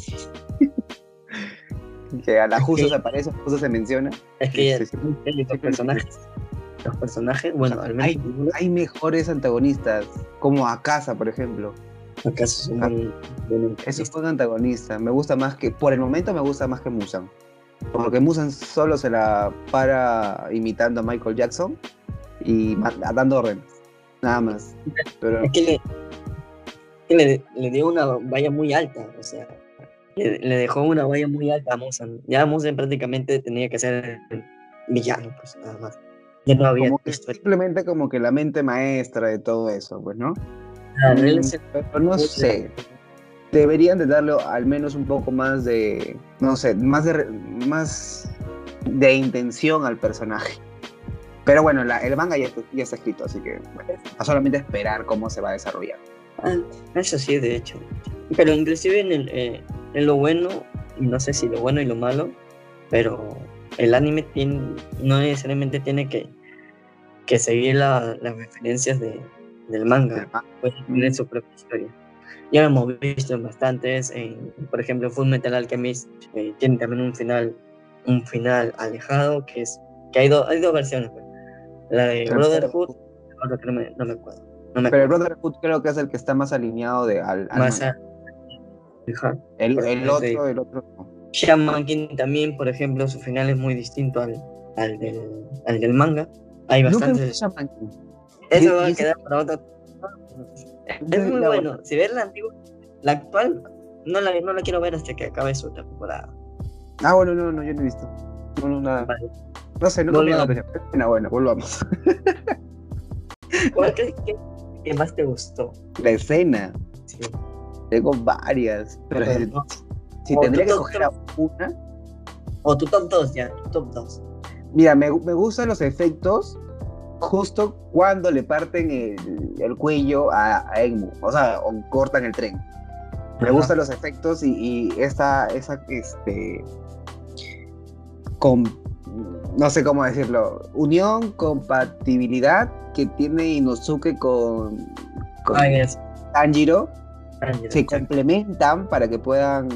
que 2.24 2.39
a 2.39 2.47
la 2.47 2.60
justo 2.60 2.88
se 2.88 2.95
aparece, 2.95 3.32
justo 3.32 3.57
se 3.57 3.70
menciona. 3.70 4.10
Es 4.39 4.51
que 4.51 4.88
los 5.47 5.60
personajes. 5.60 6.20
Los 6.86 6.95
personajes, 6.95 7.53
bueno, 7.55 7.82
al 7.82 7.93
menos. 7.93 8.05
Hay, 8.05 8.22
hay 8.53 8.70
mejores 8.70 9.28
antagonistas, 9.28 10.05
como 10.39 10.68
Akasa, 10.68 11.16
por 11.16 11.28
ejemplo. 11.28 11.74
Akasa 12.20 12.43
es 12.45 12.68
un 12.70 13.14
buen, 13.49 13.76
Eso 13.86 14.05
fue 14.05 14.22
un 14.22 14.28
antagonista. 14.28 14.97
Me 14.97 15.12
gusta 15.12 15.36
más 15.36 15.55
que. 15.55 15.72
Por 15.72 15.93
el 15.93 15.99
momento 15.99 16.34
me 16.34 16.39
gusta 16.39 16.68
más 16.68 16.82
que 16.82 16.89
Musan. 16.89 17.30
Porque 17.91 18.20
Musan 18.20 18.51
solo 18.51 18.97
se 18.97 19.10
la 19.10 19.53
para 19.72 20.47
imitando 20.51 21.01
a 21.01 21.03
Michael 21.03 21.36
Jackson 21.36 21.78
y 22.41 22.76
dando 23.14 23.39
órdenes. 23.39 23.64
Nada 24.22 24.41
más. 24.41 24.76
Pero... 25.20 25.43
Es 25.43 25.51
que 25.51 25.80
le, 27.10 27.41
le, 27.55 27.72
dio 27.72 27.88
una 27.88 28.05
valla 28.05 28.51
muy 28.51 28.74
alta, 28.74 29.07
o 29.18 29.24
sea, 29.24 29.47
le, 30.16 30.39
dejó 30.39 30.84
una 30.84 31.05
valla 31.05 31.28
muy 31.28 31.51
alta 31.51 31.74
a 31.74 31.78
Musan. 31.78 32.22
Ya 32.28 32.45
Musan 32.45 32.76
prácticamente 32.76 33.39
tenía 33.39 33.70
que 33.70 33.80
ser 33.80 34.20
villano, 34.88 35.34
pues 35.39 35.57
nada 35.57 35.78
más. 35.80 35.99
Ya 36.45 36.55
no 36.55 36.66
había 36.66 36.91
simplemente 37.05 37.86
como 37.86 38.10
que 38.10 38.20
la 38.20 38.32
mente 38.32 38.64
maestra 38.64 39.28
de 39.28 39.39
todo 39.39 39.70
eso, 39.70 40.01
pues, 40.01 40.18
¿no? 40.18 40.34
Ah, 41.03 41.16
pero 41.16 41.99
no 41.99 42.18
sé. 42.18 42.72
Deberían 43.51 43.97
de 43.97 44.05
darle 44.05 44.34
al 44.45 44.66
menos 44.66 44.95
un 44.95 45.05
poco 45.05 45.32
más 45.32 45.66
de, 45.66 46.18
no 46.39 46.55
sé, 46.55 46.76
más 46.76 47.05
de, 47.05 47.26
más 47.68 48.30
de 48.86 49.14
intención 49.14 49.86
al 49.86 49.97
personaje. 49.97 50.53
Pero 51.45 51.64
bueno, 51.64 51.82
el 51.82 52.16
manga 52.16 52.38
ya, 52.38 52.47
está 52.76 52.95
escrito, 52.95 53.26
así 53.26 53.39
que 53.39 53.60
bueno, 53.74 53.93
a 54.18 54.24
solamente 54.24 54.60
esperar 54.60 55.05
cómo 55.05 55.30
se 55.30 55.41
va 55.41 55.49
a 55.49 55.53
desarrollar. 55.53 55.97
Ah, 56.44 56.58
eso 56.96 57.18
sí, 57.18 57.38
de 57.38 57.56
hecho. 57.56 57.80
Pero 58.36 58.54
inclusive 58.54 59.00
en, 59.00 59.12
el, 59.12 59.30
eh, 59.30 59.62
en 59.94 60.06
lo 60.06 60.16
bueno, 60.16 60.50
no 61.00 61.20
sé 61.20 61.34
si 61.34 61.48
lo 61.48 61.60
bueno 61.60 61.82
y 61.82 61.86
lo 61.86 61.96
malo, 61.96 62.30
pero 62.90 63.38
el 63.78 63.94
anime 63.94 64.26
no 65.02 65.20
necesariamente 65.20 65.80
tiene 65.80 66.08
que, 66.08 66.28
que 67.26 67.40
seguir 67.40 67.76
las 67.76 68.20
referencias 68.20 69.00
de, 69.00 69.20
del 69.70 69.86
manga, 69.86 70.28
puede 70.62 70.74
tener 70.86 71.14
su 71.14 71.26
propia 71.26 71.50
historia. 71.56 71.88
Ya 72.52 72.62
lo 72.62 72.68
hemos 72.68 73.00
visto 73.00 73.36
en 73.36 73.44
bastantes, 73.44 74.12
en, 74.12 74.52
por 74.72 74.80
ejemplo, 74.80 75.10
Full 75.10 75.28
Metal 75.28 75.54
Alchemist 75.54 76.10
eh, 76.34 76.54
tiene 76.58 76.78
también 76.78 77.02
un 77.02 77.16
final, 77.16 77.56
un 78.08 78.26
final 78.26 78.74
alejado, 78.78 79.46
que 79.46 79.62
es 79.62 79.80
que 80.12 80.20
hay, 80.20 80.30
hay 80.48 80.60
dos 80.60 80.74
versiones. 80.74 81.12
Pues. 81.12 81.24
La 81.92 82.08
de 82.08 82.26
Brotherhood, 82.26 82.96
no 83.98 84.06
me, 84.06 84.18
no 84.76 84.82
me. 84.82 84.90
Pero 84.90 85.04
el 85.04 85.10
Brotherhood 85.10 85.56
creo 85.62 85.82
que 85.82 85.90
es 85.90 85.98
el 85.98 86.10
que 86.10 86.18
está 86.18 86.34
más 86.34 86.54
alineado 86.54 87.06
de, 87.06 87.22
al, 87.22 87.48
más 87.58 87.82
el, 89.58 89.80
el, 89.80 90.10
otro, 90.10 90.48
el 90.48 90.60
otro 90.60 90.84
Shaman 91.32 91.86
King 91.86 92.16
también, 92.16 92.58
por 92.58 92.68
ejemplo, 92.68 93.08
su 93.08 93.20
final 93.20 93.50
es 93.50 93.58
muy 93.58 93.74
distinto 93.76 94.22
al, 94.22 94.42
al, 94.78 94.98
del, 95.00 95.22
al 95.68 95.80
del 95.80 95.94
manga. 95.94 96.28
Hay 96.68 96.84
bastantes. 96.84 97.42
Eso 98.50 98.76
va 98.76 98.88
a 98.88 98.94
quedar 98.94 99.16
para 99.24 99.40
otro. 99.40 99.62
Es 101.12 101.28
muy 101.28 101.40
bueno. 101.40 101.78
Si 101.84 101.96
ves 101.96 102.14
la 102.14 102.24
antigua, 102.24 102.54
la 103.04 103.14
actual, 103.14 103.64
no 104.06 104.22
la, 104.22 104.40
no 104.42 104.54
la 104.54 104.62
quiero 104.62 104.82
ver 104.82 104.96
hasta 104.96 105.14
que 105.14 105.26
acabe 105.26 105.54
su 105.54 105.72
temporada. 105.72 106.34
Ah, 107.04 107.14
bueno, 107.16 107.34
no, 107.34 107.52
no, 107.52 107.64
yo 107.64 107.74
no 107.74 107.82
he 107.82 107.86
visto. 107.86 108.10
No, 108.62 108.70
no, 108.70 108.82
nada. 108.82 109.08
No 109.80 109.90
sé, 109.90 110.04
no 110.04 110.24
me 110.24 110.32
la 110.32 110.44
atención. 110.44 110.66
Bueno, 111.08 111.30
volvamos. 111.30 111.86
¿Cuál 113.74 113.94
crees 113.94 114.14
que, 114.26 114.36
más 114.94 115.16
te 115.16 115.24
gustó? 115.24 115.72
La 116.02 116.12
escena. 116.12 116.74
Sí. 117.06 117.20
Tengo 117.90 118.12
varias. 118.12 119.00
Pero, 119.10 119.26
si, 120.26 120.38
tendría 120.40 120.66
que 120.66 120.72
coger 120.74 121.10
una. 121.38 121.74
O 122.64 122.78
tu 122.78 122.86
top 122.86 123.10
2 123.10 123.34
ya, 123.34 123.50
tu 123.64 123.70
top 123.72 123.94
2. 123.94 124.22
Mira, 124.74 124.96
me, 124.96 125.12
me 125.12 125.34
gustan 125.34 125.70
los 125.70 125.82
efectos 125.82 126.58
justo 127.20 127.76
cuando 127.92 128.32
le 128.32 128.44
parten 128.44 128.92
el, 128.92 129.56
el 129.60 129.76
cuello 129.76 130.32
a, 130.32 130.60
a 130.60 130.74
o 131.22 131.32
sea, 131.32 131.60
o 131.62 131.74
cortan 131.90 132.26
el 132.26 132.32
tren. 132.32 132.60
Me 133.42 133.52
gustan 133.52 133.78
los 133.78 133.90
efectos 133.90 134.44
y, 134.44 134.52
y 134.52 135.02
esa, 135.02 135.48
esa, 135.48 135.82
este, 135.88 136.64
con, 138.38 138.64
no 139.60 139.70
sé 139.70 139.84
cómo 139.84 140.05
decirlo, 140.05 140.62
unión, 140.74 141.34
compatibilidad 141.34 142.72
que 142.93 143.05
tiene 143.05 143.45
Inosuke 143.45 144.18
con, 144.18 144.88
con 145.43 145.57
Tanjiro, 146.34 146.89
se 147.70 147.86
complementan 147.86 148.88
para 148.88 149.10
que 149.10 149.20
puedan, 149.20 149.68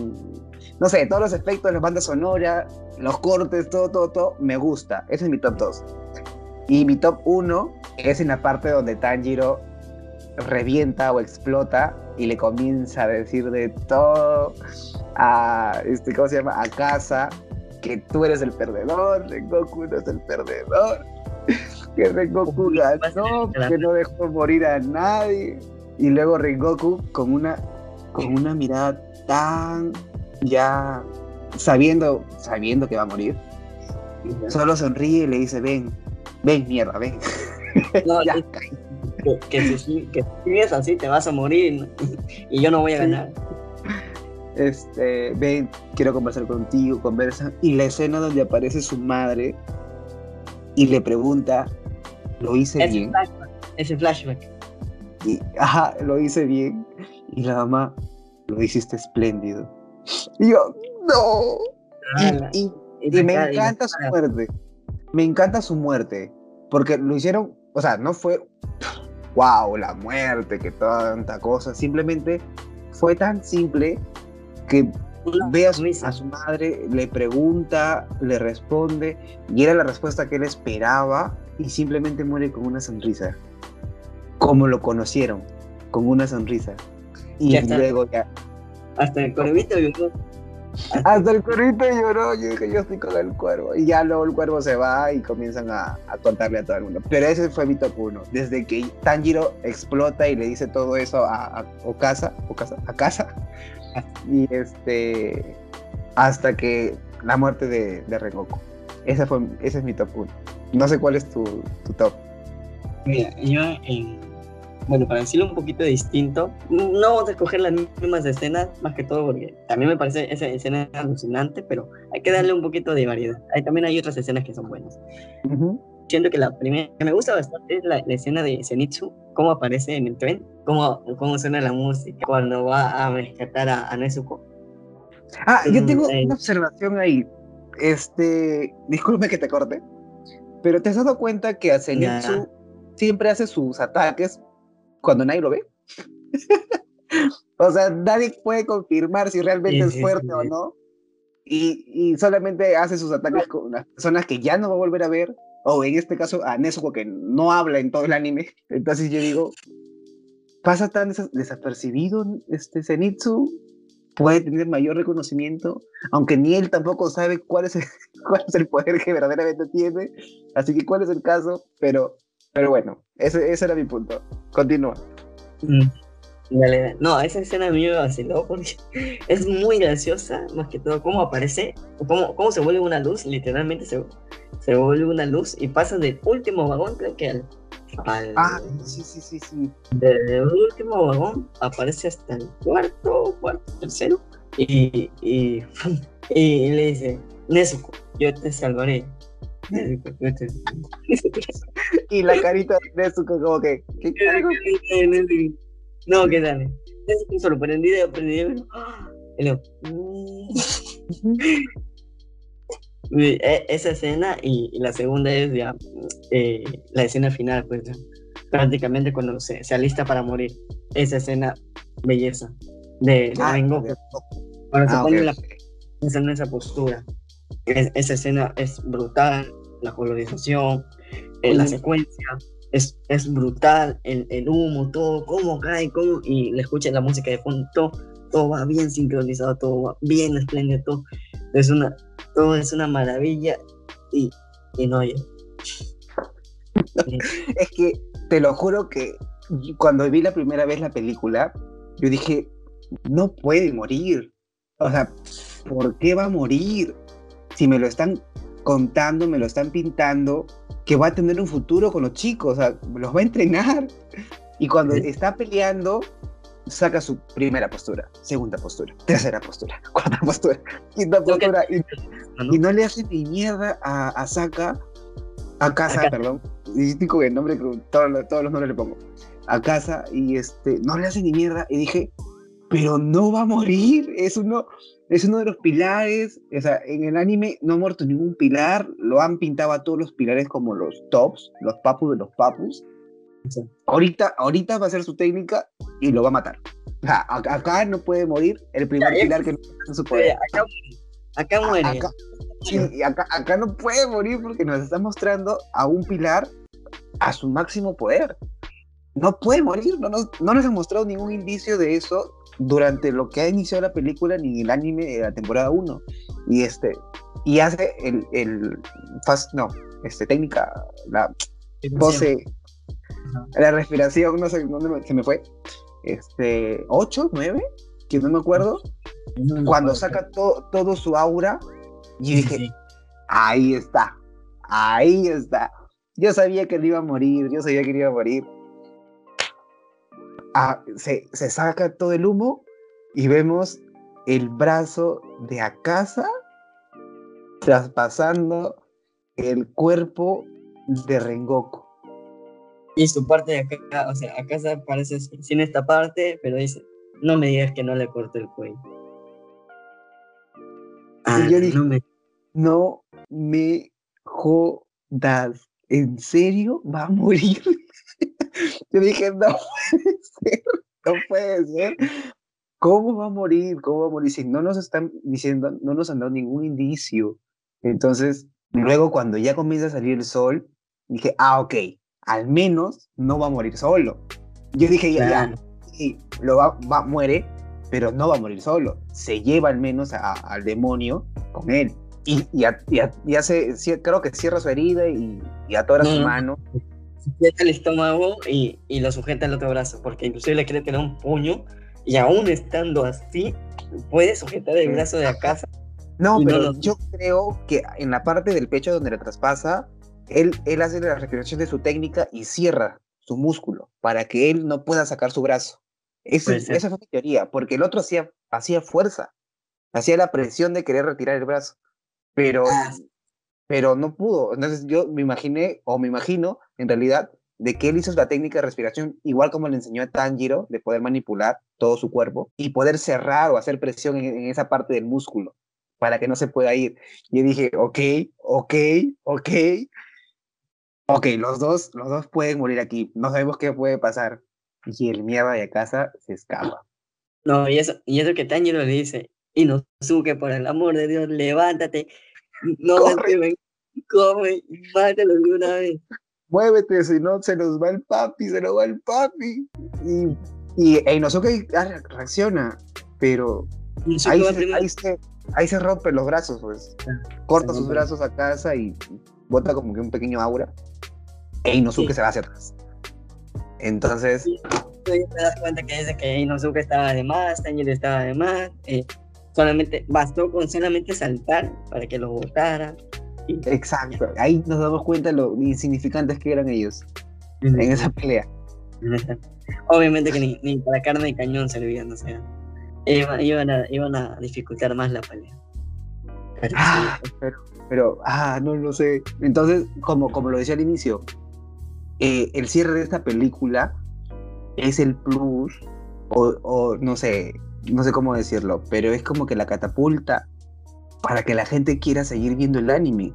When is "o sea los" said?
262.53-263.15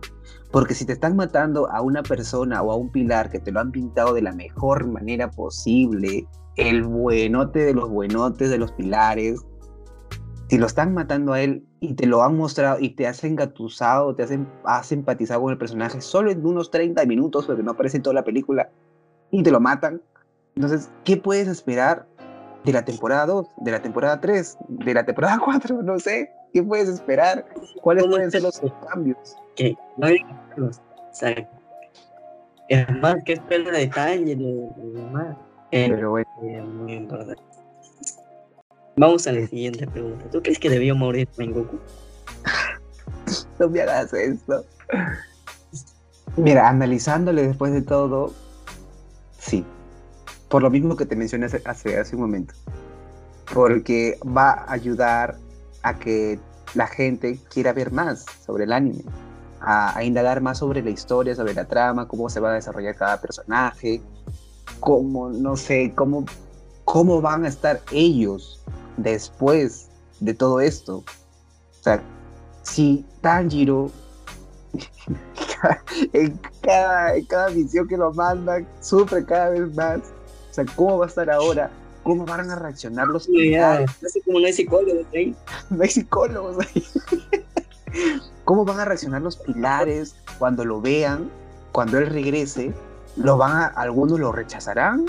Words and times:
Porque 0.50 0.74
si 0.74 0.84
te 0.84 0.94
están 0.94 1.14
matando 1.14 1.70
a 1.70 1.80
una 1.80 2.02
persona 2.02 2.60
o 2.60 2.72
a 2.72 2.74
un 2.74 2.90
pilar 2.90 3.30
que 3.30 3.38
te 3.38 3.52
lo 3.52 3.60
han 3.60 3.70
pintado 3.70 4.12
de 4.12 4.22
la 4.22 4.32
mejor 4.32 4.88
manera 4.88 5.30
posible, 5.30 6.26
el 6.56 6.82
buenote 6.82 7.60
de 7.60 7.74
los 7.74 7.88
buenotes 7.88 8.50
de 8.50 8.58
los 8.58 8.72
pilares, 8.72 9.40
si 10.48 10.58
lo 10.58 10.66
están 10.66 10.94
matando 10.94 11.32
a 11.32 11.40
él 11.40 11.64
y 11.80 11.94
te 11.94 12.06
lo 12.06 12.22
han 12.22 12.36
mostrado 12.36 12.78
y 12.80 12.90
te 12.90 13.06
has 13.06 13.22
engatusado, 13.24 14.14
te 14.14 14.22
has, 14.22 14.30
has 14.64 14.92
empatizado 14.92 15.42
con 15.42 15.52
el 15.52 15.58
personaje 15.58 16.00
solo 16.00 16.30
en 16.30 16.44
unos 16.44 16.70
30 16.70 17.04
minutos, 17.06 17.46
porque 17.46 17.62
no 17.62 17.72
aparece 17.72 17.98
en 17.98 18.02
toda 18.02 18.14
la 18.14 18.24
película, 18.24 18.70
y 19.30 19.42
te 19.42 19.50
lo 19.50 19.60
matan, 19.60 20.00
entonces, 20.56 20.90
¿qué 21.04 21.16
puedes 21.16 21.46
esperar 21.48 22.06
de 22.64 22.72
la 22.72 22.84
temporada 22.84 23.26
2, 23.26 23.46
de 23.58 23.70
la 23.70 23.80
temporada 23.80 24.20
3, 24.20 24.58
de 24.68 24.94
la 24.94 25.04
temporada 25.04 25.38
4, 25.44 25.82
no 25.82 25.98
sé. 25.98 26.30
¿Qué 26.52 26.62
puedes 26.62 26.88
esperar? 26.88 27.46
¿Cuáles 27.82 28.06
pueden 28.06 28.30
ser 28.30 28.42
los 28.42 28.60
cambios? 28.88 29.36
Que 29.54 29.76
no 29.98 30.06
hay 30.06 30.24
es 32.68 32.96
más 33.00 33.22
que 33.24 33.34
espera 33.34 33.70
detalle 33.70 34.36
de 34.36 34.68
demás. 34.76 35.36
Eh, 35.70 35.88
Pero 35.90 36.10
bueno. 36.10 36.28
Eh, 36.42 36.62
muy 36.62 36.92
importante. 36.92 37.42
Vamos 38.98 39.28
a 39.28 39.32
la 39.32 39.46
siguiente 39.46 39.86
pregunta. 39.86 40.24
¿Tú 40.32 40.42
crees 40.42 40.58
que 40.58 40.68
debió 40.68 40.96
morir 40.96 41.28
Goku? 41.36 41.78
no 43.60 43.68
me 43.68 43.80
hagas 43.80 44.12
esto. 44.12 44.64
Mira, 46.36 46.68
analizándole 46.68 47.46
después 47.46 47.72
de 47.72 47.82
todo, 47.82 48.32
sí, 49.38 49.64
por 50.48 50.62
lo 50.62 50.70
mismo 50.70 50.96
que 50.96 51.06
te 51.06 51.14
mencioné 51.14 51.46
hace, 51.46 51.96
hace, 51.96 52.16
un 52.16 52.22
momento. 52.22 52.54
Porque 53.54 54.18
va 54.24 54.50
a 54.50 54.72
ayudar 54.72 55.36
a 55.82 55.96
que 55.96 56.40
la 56.74 56.88
gente 56.88 57.38
quiera 57.52 57.72
ver 57.72 57.92
más 57.92 58.26
sobre 58.44 58.64
el 58.64 58.72
anime, 58.72 59.04
a, 59.60 60.02
indagar 60.02 60.40
más 60.40 60.58
sobre 60.58 60.82
la 60.82 60.90
historia, 60.90 61.36
sobre 61.36 61.54
la 61.54 61.66
trama, 61.66 62.08
cómo 62.08 62.28
se 62.28 62.40
va 62.40 62.50
a 62.50 62.54
desarrollar 62.54 62.96
cada 62.96 63.20
personaje, 63.20 64.02
cómo, 64.80 65.30
no 65.30 65.56
sé, 65.56 65.92
cómo, 65.94 66.24
cómo 66.84 67.20
van 67.20 67.44
a 67.44 67.48
estar 67.48 67.80
ellos 67.92 68.58
después 68.98 69.88
de 70.20 70.34
todo 70.34 70.60
esto. 70.60 70.98
O 70.98 71.82
sea, 71.82 72.02
si 72.62 73.04
Tanjiro 73.22 73.90
en 76.12 76.38
cada, 76.60 77.16
en 77.16 77.24
cada 77.24 77.50
misión 77.50 77.88
que 77.88 77.96
lo 77.96 78.12
mandan 78.12 78.68
sufre 78.80 79.24
cada 79.24 79.48
vez 79.50 79.74
más 79.74 80.00
¿cómo 80.66 80.98
va 80.98 81.06
a 81.06 81.08
estar 81.08 81.30
ahora? 81.30 81.70
¿Cómo 82.02 82.24
van 82.24 82.50
a 82.50 82.56
reaccionar 82.56 83.06
los 83.08 83.26
sé 84.08 84.22
cómo 84.24 84.40
no 84.40 84.46
hay 84.46 84.52
psicólogos 84.52 85.06
ahí. 85.14 85.36
no 85.70 85.82
hay 85.82 85.88
psicólogos 85.88 86.66
ahí. 86.66 86.84
¿Cómo 88.44 88.64
van 88.64 88.80
a 88.80 88.84
reaccionar 88.84 89.22
los 89.22 89.36
pilares 89.36 90.14
cuando 90.38 90.64
lo 90.64 90.80
vean, 90.80 91.30
cuando 91.72 91.98
él 91.98 92.06
regrese? 92.06 92.72
¿Lo 93.16 93.36
van 93.36 93.56
a, 93.56 93.66
algunos 93.66 94.18
lo 94.18 94.32
rechazarán, 94.32 95.06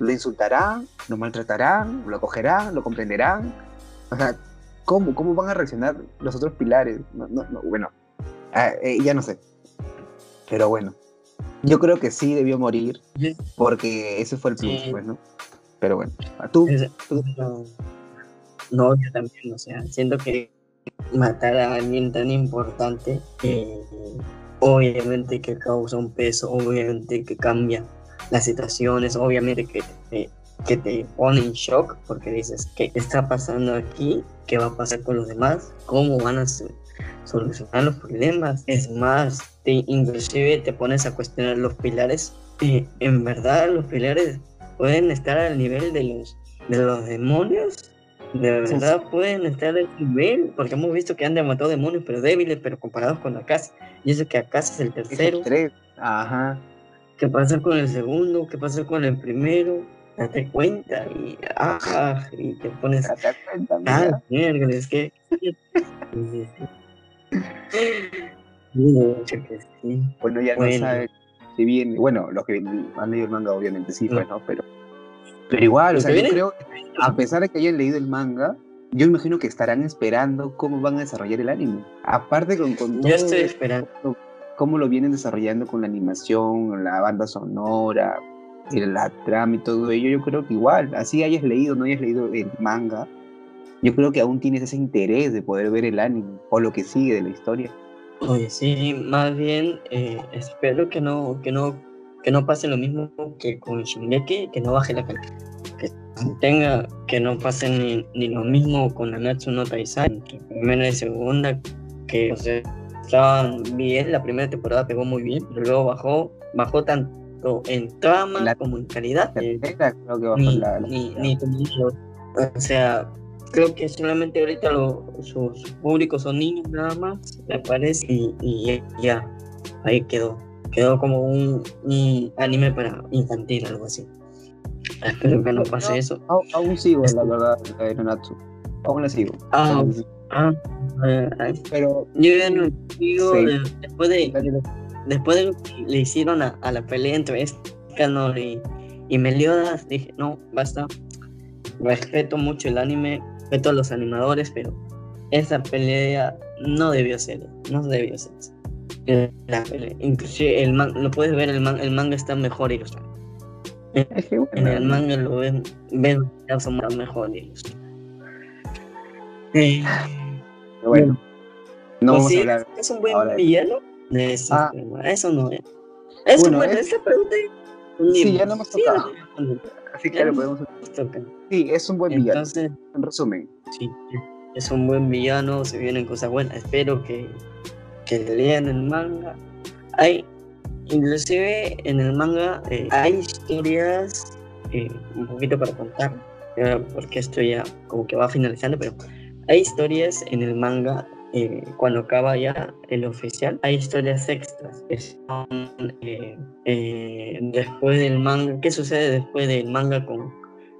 lo 0.00 0.10
insultarán, 0.10 0.88
lo 1.08 1.16
maltratarán, 1.18 2.04
lo 2.06 2.16
acogerán, 2.16 2.74
lo 2.74 2.82
comprenderán. 2.82 3.54
O 4.10 4.16
sea, 4.16 4.34
¿cómo, 4.86 5.14
cómo 5.14 5.34
van 5.34 5.50
a 5.50 5.54
reaccionar 5.54 5.96
los 6.20 6.34
otros 6.34 6.54
pilares? 6.54 7.00
No, 7.12 7.28
no, 7.28 7.44
bueno, 7.62 7.90
ah, 8.54 8.70
eh, 8.82 8.98
ya 9.02 9.12
no 9.12 9.20
sé. 9.20 9.38
Pero 10.48 10.70
bueno, 10.70 10.94
yo 11.62 11.78
creo 11.78 12.00
que 12.00 12.10
sí 12.10 12.34
debió 12.34 12.58
morir, 12.58 13.00
porque 13.56 14.22
ese 14.22 14.38
fue 14.38 14.52
el 14.52 14.56
plus, 14.56 14.82
pues, 14.90 15.04
¿no? 15.04 15.18
Pero 15.78 15.96
bueno, 15.96 16.12
¿a 16.38 16.48
tú? 16.48 16.66
No, 18.70 18.94
yo 18.94 19.12
también, 19.12 19.52
o 19.54 19.58
sea, 19.58 19.82
siento 19.86 20.16
que 20.16 20.50
matar 21.12 21.56
a 21.56 21.74
alguien 21.74 22.10
tan 22.10 22.30
importante, 22.30 23.20
eh, 23.42 23.80
obviamente 24.60 25.42
que 25.42 25.58
causa 25.58 25.98
un 25.98 26.10
peso, 26.10 26.50
obviamente 26.50 27.22
que 27.22 27.36
cambia 27.36 27.84
las 28.30 28.44
situaciones, 28.44 29.16
obviamente 29.16 29.64
que 29.66 29.82
te, 30.10 30.30
que 30.66 30.76
te 30.76 31.06
pone 31.16 31.40
en 31.40 31.52
shock, 31.52 31.96
porque 32.06 32.30
dices, 32.30 32.68
¿qué 32.76 32.90
está 32.94 33.28
pasando 33.28 33.74
aquí? 33.74 34.22
¿Qué 34.46 34.58
va 34.58 34.66
a 34.66 34.76
pasar 34.76 35.02
con 35.02 35.16
los 35.16 35.28
demás? 35.28 35.72
¿Cómo 35.86 36.18
van 36.18 36.38
a 36.38 36.46
ser? 36.46 36.70
solucionar 37.24 37.84
los 37.84 37.96
problemas. 37.96 38.64
Es 38.66 38.90
más, 38.90 39.60
te, 39.64 39.84
inclusive 39.86 40.58
te 40.58 40.72
pones 40.72 41.06
a 41.06 41.14
cuestionar 41.14 41.58
los 41.58 41.74
pilares. 41.74 42.34
y 42.60 42.86
en 43.00 43.24
verdad 43.24 43.70
los 43.70 43.86
pilares 43.86 44.38
pueden 44.76 45.10
estar 45.10 45.38
al 45.38 45.58
nivel 45.58 45.92
de 45.92 46.04
los, 46.04 46.36
de 46.68 46.78
los 46.78 47.06
demonios. 47.06 47.90
De 48.34 48.50
verdad 48.50 49.02
pueden 49.10 49.44
estar 49.44 49.76
al 49.76 49.88
nivel, 49.98 50.52
porque 50.54 50.74
hemos 50.74 50.92
visto 50.92 51.16
que 51.16 51.24
han 51.24 51.34
matado 51.46 51.68
demonios, 51.68 52.04
pero 52.06 52.20
débiles, 52.20 52.58
pero 52.62 52.78
comparados 52.78 53.18
con 53.18 53.34
la 53.34 53.44
casa. 53.44 53.72
Y 54.04 54.12
eso 54.12 54.26
que 54.28 54.38
acá 54.38 54.60
es 54.60 54.78
el 54.78 54.92
tercero. 54.92 55.40
Ajá. 55.98 56.58
¿Qué 57.20 57.28
pasa 57.28 57.60
con 57.60 57.76
el 57.76 57.86
segundo? 57.86 58.48
¿Qué 58.48 58.56
pasa 58.56 58.82
con 58.86 59.04
el 59.04 59.14
primero? 59.18 59.84
Date 60.16 60.48
cuenta 60.50 61.06
y, 61.14 61.36
ah, 61.56 62.26
y 62.32 62.54
te 62.54 62.70
pones. 62.70 63.06
Date 63.06 63.36
cuenta, 63.44 63.78
ah, 63.86 64.22
mierda, 64.30 64.74
es 64.74 64.86
que. 64.88 65.12
Bueno, 70.20 70.40
ya 70.40 70.54
no 70.54 70.72
sabe 70.78 71.10
si 71.56 71.64
bien, 71.64 71.96
bueno, 71.96 72.30
los 72.30 72.46
que 72.46 72.62
han 72.96 73.10
leído 73.10 73.24
el 73.24 73.30
manga 73.32 73.52
obviamente 73.52 73.90
sí, 73.90 74.08
pues, 74.08 74.28
¿no? 74.28 74.40
Pero, 74.46 74.62
pero 75.50 75.64
igual, 75.64 75.96
o 75.96 76.00
sea, 76.00 76.14
yo 76.14 76.28
creo, 76.28 76.54
a 77.00 77.16
pesar 77.16 77.42
de 77.42 77.48
que 77.48 77.58
hayan 77.58 77.78
leído 77.78 77.98
el 77.98 78.06
manga, 78.06 78.56
yo 78.92 79.06
imagino 79.06 79.40
que 79.40 79.48
estarán 79.48 79.82
esperando 79.82 80.56
cómo 80.56 80.80
van 80.80 80.96
a 80.96 81.00
desarrollar 81.00 81.40
el 81.40 81.48
anime. 81.48 81.84
Aparte 82.04 82.56
con, 82.56 82.74
con 82.74 83.02
yo 83.02 83.14
estoy 83.16 83.40
esperando 83.40 83.88
cómo 84.60 84.76
lo 84.76 84.90
vienen 84.90 85.10
desarrollando 85.10 85.66
con 85.66 85.80
la 85.80 85.86
animación, 85.86 86.84
la 86.84 87.00
banda 87.00 87.26
sonora, 87.26 88.18
la 88.70 89.08
trama 89.24 89.54
y 89.54 89.58
todo 89.60 89.90
ello, 89.90 90.10
yo 90.10 90.20
creo 90.20 90.46
que 90.46 90.52
igual, 90.52 90.94
así 90.94 91.24
hayas 91.24 91.42
leído, 91.42 91.74
no 91.74 91.86
hayas 91.86 92.02
leído 92.02 92.30
el 92.30 92.50
manga, 92.58 93.08
yo 93.80 93.96
creo 93.96 94.12
que 94.12 94.20
aún 94.20 94.38
tienes 94.38 94.60
ese 94.60 94.76
interés 94.76 95.32
de 95.32 95.40
poder 95.40 95.70
ver 95.70 95.86
el 95.86 95.98
anime 95.98 96.38
o 96.50 96.60
lo 96.60 96.74
que 96.74 96.84
sigue 96.84 97.14
de 97.14 97.22
la 97.22 97.28
historia. 97.30 97.70
Oye, 98.20 98.50
sí, 98.50 98.94
más 99.02 99.34
bien 99.34 99.80
eh, 99.90 100.20
espero 100.32 100.90
que 100.90 101.00
no, 101.00 101.40
que 101.40 101.52
no, 101.52 101.74
que 102.22 102.30
no 102.30 102.44
pase 102.44 102.68
lo 102.68 102.76
mismo 102.76 103.10
que 103.38 103.58
con 103.60 103.82
Shingeki, 103.82 104.50
que 104.52 104.60
no 104.60 104.72
baje 104.72 104.92
la 104.92 105.06
calidad. 105.06 105.38
Que 105.78 105.88
tenga, 106.42 106.86
que 107.06 107.18
no 107.18 107.38
pase 107.38 107.70
ni, 107.70 108.06
ni 108.14 108.28
lo 108.28 108.44
mismo 108.44 108.92
con 108.92 109.12
Nanatsu 109.12 109.52
no 109.52 109.64
Taizai, 109.64 110.20
que 110.24 110.36
primera 110.36 110.86
y 110.86 110.92
segunda, 110.92 111.58
que 112.08 112.30
o 112.34 112.36
sea, 112.36 112.62
estaban 113.02 113.62
bien, 113.76 114.12
la 114.12 114.22
primera 114.22 114.48
temporada 114.48 114.86
pegó 114.86 115.04
muy 115.04 115.22
bien, 115.22 115.44
pero 115.54 115.66
luego 115.66 115.84
bajó, 115.86 116.32
bajó 116.54 116.84
tan, 116.84 117.10
tanto 117.40 117.62
en 117.66 118.00
trama 118.00 118.54
como 118.56 118.78
en 118.78 118.86
calidad. 118.86 119.32
Eh, 119.36 119.60
ni, 120.36 121.14
ni, 121.18 121.36
o 121.76 122.60
sea, 122.60 123.10
creo 123.52 123.74
que 123.74 123.88
solamente 123.88 124.40
ahorita 124.40 124.70
sus 125.22 125.72
públicos 125.82 126.22
son 126.22 126.38
niños 126.38 126.68
nada 126.70 126.94
más, 126.94 127.40
me 127.48 127.58
parece, 127.58 128.06
y, 128.08 128.82
ya, 129.02 129.26
ahí 129.84 130.02
quedó. 130.02 130.36
Quedó 130.70 131.00
como 131.00 131.22
un, 131.22 131.62
anime 132.36 132.72
para 132.72 133.02
infantil, 133.10 133.66
algo 133.66 133.86
así. 133.86 134.06
Espero 135.04 135.42
que 135.42 135.52
no 135.52 135.62
pase 135.64 135.98
eso. 135.98 136.20
Aún, 136.54 136.78
sigo, 136.78 137.02
la 137.14 137.24
verdad. 137.24 137.58
Aún 138.84 139.02
la 139.02 139.08
sigo. 139.08 139.34
Ah, 139.50 139.84
ah, 140.30 140.52
pero 141.70 142.06
yo 142.14 142.36
ya 142.36 142.50
no 142.50 142.68
sigo 142.98 143.32
después 143.80 144.08
de 144.08 144.32
después 145.06 145.36
de 145.36 145.44
lo 145.44 145.52
que 145.54 145.84
le 145.86 145.98
hicieron 145.98 146.42
a, 146.42 146.56
la 146.72 146.86
pelea 146.86 147.16
entre 147.16 147.42
Escanor 147.42 148.38
y, 148.38 148.60
y 149.08 149.18
Meliodas, 149.18 149.88
dije, 149.88 150.12
no, 150.16 150.38
basta. 150.52 150.86
Respeto 151.80 152.36
mucho 152.36 152.68
el 152.68 152.78
anime, 152.78 153.22
respeto 153.40 153.70
a 153.70 153.72
los 153.72 153.90
animadores, 153.90 154.50
pero 154.50 154.72
esa 155.30 155.62
pelea 155.62 156.36
no 156.60 156.90
debió 156.90 157.18
ser, 157.18 157.46
no 157.70 157.82
debió 157.82 158.16
ser. 158.18 158.32
La 159.48 159.64
pelea. 159.64 159.94
Inclusive 159.98 160.62
el 160.62 160.74
man, 160.74 160.92
lo 160.94 161.10
puedes 161.10 161.34
ver, 161.34 161.48
el, 161.48 161.66
el 161.66 161.90
manga 161.90 162.16
está 162.16 162.36
mejor 162.36 162.70
ilustrado. 162.70 163.08
En 163.94 164.68
el 164.68 164.84
manga 164.84 165.16
lo 165.16 165.36
ven, 165.36 165.62
ven 165.90 166.22
son 166.58 166.80
mejor 166.96 167.34
ilustrado. 167.34 167.80
Eh, 170.82 170.86
bueno, 170.86 171.20
no 172.00 172.12
vamos 172.14 172.34
a 172.34 172.38
hablar. 172.38 172.66
Es 172.78 172.90
un 172.90 173.00
buen 173.00 173.36
villano. 173.36 173.78
Eso, 174.10 174.54
ah. 174.54 174.72
eso 175.04 175.30
no 175.30 175.50
es. 175.50 175.60
Eso 176.26 176.50
bueno, 176.50 176.62
es... 176.64 176.88
esa 176.88 177.02
pregunta. 177.02 177.36
Sí, 178.12 178.32
ya 178.32 178.46
no 178.46 178.54
hemos 178.54 178.70
tocado. 178.70 179.12
Así 179.94 180.10
que 180.10 180.24
lo 180.24 180.34
podemos 180.34 180.60
tocar. 180.94 181.22
Sí, 181.50 181.68
es 181.70 181.88
un 181.90 181.98
buen 181.98 182.14
villano. 182.14 182.40
Entonces, 182.40 182.70
en 182.94 183.02
resumen. 183.02 183.48
Sí, 183.78 183.90
es 184.54 184.70
un 184.70 184.86
buen 184.86 185.10
villano, 185.10 185.64
se 185.64 185.78
vienen 185.78 186.06
cosas 186.06 186.30
buenas. 186.30 186.56
Espero 186.56 187.02
que, 187.04 187.28
que 188.06 188.18
lean 188.18 188.68
el 188.68 188.82
manga. 188.84 189.36
Hay, 189.98 190.24
inclusive 190.86 191.76
en 191.84 192.00
el 192.00 192.14
manga, 192.14 192.62
eh, 192.70 192.88
hay 192.90 193.18
historias, 193.18 194.38
eh, 194.72 194.88
un 195.14 195.26
poquito 195.26 195.58
para 195.58 195.72
contar, 195.72 196.14
porque 196.94 197.18
esto 197.18 197.42
ya 197.42 197.64
como 197.86 198.06
que 198.06 198.16
va 198.16 198.28
finalizando, 198.28 198.78
pero 198.78 198.92
hay 199.48 199.60
historias 199.60 200.24
en 200.30 200.42
el 200.42 200.54
manga 200.54 201.06
eh, 201.32 201.62
cuando 201.76 202.00
acaba 202.00 202.36
ya 202.36 202.74
el 202.88 203.04
oficial, 203.04 203.60
hay 203.62 203.76
historias 203.76 204.28
extras 204.28 204.84
que 204.88 204.98
son 204.98 205.46
eh, 206.02 206.36
eh, 206.64 207.38
después 207.40 208.00
del 208.00 208.18
manga. 208.18 208.60
¿Qué 208.60 208.70
sucede 208.72 209.10
después 209.10 209.46
del 209.46 209.70
manga 209.70 210.04
con 210.04 210.32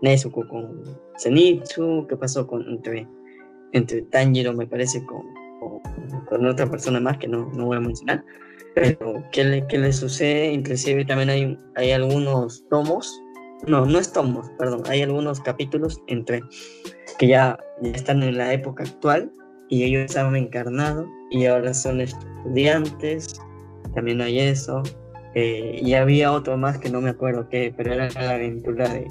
Nezuko, 0.02 0.48
con 0.48 0.82
Zenitsu? 1.20 2.06
¿Qué 2.08 2.16
pasó 2.16 2.48
con, 2.48 2.68
entre, 2.68 3.06
entre 3.72 4.02
Tanjiro, 4.02 4.52
me 4.52 4.66
parece, 4.66 5.04
con, 5.06 5.22
con, 6.28 6.46
otra 6.46 6.68
persona 6.68 6.98
más 6.98 7.18
que 7.18 7.28
no, 7.28 7.48
no 7.54 7.66
voy 7.66 7.76
a 7.76 7.80
mencionar? 7.80 8.24
Pero, 8.74 9.22
¿qué 9.30 9.44
le, 9.44 9.66
qué 9.68 9.78
le 9.78 9.92
sucede? 9.92 10.52
Inclusive 10.52 11.04
también 11.04 11.30
hay, 11.30 11.58
hay 11.76 11.92
algunos 11.92 12.66
tomos, 12.70 13.20
no, 13.68 13.86
no 13.86 13.98
es 14.00 14.12
tomos, 14.12 14.50
perdón, 14.58 14.82
hay 14.88 15.02
algunos 15.02 15.40
capítulos 15.40 16.00
entre 16.08 16.42
que 17.20 17.26
ya, 17.26 17.58
ya 17.82 17.90
están 17.90 18.22
en 18.22 18.38
la 18.38 18.50
época 18.54 18.82
actual 18.82 19.30
y 19.68 19.84
ellos 19.84 20.06
estaban 20.06 20.36
encarnados 20.36 21.06
y 21.30 21.44
ahora 21.44 21.74
son 21.74 22.00
estudiantes, 22.00 23.38
también 23.94 24.22
hay 24.22 24.40
eso. 24.40 24.82
Eh, 25.34 25.78
y 25.82 25.92
había 25.92 26.32
otro 26.32 26.56
más 26.56 26.78
que 26.78 26.88
no 26.88 27.02
me 27.02 27.10
acuerdo 27.10 27.46
qué, 27.50 27.74
pero 27.76 27.92
era 27.92 28.08
la 28.08 28.30
aventura 28.30 28.88
de... 28.88 29.06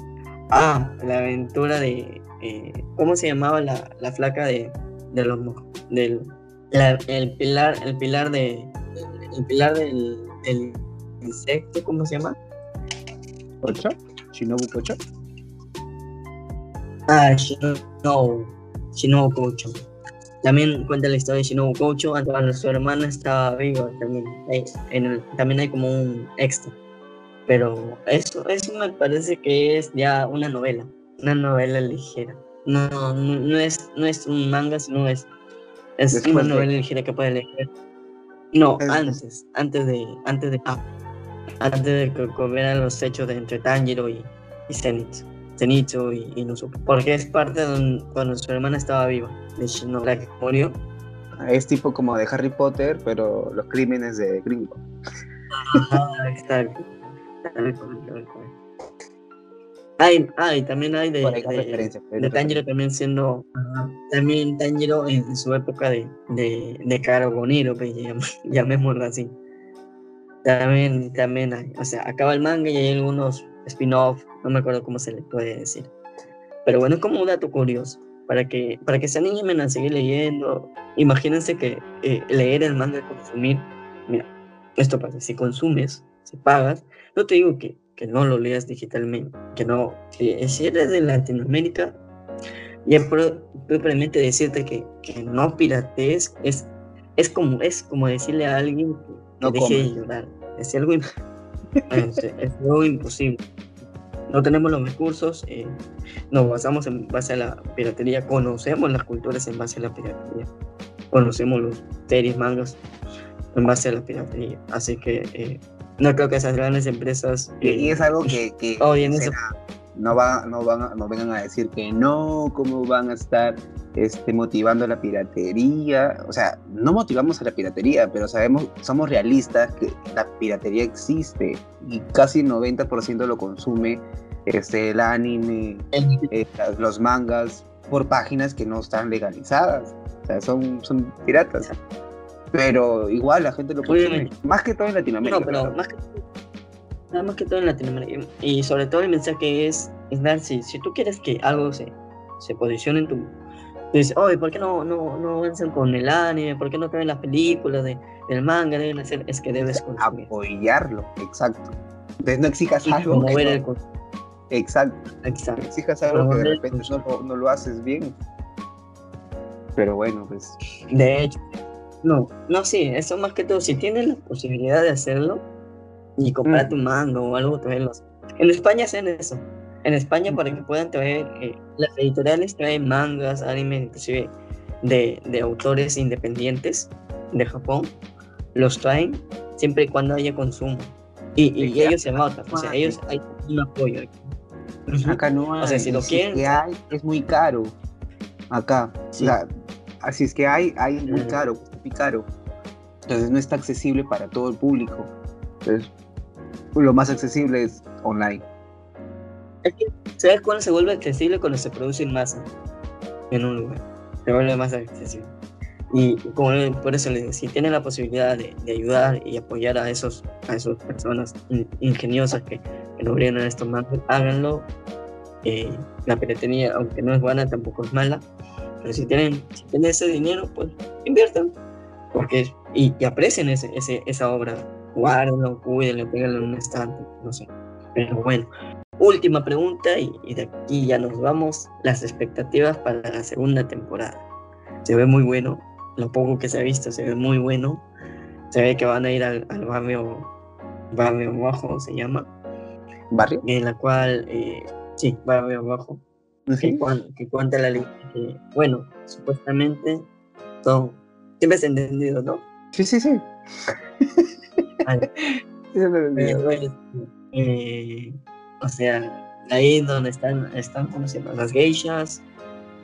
Ah, 0.50 0.92
la 1.04 1.18
aventura 1.18 1.78
de... 1.78 2.20
Eh, 2.42 2.72
¿Cómo 2.96 3.14
se 3.14 3.28
llamaba 3.28 3.60
la, 3.60 3.88
la 4.00 4.10
flaca 4.10 4.44
de, 4.44 4.72
de 5.12 5.24
los... 5.24 5.38
del 5.90 6.20
el 6.72 7.36
pilar 7.36 7.74
el 7.84 7.96
pilar 7.98 8.30
de 8.30 8.64
el 9.36 9.46
pilar 9.46 9.74
del, 9.74 10.18
del 10.44 10.72
insecto 11.20 11.82
cómo 11.82 12.06
se 12.06 12.16
llama 12.16 12.36
Kocha 13.60 13.88
Shinobu 14.32 14.68
Kocha 14.72 14.94
ah 17.10 17.34
Shinobu 17.36 18.46
Shinobu 18.94 19.34
Kocha 19.34 19.68
también 20.42 20.84
cuenta 20.86 21.08
la 21.08 21.16
historia 21.16 21.38
de 21.38 21.44
Shinobu 21.44 21.74
Koucho, 21.74 22.12
cuando 22.24 22.52
su 22.52 22.68
hermana 22.68 23.06
estaba 23.06 23.56
viva 23.56 23.90
también. 24.00 24.24
en 24.90 25.22
también 25.36 25.60
hay 25.60 25.68
como 25.68 25.88
un 25.88 26.26
extra. 26.38 26.72
Pero 27.46 27.98
eso, 28.06 28.48
eso 28.48 28.72
me 28.78 28.90
parece 28.90 29.36
que 29.36 29.78
es 29.78 29.90
ya 29.94 30.26
una 30.26 30.48
novela, 30.48 30.86
una 31.20 31.34
novela 31.34 31.80
ligera. 31.80 32.34
No, 32.66 32.88
no, 33.14 33.58
es, 33.58 33.90
no 33.96 34.06
es 34.06 34.26
un 34.26 34.50
manga, 34.50 34.78
sino 34.78 35.08
es, 35.08 35.26
es 35.98 36.24
una 36.26 36.42
novela 36.42 36.72
ligera 36.72 37.02
que 37.02 37.12
puede 37.12 37.32
leer. 37.32 37.70
No, 38.52 38.78
antes, 38.88 39.46
antes 39.54 39.86
de, 39.86 40.06
antes 40.24 40.52
de, 40.52 40.60
ah, 40.64 40.82
antes 41.60 41.84
de 41.84 42.12
que 42.14 42.22
ocurrieran 42.22 42.80
los 42.80 43.02
hechos 43.02 43.28
de 43.28 43.34
entre 43.34 43.58
Tanjiro 43.58 44.08
y, 44.08 44.24
y 44.68 44.74
Zenitsu. 44.74 45.29
Zenitsu 45.60 46.12
y, 46.12 46.32
y 46.36 46.46
Porque 46.86 47.14
es 47.14 47.26
parte 47.26 47.66
de 47.66 48.02
cuando 48.14 48.34
su 48.36 48.50
hermana 48.50 48.78
estaba 48.78 49.06
viva, 49.06 49.30
de 49.58 49.66
Shinobara 49.66 50.18
murió. 50.40 50.72
Es 51.48 51.66
tipo 51.66 51.92
como 51.92 52.16
de 52.16 52.26
Harry 52.30 52.48
Potter, 52.48 52.98
pero 53.04 53.52
los 53.54 53.66
crímenes 53.66 54.16
de 54.16 54.40
Gringo. 54.40 54.76
exacto. 56.28 56.80
Hay, 59.98 60.26
hay, 60.38 60.62
también 60.62 60.94
hay 60.94 61.10
de, 61.10 61.20
de, 61.20 62.20
de 62.20 62.30
Tanjiro 62.30 62.64
también 62.64 62.90
siendo, 62.90 63.44
también 64.10 64.56
Tanjiro 64.56 65.06
en 65.06 65.36
su 65.36 65.52
época 65.52 65.90
de, 65.90 66.08
de, 66.30 66.80
de 66.82 67.00
Caragonero, 67.02 67.74
pues, 67.76 67.92
llamémoslo 68.44 69.04
así. 69.04 69.30
También, 70.44 71.12
también 71.12 71.52
hay, 71.52 71.70
o 71.78 71.84
sea, 71.84 72.08
acaba 72.08 72.32
el 72.32 72.40
manga 72.40 72.70
y 72.70 72.76
hay 72.78 72.96
algunos 72.96 73.46
spin-off, 73.66 74.24
no 74.44 74.50
me 74.50 74.58
acuerdo 74.60 74.82
cómo 74.82 74.98
se 74.98 75.12
le 75.12 75.22
puede 75.22 75.56
decir. 75.56 75.84
Pero 76.66 76.78
bueno, 76.78 76.96
es 76.96 77.00
como 77.00 77.20
un 77.20 77.26
dato 77.26 77.50
curioso, 77.50 78.00
para 78.26 78.46
que, 78.46 78.78
para 78.84 78.98
que 78.98 79.08
se 79.08 79.18
animen 79.18 79.60
a 79.60 79.68
seguir 79.68 79.92
leyendo. 79.92 80.70
Imagínense 80.96 81.56
que 81.56 81.78
eh, 82.02 82.22
leer 82.28 82.62
el 82.62 82.74
manga, 82.74 83.06
consumir, 83.08 83.58
mira, 84.08 84.26
esto 84.76 84.98
pasa, 84.98 85.20
si 85.20 85.34
consumes, 85.34 86.04
si 86.24 86.36
pagas, 86.36 86.84
no 87.16 87.26
te 87.26 87.36
digo 87.36 87.58
que, 87.58 87.76
que 87.96 88.06
no 88.06 88.24
lo 88.24 88.38
leas 88.38 88.66
digitalmente, 88.66 89.36
que 89.56 89.64
no, 89.64 89.94
si 90.10 90.66
eres 90.66 90.90
de 90.90 91.00
Latinoamérica, 91.00 91.94
ya 92.86 93.00
propiamente 93.68 94.18
decirte 94.20 94.64
que, 94.64 94.84
que 95.02 95.22
no 95.22 95.56
piratees 95.56 96.34
es, 96.42 96.66
es, 97.16 97.28
como, 97.28 97.60
es 97.60 97.82
como 97.82 98.08
decirle 98.08 98.46
a 98.46 98.56
alguien 98.56 98.96
que, 99.40 99.50
deje 99.52 99.74
de 99.74 99.94
llorar. 99.94 100.28
Es 100.58 100.74
algo 100.74 100.92
es, 101.90 102.52
algo 102.60 102.84
imposible. 102.84 103.38
No 104.32 104.42
tenemos 104.42 104.70
los 104.70 104.82
recursos, 104.84 105.44
eh, 105.48 105.66
nos 106.30 106.48
basamos 106.48 106.86
en 106.86 107.08
base 107.08 107.32
a 107.32 107.36
la 107.36 107.62
piratería, 107.74 108.26
conocemos 108.26 108.90
las 108.90 109.04
culturas 109.04 109.46
en 109.48 109.58
base 109.58 109.80
a 109.80 109.82
la 109.82 109.94
piratería, 109.94 110.46
conocemos 111.10 111.60
los 111.60 111.84
series, 112.06 112.36
mangas 112.36 112.76
en 113.56 113.66
base 113.66 113.88
a 113.88 113.92
la 113.92 114.04
piratería. 114.04 114.58
Así 114.72 114.96
que 114.96 115.28
eh, 115.34 115.58
no 115.98 116.14
creo 116.14 116.28
que 116.28 116.36
esas 116.36 116.54
grandes 116.54 116.86
empresas... 116.86 117.52
y 117.60 117.90
es 117.90 118.00
algo 118.00 118.22
que... 118.22 118.52
que 118.58 118.78
no, 120.00 120.14
va, 120.14 120.44
no, 120.46 120.64
van, 120.64 120.96
no 120.96 121.08
vengan 121.08 121.30
a 121.32 121.42
decir 121.42 121.68
que 121.68 121.92
no, 121.92 122.50
cómo 122.54 122.84
van 122.84 123.10
a 123.10 123.14
estar 123.14 123.54
este, 123.94 124.32
motivando 124.32 124.86
la 124.86 125.00
piratería. 125.00 126.16
O 126.26 126.32
sea, 126.32 126.58
no 126.72 126.92
motivamos 126.92 127.40
a 127.40 127.44
la 127.44 127.50
piratería, 127.50 128.10
pero 128.10 128.26
sabemos, 128.26 128.68
somos 128.80 129.10
realistas 129.10 129.74
que 129.74 129.92
la 130.14 130.26
piratería 130.38 130.84
existe 130.84 131.56
y 131.88 132.00
casi 132.12 132.40
el 132.40 132.50
90% 132.50 133.26
lo 133.26 133.36
consume 133.36 134.00
este, 134.46 134.90
el 134.90 135.00
anime, 135.00 135.76
eh, 135.92 136.46
los 136.78 136.98
mangas, 136.98 137.64
por 137.90 138.06
páginas 138.06 138.54
que 138.54 138.64
no 138.64 138.80
están 138.80 139.10
legalizadas. 139.10 139.94
O 140.22 140.26
sea, 140.26 140.40
son, 140.40 140.82
son 140.82 141.12
piratas. 141.26 141.70
Pero 142.52 143.10
igual 143.10 143.42
la 143.42 143.52
gente 143.52 143.74
lo 143.74 143.82
consume. 143.82 144.30
Más 144.44 144.62
que 144.62 144.74
todo 144.74 144.88
en 144.88 144.94
Latinoamérica. 144.94 145.40
No, 145.40 145.46
pero 145.46 145.72
más 145.72 145.88
que 145.88 145.96
nada 147.12 147.22
más 147.22 147.36
que 147.36 147.44
todo 147.44 147.58
en 147.58 147.66
Latinoamérica. 147.66 148.26
Y 148.40 148.62
sobre 148.62 148.86
todo 148.86 149.02
el 149.02 149.08
mensaje 149.08 149.66
es, 149.66 149.90
es 150.10 150.22
dar, 150.22 150.40
si, 150.40 150.62
si 150.62 150.78
tú 150.80 150.92
quieres 150.92 151.20
que 151.20 151.38
algo 151.42 151.72
se, 151.72 151.92
se 152.40 152.54
posicione 152.54 153.00
en 153.00 153.08
tu... 153.08 153.26
Dices, 153.92 154.16
oye, 154.16 154.38
¿por 154.38 154.52
qué 154.52 154.58
no, 154.58 154.84
no, 154.84 155.18
no 155.18 155.38
avanzan 155.38 155.70
con 155.72 155.94
el 155.94 156.08
anime? 156.08 156.54
¿Por 156.54 156.70
qué 156.70 156.78
no 156.78 156.88
traen 156.88 157.08
las 157.08 157.18
películas 157.18 157.82
de, 157.82 157.98
del 158.28 158.42
manga? 158.42 158.78
Deben 158.78 159.00
hacer, 159.00 159.24
es 159.26 159.40
que 159.40 159.52
debes 159.52 159.82
consumir. 159.82 160.26
Apoyarlo, 160.26 161.04
exacto. 161.20 161.70
Entonces 162.10 162.38
no 162.38 162.46
exijas 162.46 162.86
algo. 162.86 163.24
Que 163.24 163.32
no, 163.32 163.38
el... 163.38 163.64
Exacto. 164.50 165.10
Exacto. 165.24 165.62
Exijas 165.66 166.02
algo 166.04 166.30
que 166.30 166.36
de 166.36 166.44
repente 166.44 166.86
no, 166.88 167.22
no 167.22 167.36
lo 167.36 167.48
haces 167.48 167.82
bien. 167.82 168.14
Pero 169.74 169.96
bueno, 169.96 170.24
pues. 170.28 170.56
De 170.90 171.24
hecho, 171.24 171.40
no, 172.02 172.28
no, 172.48 172.64
sí, 172.64 172.92
eso 172.94 173.16
más 173.18 173.32
que 173.32 173.44
todo, 173.44 173.60
si 173.60 173.74
tienes 173.74 174.06
la 174.06 174.14
posibilidad 174.14 174.82
de 174.82 174.90
hacerlo, 174.90 175.40
y 176.20 176.32
comprarte 176.32 176.74
un 176.74 176.84
mando 176.84 177.22
o 177.22 177.36
algo, 177.36 177.58
traerlos. 177.58 178.02
En 178.38 178.50
España 178.50 178.84
hacen 178.84 179.08
eso. 179.08 179.38
En 179.84 179.94
España, 179.94 180.34
para 180.34 180.54
que 180.54 180.62
puedan 180.62 180.90
traer, 180.90 181.26
eh, 181.40 181.54
las 181.78 181.90
editoriales 181.96 182.54
traen 182.54 182.86
mangas, 182.86 183.42
anime, 183.42 183.84
inclusive 183.84 184.28
de, 184.82 185.20
de, 185.24 185.40
autores 185.40 185.96
independientes 185.96 186.90
de 187.32 187.46
Japón, 187.46 187.82
los 188.54 188.78
traen 188.78 189.20
siempre 189.56 189.84
y 189.84 189.88
cuando 189.88 190.14
haya 190.14 190.34
consumo. 190.34 190.76
Y, 191.36 191.64
y 191.64 191.82
ellos 191.82 192.02
se 192.02 192.12
notan, 192.12 192.44
o 192.52 192.56
sea, 192.56 192.74
ellos 192.74 193.00
hay 193.08 193.20
un 193.48 193.60
apoyo. 193.60 194.02
Acá 195.06 195.30
no 195.30 195.54
hay. 195.54 195.62
O 195.62 195.66
sea, 195.66 195.78
si 195.78 195.92
lo 195.92 196.00
quieren. 196.00 196.34
que 196.34 196.46
hay, 196.46 196.76
es 196.90 197.02
muy 197.02 197.22
caro. 197.22 197.62
Acá. 198.50 198.92
así 200.02 200.24
es 200.24 200.34
que 200.34 200.46
hay, 200.46 200.74
hay 200.76 200.94
muy 201.06 201.22
caro, 201.22 201.56
muy 201.82 201.90
caro. 201.90 202.24
Entonces 203.02 203.30
no 203.30 203.38
está 203.38 203.56
accesible 203.56 204.04
para 204.04 204.28
todo 204.28 204.50
el 204.50 204.56
público. 204.56 205.06
Entonces, 205.60 205.90
lo 206.74 206.92
más 206.92 207.10
accesible 207.10 207.64
es 207.64 207.82
online. 208.02 208.42
¿Sabes 210.16 210.40
cuándo 210.40 210.62
se 210.62 210.70
vuelve 210.70 210.92
accesible? 210.92 211.38
Cuando 211.38 211.58
se 211.58 211.70
produce 211.70 212.02
en 212.02 212.12
masa 212.12 212.42
en 213.30 213.44
un 213.44 213.56
lugar. 213.56 213.80
Se 214.24 214.32
vuelve 214.32 214.56
más 214.56 214.72
accesible. 214.72 215.26
Y 215.92 216.16
como 216.34 216.50
por 216.82 216.94
eso 216.94 217.10
les 217.10 217.36
si 217.36 217.48
tienen 217.48 217.72
la 217.72 217.82
posibilidad 217.82 218.38
de, 218.38 218.54
ayudar 218.70 219.20
y 219.26 219.36
apoyar 219.36 219.76
a 219.76 219.90
esos 219.90 220.22
a 220.48 220.54
esas 220.54 220.76
personas 220.76 221.34
ingeniosas 221.80 222.42
que, 222.42 222.60
que 222.60 223.02
logran 223.02 223.38
estos 223.38 223.66
mandos, 223.66 223.98
háganlo. 224.08 224.62
Eh, 225.44 225.70
la 226.06 226.16
piratería, 226.16 226.74
aunque 226.74 227.02
no 227.02 227.14
es 227.14 227.20
buena, 227.20 227.46
tampoco 227.46 227.84
es 227.84 227.92
mala. 227.92 228.20
Pero 228.82 228.94
si 228.94 229.06
tienen, 229.06 229.42
si 229.54 229.64
tienen 229.64 229.90
ese 229.90 230.06
dinero, 230.06 230.48
pues 230.54 230.68
inviertan. 231.04 231.50
Porque, 232.12 232.52
y, 232.74 232.92
y 232.98 233.04
aprecien 233.04 233.48
ese, 233.48 233.70
ese, 233.74 234.02
esa 234.06 234.30
obra. 234.30 234.54
Guárdenlo, 234.94 235.60
cuídenlo, 235.62 236.08
tenganlo 236.10 236.38
en 236.38 236.44
un 236.44 236.54
estante, 236.54 237.02
no 237.24 237.32
sé. 237.32 237.46
Pero 237.94 238.22
bueno, 238.22 238.48
última 238.98 239.44
pregunta 239.44 239.98
y, 239.98 240.12
y 240.24 240.34
de 240.34 240.42
aquí 240.42 240.86
ya 240.86 240.98
nos 240.98 241.18
vamos. 241.20 241.68
Las 241.84 242.02
expectativas 242.02 242.76
para 242.78 243.00
la 243.10 243.22
segunda 243.22 243.66
temporada. 243.66 244.18
Se 244.84 244.96
ve 244.96 245.06
muy 245.06 245.22
bueno, 245.22 245.58
lo 245.96 246.10
poco 246.10 246.38
que 246.38 246.48
se 246.48 246.58
ha 246.58 246.62
visto 246.62 246.90
se 246.90 247.04
ve 247.04 247.14
muy 247.14 247.38
bueno. 247.38 247.80
Se 248.50 248.62
ve 248.62 248.76
que 248.76 248.84
van 248.84 249.04
a 249.04 249.12
ir 249.12 249.22
al, 249.22 249.44
barrio, 249.66 250.26
barrio 250.92 251.38
bajo, 251.38 251.78
se 251.78 251.94
llama. 251.94 252.26
¿Barrio? 253.12 253.42
En 253.46 253.64
la 253.64 253.74
cual, 253.74 254.24
eh, 254.28 254.64
sí, 254.96 255.16
barrio 255.24 255.64
bajo. 255.64 255.98
Que, 256.60 256.76
cuenta 257.30 257.58
la 257.58 257.70
ley. 257.70 257.86
bueno, 258.56 258.88
supuestamente 259.04 260.00
son. 260.62 260.90
Siempre 261.38 261.58
se 261.58 261.66
ha 261.66 261.68
entendido, 261.68 262.22
¿no? 262.22 262.40
Sí, 262.72 262.84
sí, 262.84 263.00
sí. 263.00 263.20
Eh, 267.32 268.12
o 268.60 268.68
sea, 268.68 269.36
ahí 269.50 269.80
donde 269.82 270.10
están, 270.10 270.50
están 270.56 270.88
¿cómo 270.88 271.06
se 271.06 271.20
llama? 271.20 271.34
Las 271.34 271.52
geishas, 271.52 272.20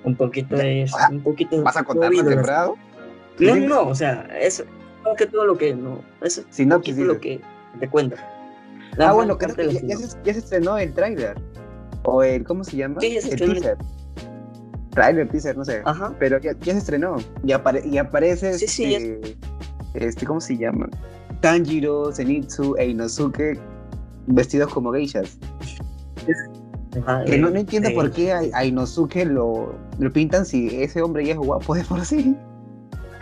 un 0.04 0.14
poquito 0.14 0.56
de... 0.56 0.86
Un 1.10 1.20
poquito 1.20 1.60
¿Vas 1.64 1.76
a 1.76 1.82
contar 1.82 2.14
la 2.14 2.24
temporada? 2.24 2.70
No, 3.40 3.56
no, 3.56 3.88
o 3.88 3.94
sea, 3.94 4.28
eso 4.40 4.64
que 5.14 5.26
todo 5.26 5.46
lo 5.46 5.56
que 5.56 5.74
no, 5.74 6.02
eso 6.22 6.42
es 6.50 6.66
no, 6.66 6.78
lo 6.78 7.20
que 7.20 7.40
te 7.78 7.88
cuenta. 7.88 8.16
ah, 8.98 9.12
bueno, 9.12 9.38
creo 9.38 9.54
que 9.54 9.86
ya, 9.86 9.96
se, 9.96 10.30
estrenó 10.30 10.78
el 10.78 10.92
trailer. 10.92 11.36
O 12.04 12.22
el, 12.22 12.44
¿cómo 12.44 12.64
se 12.64 12.76
llama? 12.76 13.00
Sí, 13.00 13.14
ya 13.14 13.20
se 13.20 13.34
el 13.34 13.38
teaser. 13.38 13.78
Trailer, 14.90 15.28
teaser, 15.28 15.56
no 15.56 15.64
sé. 15.64 15.82
Ajá. 15.84 16.14
Pero 16.18 16.38
ya, 16.40 16.52
ya 16.60 16.72
se 16.72 16.78
estrenó. 16.78 17.16
Y, 17.44 17.50
y 17.88 17.98
aparece 17.98 18.58
sí, 18.58 18.66
sí, 18.66 18.94
este, 18.94 19.36
este, 20.00 20.26
¿cómo 20.26 20.40
se 20.40 20.56
llama? 20.56 20.88
Tanjiro, 21.40 22.12
Zenitsu 22.12 22.76
e 22.78 22.88
Inosuke 22.88 23.58
vestidos 24.26 24.72
como 24.72 24.92
geishas. 24.92 25.38
que 27.26 27.38
no, 27.38 27.50
no 27.50 27.58
entiendo 27.58 27.90
por 27.94 28.10
qué 28.10 28.32
a, 28.32 28.40
a 28.54 28.64
Inosuke 28.64 29.24
lo, 29.24 29.74
lo 29.98 30.12
pintan 30.12 30.44
si 30.44 30.82
ese 30.82 31.02
hombre 31.02 31.26
ya 31.26 31.32
es 31.32 31.38
guapo 31.38 31.74
de 31.74 31.84
por 31.84 32.04
sí. 32.04 32.36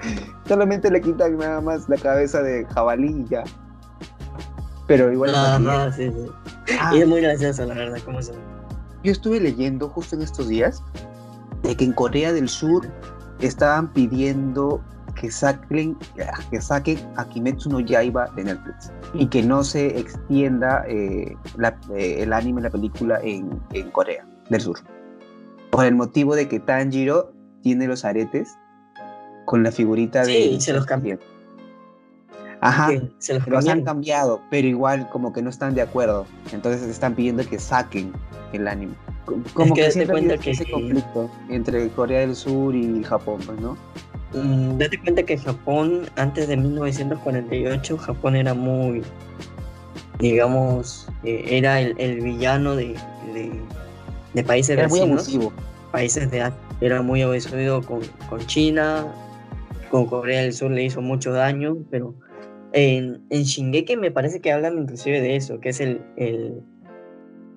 Solamente 0.49 0.91
le 0.91 1.01
quitan 1.01 1.39
nada 1.39 1.61
más 1.61 1.89
la 1.89 1.97
cabeza 1.97 2.43
de 2.43 2.65
jabalí 2.67 3.25
y 3.27 3.29
ya. 3.31 3.45
Pero 4.87 5.13
igual. 5.13 5.33
Ah, 5.35 5.91
sí, 5.95 6.11
sí. 6.11 6.31
Ah. 6.79 6.95
y 6.95 7.01
es 7.01 7.09
muy 7.09 7.21
gracioso, 7.21 7.65
la 7.65 7.75
verdad, 7.75 7.99
cómo 8.05 8.21
se. 8.21 8.33
Yo 9.03 9.13
estuve 9.13 9.41
leyendo 9.41 9.89
justo 9.89 10.17
en 10.17 10.23
estos 10.23 10.49
días 10.49 10.83
de 11.63 11.77
que 11.77 11.85
en 11.85 11.93
Corea 11.93 12.33
del 12.33 12.49
Sur 12.49 12.87
estaban 13.41 13.93
pidiendo 13.93 14.83
que 15.15 15.31
saquen, 15.31 15.97
que 16.51 16.61
saquen 16.61 16.99
a 17.17 17.25
Kimetsu 17.25 17.71
no 17.71 17.81
Yaiba 17.81 18.27
de 18.37 18.45
Netflix 18.45 18.93
y 19.15 19.27
que 19.27 19.43
no 19.43 19.65
se 19.65 19.99
extienda 19.99 20.85
eh, 20.89 21.35
eh, 21.95 22.17
el 22.23 22.33
anime, 22.33 22.63
la 22.63 22.71
película 22.71 23.21
en, 23.23 23.61
en 23.73 23.91
Corea 23.91 24.27
del 24.51 24.61
Sur. 24.61 24.79
Por 25.71 25.85
el 25.85 25.95
motivo 25.95 26.35
de 26.37 26.49
que 26.49 26.61
Tanjiro 26.61 27.33
tiene 27.63 27.87
los 27.87 28.05
aretes 28.05 28.57
con 29.45 29.63
la 29.63 29.73
figurita 29.73 30.21
de. 30.21 30.33
Sí, 30.33 30.61
se 30.61 30.73
los 30.73 30.87
cambian. 30.87 31.19
Ajá, 32.61 32.91
se 33.19 33.35
los, 33.35 33.69
han 33.69 33.85
cambiado, 33.85 34.41
pero 34.51 34.67
igual 34.67 35.09
como 35.11 35.35
que 35.35 35.43
no 35.43 35.51
están 35.51 35.75
de 35.75 35.83
acuerdo. 35.83 36.25
Entonces 36.51 36.83
están 36.83 37.15
pidiendo 37.15 37.47
que 37.47 37.59
saquen 37.59 38.13
el 38.55 38.67
anime. 38.69 38.95
Como 39.53 39.75
que, 39.75 39.91
se 39.91 40.07
cuenta 40.07 40.39
que 40.39 40.53
ese 40.53 40.71
conflicto 40.71 41.31
entre 41.51 41.89
Corea 41.91 42.21
del 42.21 42.35
Sur 42.35 42.75
y 42.75 43.03
Japón, 43.05 43.41
pues, 43.45 43.61
¿no? 43.61 43.77
Mm, 44.35 44.79
date 44.79 44.99
cuenta 44.99 45.23
que 45.23 45.39
Japón, 45.39 46.03
antes 46.17 46.49
de 46.49 46.57
1948, 46.57 47.97
Japón 47.99 48.35
era 48.35 48.53
muy, 48.53 49.03
digamos, 50.19 51.09
eh, 51.23 51.45
era 51.49 51.81
el, 51.81 52.21
villano 52.21 52.75
de, 52.75 52.97
de, 54.35 54.45
países 54.45 54.77
era 54.77 54.89
muy 54.89 55.01
abusivo. 55.01 55.53
países 55.93 56.31
de 56.31 56.51
era 56.81 57.01
muy 57.03 57.23
abusivo 57.23 57.81
con, 57.83 58.01
con 58.29 58.45
China, 58.47 59.07
con 59.91 60.07
Corea 60.07 60.43
del 60.43 60.53
Sur 60.53 60.73
le 60.73 60.83
hizo 60.83 61.01
mucho 61.01 61.33
daño, 61.33 61.77
pero 61.89 62.15
en, 62.73 63.23
en 63.31 63.43
Shingeki 63.45 63.97
me 63.97 64.11
parece 64.11 64.41
que 64.41 64.51
hablan 64.51 64.79
inclusive 64.79 65.21
de 65.21 65.37
eso, 65.37 65.61
que 65.61 65.69
es 65.69 65.81
el, 65.81 66.01
el, 66.17 66.61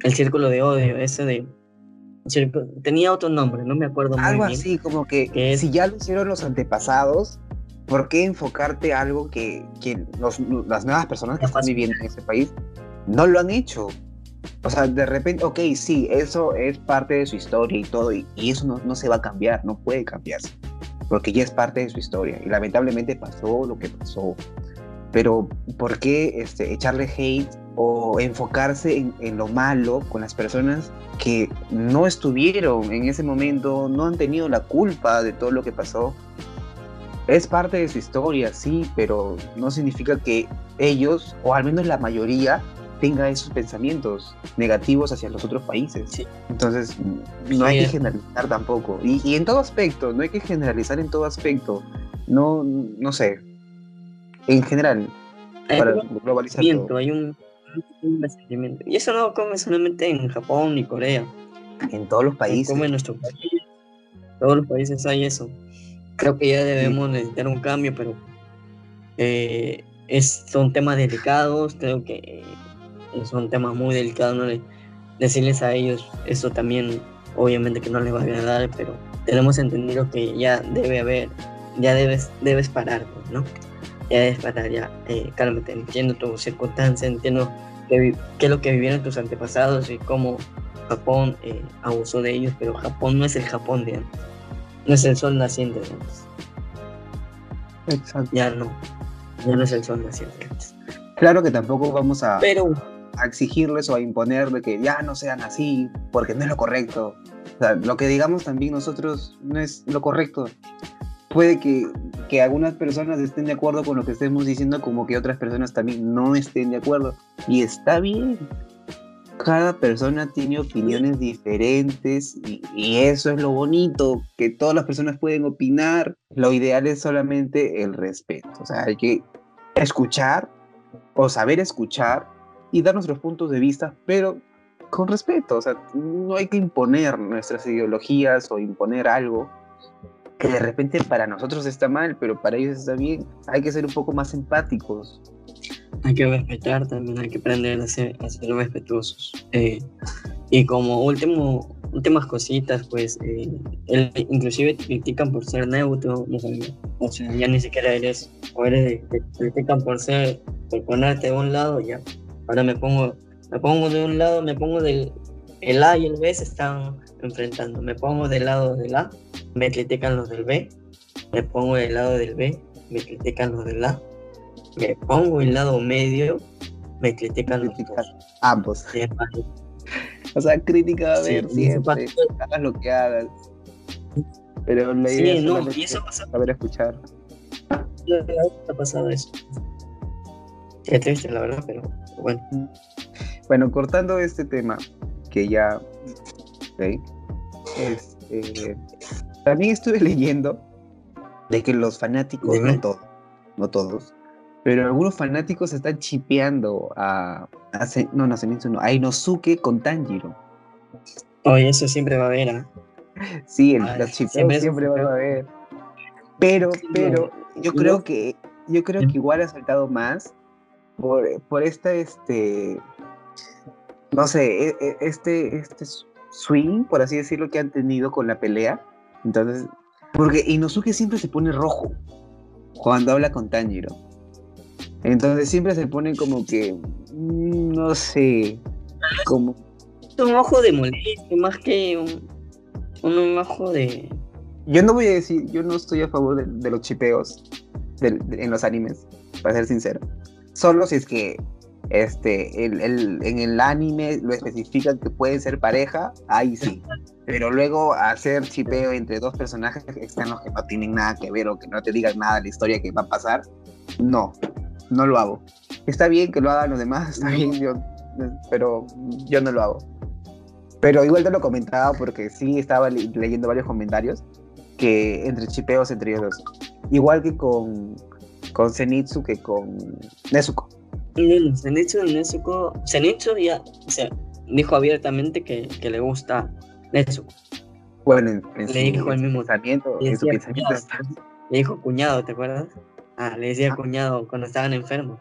el 0.04 0.14
círculo 0.14 0.50
de 0.50 0.62
odio, 0.62 0.98
ese 0.98 1.26
de... 1.26 1.48
Tenía 2.84 3.14
otro 3.14 3.30
nombre, 3.30 3.64
no 3.64 3.76
me 3.76 3.86
acuerdo 3.86 4.18
Algo 4.18 4.44
muy 4.44 4.48
bien. 4.48 4.60
así, 4.60 4.78
como 4.78 5.06
que, 5.06 5.58
si 5.58 5.70
ya 5.72 5.88
lo 5.88 5.98
hicieron 5.98 6.28
los 6.28 6.44
antepasados, 6.44 7.40
¿por 7.86 8.10
qué 8.10 8.26
enfocarte 8.26 8.94
algo 8.94 9.30
que, 9.30 9.66
que 9.82 10.06
los, 10.20 10.40
las 10.68 10.86
nuevas 10.86 11.06
personas 11.06 11.40
que 11.40 11.46
están 11.46 11.66
viviendo 11.66 11.96
en 12.00 12.06
ese 12.06 12.22
país 12.22 12.54
no 13.08 13.28
lo 13.28 13.40
han 13.40 13.50
hecho? 13.50 13.88
O 14.64 14.70
sea, 14.70 14.88
de 14.88 15.06
repente, 15.06 15.44
ok, 15.44 15.60
sí, 15.76 16.08
eso 16.12 16.54
es 16.56 16.78
parte 16.78 17.16
de 17.16 17.26
su 17.26 17.36
historia 17.36 17.80
y 17.80 17.84
todo, 17.84 18.12
y, 18.12 18.26
y 18.36 18.52
eso 18.52 18.66
no, 18.66 18.80
no, 18.86 18.96
se 18.96 19.10
va 19.10 19.16
a 19.16 19.22
cambiar, 19.22 19.64
no 19.66 19.78
puede 19.80 20.06
cambiarse 20.06 20.50
porque 21.10 21.32
ya 21.32 21.44
es 21.44 21.52
parte 21.52 21.82
de 21.82 21.90
su 21.90 22.00
historia 22.00 22.40
y 22.44 22.50
lamentablemente 22.50 23.16
pasó 23.16 23.66
lo 23.66 23.78
que 23.78 23.90
pasó. 23.90 24.36
Pero 25.12 25.48
¿por 25.78 26.00
qué 26.00 26.42
este, 26.42 26.74
echarle 26.74 27.10
hate 27.18 27.50
o 27.76 28.20
enfocarse 28.20 28.98
en, 28.98 29.14
en, 29.20 29.38
lo 29.38 29.48
malo 29.48 30.02
con 30.10 30.22
las 30.22 30.34
personas 30.34 30.92
que 31.18 31.50
no 31.70 32.08
estuvieron 32.08 32.92
en 32.92 33.08
ese 33.08 33.24
momento, 33.24 33.88
no 33.90 34.06
han 34.06 34.18
tenido 34.18 34.50
la 34.50 34.62
culpa 34.62 35.24
de 35.24 35.34
todo 35.34 35.52
lo 35.52 35.64
que 35.64 35.72
pasó? 35.72 36.14
Es 37.28 37.46
parte 37.46 37.78
de 37.78 37.88
su 37.90 37.98
historia, 37.98 38.54
sí, 38.54 38.90
pero 38.96 39.36
no 39.56 39.70
significa 39.70 40.18
que 40.18 40.48
ellos, 40.78 41.36
o 41.44 41.54
al 41.54 41.66
menos 41.66 41.86
la 41.86 41.98
mayoría, 41.98 42.64
tenga 43.02 43.30
esos 43.30 43.50
pensamientos 43.52 44.36
negativos 44.58 45.12
hacia 45.12 45.30
los 45.30 45.44
otros 45.44 45.64
países. 45.64 46.26
Entonces, 46.50 46.98
no 47.50 47.66
hay 47.66 47.80
que 47.80 47.86
generalizar 47.88 48.48
tampoco. 48.48 49.00
Y, 49.04 49.36
en 49.36 49.46
todo 49.46 49.60
aspecto, 49.60 50.14
no 50.14 50.24
hay 50.24 50.30
que 50.30 50.40
generalizar 50.40 51.00
en 51.00 51.10
todo 51.10 51.26
aspecto. 51.26 51.84
No, 52.28 52.64
no 52.64 53.12
sé. 53.12 53.40
En 54.48 54.64
general, 54.64 55.08
para 55.68 55.94
globalizar 56.24 56.64
todo. 56.88 56.98
Hay 56.98 57.12
un, 57.12 57.36
Y 58.86 58.96
eso 58.96 59.14
no 59.14 59.34
come 59.34 59.58
solamente 59.58 60.10
en 60.10 60.28
Japón 60.30 60.76
ni 60.76 60.84
Corea. 60.84 61.26
En 61.92 62.08
todos 62.08 62.24
los 62.24 62.36
países. 62.36 62.70
Come 62.70 62.86
en 62.86 62.92
nuestro 62.92 63.16
país. 63.16 63.36
Todos 64.40 64.58
los 64.58 64.68
países 64.68 65.06
hay 65.06 65.26
eso. 65.26 65.50
Creo 66.16 66.38
que 66.38 66.50
ya 66.50 66.64
debemos 66.64 67.10
necesitar 67.10 67.48
un 67.48 67.60
cambio, 67.60 67.94
pero 67.96 68.16
eh, 69.18 69.84
es, 70.08 70.46
son 70.48 70.74
temas 70.74 70.98
delicados. 70.98 71.76
Creo 71.76 72.04
que 72.04 72.44
son 73.26 73.50
temas 73.50 73.76
muy 73.76 73.94
delicados, 73.94 74.36
¿no? 74.36 74.46
decirles 75.20 75.62
a 75.64 75.74
ellos 75.74 76.08
eso 76.26 76.50
también, 76.50 77.02
obviamente 77.36 77.82
que 77.82 77.90
no 77.90 78.00
les 78.00 78.14
va 78.14 78.20
a 78.20 78.24
agradar, 78.24 78.70
pero 78.78 78.96
tenemos 79.26 79.58
entendido 79.58 80.10
que 80.12 80.38
ya 80.38 80.60
debe 80.60 81.00
haber, 81.00 81.30
ya 81.80 81.94
debes, 81.94 82.30
debes 82.42 82.70
parar, 82.70 83.06
pues, 83.14 83.32
¿no? 83.32 83.44
Ya 84.10 84.20
debes 84.20 84.40
parar, 84.40 84.70
ya, 84.70 84.90
eh, 85.08 85.32
cálmate, 85.36 85.74
entiendo 85.74 86.14
tu 86.14 86.38
circunstancia, 86.38 87.08
entiendo 87.08 87.52
qué, 87.90 88.16
es 88.40 88.50
lo 88.50 88.62
que 88.62 88.72
vivieron 88.72 89.04
tus 89.04 89.18
antepasados 89.18 89.90
y 89.90 89.98
cómo 89.98 90.38
Japón 90.88 91.36
eh, 91.44 91.62
abusó 91.82 92.22
de 92.22 92.32
ellos, 92.32 92.54
pero 92.58 92.74
Japón 92.74 93.20
no 93.20 93.26
es 93.26 93.36
el 93.36 93.44
Japón 93.44 93.84
de 93.86 93.96
antes, 93.96 94.20
no 94.86 94.94
es 94.94 95.04
el 95.04 95.18
sol 95.18 95.38
naciente 95.38 95.82
de 95.82 95.88
antes. 95.88 96.26
Exacto. 97.88 98.30
Ya 98.32 98.50
no, 98.50 98.72
ya 99.46 99.56
no 99.56 99.64
es 99.64 99.72
el 99.72 99.84
sol 99.84 100.04
naciente 100.06 100.38
de 100.38 100.46
antes. 100.46 100.76
Claro 101.18 101.44
que 101.44 101.52
tampoco 101.52 101.92
vamos 101.92 102.24
a, 102.24 102.40
a 102.40 103.26
exigirles 103.26 103.90
o 103.90 103.96
a 103.96 104.00
imponerle 104.00 104.62
que 104.62 104.80
ya 104.80 105.02
no 105.02 105.16
sean 105.16 105.42
así, 105.42 105.90
porque 106.12 106.34
no 106.34 106.44
es 106.44 106.50
lo 106.50 106.58
correcto. 106.58 107.16
O 107.60 107.64
sea, 107.64 107.74
lo 107.74 107.98
que 107.98 108.08
digamos 108.08 108.44
también 108.44 108.74
nosotros 108.74 109.38
no 109.42 109.60
es 109.60 109.84
lo 109.88 110.02
correcto. 110.02 110.46
Puede 111.38 111.60
que, 111.60 111.88
que 112.30 112.42
algunas 112.42 112.74
personas 112.74 113.20
estén 113.20 113.46
de 113.46 113.52
acuerdo 113.52 113.84
con 113.84 113.96
lo 113.96 114.04
que 114.04 114.14
estemos 114.14 114.44
diciendo, 114.48 114.82
como 114.82 115.06
que 115.06 115.16
otras 115.16 115.38
personas 115.38 115.72
también 115.72 116.16
no 116.16 116.36
estén 116.36 116.72
de 116.72 116.78
acuerdo. 116.78 117.14
Y 117.48 117.62
está 117.62 118.00
bien. 118.00 118.40
Cada 119.38 119.74
persona 119.74 120.34
tiene 120.34 120.58
opiniones 120.58 121.20
diferentes 121.20 122.38
y, 122.38 122.64
y 122.76 123.04
eso 123.04 123.30
es 123.30 123.40
lo 123.40 123.52
bonito, 123.52 124.24
que 124.36 124.50
todas 124.50 124.74
las 124.74 124.86
personas 124.86 125.20
pueden 125.20 125.46
opinar. 125.46 126.16
Lo 126.34 126.52
ideal 126.54 126.88
es 126.88 127.02
solamente 127.02 127.84
el 127.84 127.94
respeto. 127.94 128.50
O 128.60 128.66
sea, 128.66 128.86
hay 128.86 128.96
que 128.96 129.22
escuchar 129.76 130.50
o 131.14 131.30
saber 131.30 131.60
escuchar 131.60 132.28
y 132.72 132.82
dar 132.82 132.96
nuestros 132.96 133.20
puntos 133.20 133.52
de 133.52 133.60
vista, 133.60 133.94
pero 134.08 134.40
con 134.90 135.08
respeto, 135.08 135.58
o 135.58 135.62
sea, 135.62 135.76
no 135.94 136.36
hay 136.36 136.48
que 136.48 136.58
imponer 136.58 137.20
nuestras 137.20 137.68
ideologías 137.68 138.52
o 138.52 138.58
imponer 138.58 139.08
algo 139.08 139.52
que 140.40 140.48
de 140.48 140.60
repente 140.60 141.04
para 141.04 141.28
nosotros 141.28 141.66
está 141.66 141.88
mal, 141.88 142.18
pero 142.20 142.42
para 142.42 142.58
ellos 142.58 142.80
está 142.80 142.96
bien. 142.96 143.26
Hay 143.48 143.62
que 143.62 143.72
ser 143.72 143.86
un 143.86 143.94
poco 143.94 144.14
más 144.14 144.34
empáticos. 144.34 145.22
Hay 146.04 146.14
que 146.14 146.28
respetar 146.28 146.88
también, 146.88 147.18
hay 147.20 147.30
que 147.30 147.40
aprender 147.40 147.82
a 147.82 147.88
ser, 147.88 148.16
a 148.24 148.30
ser 148.30 148.50
respetuosos. 148.54 149.34
Eh, 149.52 149.80
y 150.52 150.66
como 150.66 151.04
último, 151.04 151.76
últimas 151.92 152.26
cositas, 152.28 152.88
pues, 152.88 153.18
eh, 153.24 153.50
inclusive 154.30 154.76
te 154.76 154.86
critican 154.86 155.32
por 155.32 155.44
ser 155.44 155.68
neutro, 155.68 156.26
o 157.00 157.12
sea, 157.12 157.34
ya 157.34 157.48
ni 157.48 157.60
siquiera 157.60 157.94
eres, 157.94 158.32
o 158.54 158.66
eres, 158.66 159.02
te 159.10 159.22
critican 159.38 159.82
por 159.82 160.00
ser, 160.00 160.40
por 160.70 160.84
ponerte 160.86 161.28
de 161.28 161.34
un 161.34 161.52
lado, 161.52 161.80
ya, 161.80 162.00
ahora 162.48 162.64
me 162.64 162.76
pongo 162.76 163.16
me 163.52 163.60
pongo 163.60 163.90
de 163.90 164.04
un 164.04 164.18
lado, 164.18 164.42
me 164.42 164.56
pongo 164.56 164.82
del 164.82 165.12
el 165.62 165.82
A 165.82 165.98
y 165.98 166.06
el 166.06 166.18
B 166.20 166.34
se 166.34 166.44
están 166.44 166.98
enfrentando. 167.24 167.82
Me 167.82 167.96
pongo 167.96 168.28
del 168.28 168.46
lado 168.46 168.76
del 168.76 168.96
A, 168.96 169.10
me 169.58 169.72
critican 169.72 170.16
los 170.16 170.30
del 170.30 170.44
B. 170.46 170.70
Me 171.34 171.44
pongo 171.44 171.76
del 171.76 171.94
lado 171.96 172.18
del 172.18 172.36
B, 172.36 172.60
me 172.90 173.00
critican 173.00 173.52
los 173.52 173.66
del 173.66 173.84
A. 173.84 174.02
Me 174.78 174.96
pongo 175.08 175.42
el 175.42 175.54
lado 175.54 175.80
medio, 175.80 176.38
me 177.02 177.16
critican 177.16 177.66
los 177.66 177.78
dos. 177.78 178.16
Ambos. 178.42 178.86
o 180.36 180.42
sea, 180.42 180.60
crítica 180.60 181.10
va 181.10 181.14
a 181.16 181.18
haber 181.18 181.50
siempre. 181.50 182.06
Hagas 182.40 182.62
lo 182.62 182.74
que 182.74 182.92
hagas. 182.92 183.26
Pero 184.66 184.94
la 184.94 185.12
idea 185.12 185.38
sí, 185.38 185.46
no, 185.46 185.72
y 185.72 185.84
eso 185.84 186.04
pasa. 186.04 186.26
saber 186.28 186.50
escuchar. 186.52 187.00
Ha 187.70 188.74
pasado 188.74 189.10
eso. 189.10 189.32
Qué 190.84 191.00
triste, 191.00 191.30
la 191.32 191.42
verdad, 191.42 191.64
pero 191.66 191.82
bueno. 192.22 192.42
Bueno, 193.48 193.72
cortando 193.72 194.20
este 194.20 194.46
tema, 194.46 194.78
que 195.30 195.48
ya. 195.48 195.82
Este, 197.78 198.78
también 199.48 199.72
estuve 199.72 200.00
leyendo 200.02 200.60
de 201.50 201.64
que 201.64 201.74
los 201.74 201.98
fanáticos, 202.00 202.60
no 202.60 202.80
todos, 202.80 203.00
no 203.56 203.70
todos, 203.70 204.14
pero 204.64 204.86
algunos 204.86 205.16
fanáticos 205.16 205.72
están 205.72 206.00
chipeando 206.00 206.92
a, 206.98 207.48
no, 208.12 208.28
no, 208.28 208.36
no, 208.36 208.80
a 208.82 208.92
Inosuke 208.92 209.62
con 209.62 209.80
Tanjiro. 209.80 210.36
Oye, 211.46 211.70
eso 211.70 211.88
siempre 211.88 212.18
va 212.18 212.26
a 212.26 212.28
haber, 212.28 212.48
¿eh? 212.50 212.66
Sí, 213.46 213.76
el, 213.76 213.84
los 213.98 214.12
chipeos 214.12 214.62
siempre, 214.62 214.88
va 214.90 215.00
a 215.00 215.14
haber. 215.14 215.46
Pero, 216.40 216.70
pero, 216.94 217.32
yo 217.56 217.74
creo 217.74 218.04
que, 218.04 218.36
yo 218.68 218.84
creo 218.84 219.02
que 219.02 219.14
igual 219.14 219.42
ha 219.42 219.48
saltado 219.48 219.88
más 219.88 220.34
por, 220.98 221.42
por 221.44 221.64
esta, 221.64 221.94
este, 221.94 222.80
no 224.12 224.28
sé, 224.28 224.68
e, 224.68 224.76
e, 224.82 224.98
este, 225.00 225.58
este 225.58 225.86
swing, 226.32 226.84
por 226.84 227.02
así 227.02 227.16
decirlo, 227.16 227.50
que 227.50 227.60
han 227.60 227.72
tenido 227.72 228.12
con 228.12 228.28
la 228.28 228.40
pelea. 228.40 228.82
Entonces, 229.24 229.66
porque 230.14 230.44
Inosuke 230.48 230.94
siempre 230.94 231.20
se 231.20 231.28
pone 231.28 231.52
rojo 231.52 231.92
cuando 232.76 233.12
habla 233.12 233.32
con 233.32 233.50
Tanjiro. 233.50 233.96
Entonces 235.04 235.50
siempre 235.50 235.76
se 235.76 235.88
pone 235.88 236.16
como 236.16 236.46
que, 236.46 236.74
mm, 237.14 237.70
no 237.70 237.94
sé, 237.96 238.60
como... 239.26 239.56
Un 240.20 240.36
ojo 240.36 240.62
de 240.62 240.72
molestia, 240.72 241.38
más 241.38 241.58
que 241.60 241.98
un, 243.04 243.38
ojo 243.38 243.72
de... 243.72 244.10
Yo 244.66 244.82
no 244.82 244.94
voy 244.94 245.06
a 245.06 245.12
decir, 245.12 245.46
yo 245.52 245.62
no 245.62 245.76
estoy 245.76 246.02
a 246.02 246.08
favor 246.08 246.46
de, 246.46 246.72
los 246.72 246.82
chipeos 246.82 247.44
en 248.02 248.50
los 248.50 248.64
animes, 248.64 249.06
para 249.44 249.56
ser 249.56 249.68
sincero. 249.68 250.00
Solo 250.54 250.88
si 250.88 250.96
es 250.96 251.06
que 251.06 251.38
este, 251.90 252.66
el, 252.66 252.82
el, 252.82 253.20
en 253.24 253.40
el 253.40 253.60
anime 253.60 254.20
lo 254.22 254.34
especifican 254.34 255.00
que 255.00 255.10
pueden 255.10 255.40
ser 255.42 255.60
pareja, 255.60 256.14
ahí 256.28 256.56
sí. 256.56 256.84
Pero 257.26 257.52
luego 257.52 257.94
hacer 257.94 258.44
chipeo 258.44 258.92
entre 258.92 259.20
dos 259.20 259.38
personajes 259.38 259.84
externos 259.96 260.42
que 260.42 260.50
no 260.50 260.64
tienen 260.64 260.94
nada 260.94 261.16
que 261.16 261.32
ver 261.32 261.48
o 261.48 261.58
que 261.58 261.68
no 261.68 261.82
te 261.82 261.92
digan 261.92 262.18
nada 262.18 262.36
de 262.36 262.44
la 262.44 262.48
historia 262.48 262.82
que 262.82 262.92
va 262.92 263.02
a 263.02 263.08
pasar, 263.10 263.42
no, 264.00 264.34
no 264.90 265.06
lo 265.06 265.18
hago. 265.18 265.42
Está 265.86 266.08
bien 266.08 266.32
que 266.32 266.42
lo 266.42 266.52
hagan 266.52 266.70
los 266.70 266.80
demás, 266.80 267.18
está 267.18 267.30
bien, 267.30 267.54
yo, 267.54 267.74
pero 268.50 268.86
yo 269.26 269.42
no 269.42 269.52
lo 269.52 269.62
hago. 269.62 269.78
Pero 270.80 271.04
igual 271.04 271.24
te 271.24 271.32
lo 271.32 271.42
comentaba 271.42 271.98
porque 271.98 272.30
sí 272.30 272.60
estaba 272.60 272.90
leyendo 272.90 273.48
varios 273.48 273.66
comentarios 273.66 274.24
que 274.78 275.26
entre 275.26 275.48
chipeos 275.48 275.92
entre 275.92 276.12
ellos 276.12 276.22
dos. 276.22 276.44
Igual 276.92 277.24
que 277.24 277.36
con, 277.36 277.96
con 278.54 278.72
Zenitsu 278.72 279.24
que 279.24 279.42
con 279.42 279.78
Nezuko. 280.32 280.67
No, 281.18 281.56
Zenitsu, 281.56 282.04
Nezuko, 282.04 282.74
Zenitsu 282.88 283.38
ya, 283.38 283.62
o 283.88 283.90
sea, 283.90 284.10
dijo 284.48 284.76
abiertamente 284.76 285.44
que, 285.44 285.68
que 285.68 285.90
le 285.90 286.00
gusta 286.00 286.50
Nezuko. 286.94 287.34
Bueno, 288.06 288.30
en, 288.30 288.74
le 288.74 288.80
dijo 288.80 289.12
el 289.12 289.22
mismo 289.22 289.40
pensamiento, 289.40 289.98
en 290.00 290.18
su 290.18 290.28
pensamiento 290.28 290.74
Le 291.50 291.58
dijo 291.58 291.82
cuñado, 291.82 292.24
¿te 292.24 292.32
acuerdas? 292.32 292.68
Ah, 293.18 293.36
le 293.38 293.48
decía 293.48 293.74
ah. 293.74 293.76
cuñado 293.76 294.28
cuando 294.28 294.48
estaban 294.48 294.72
enfermos. 294.74 295.20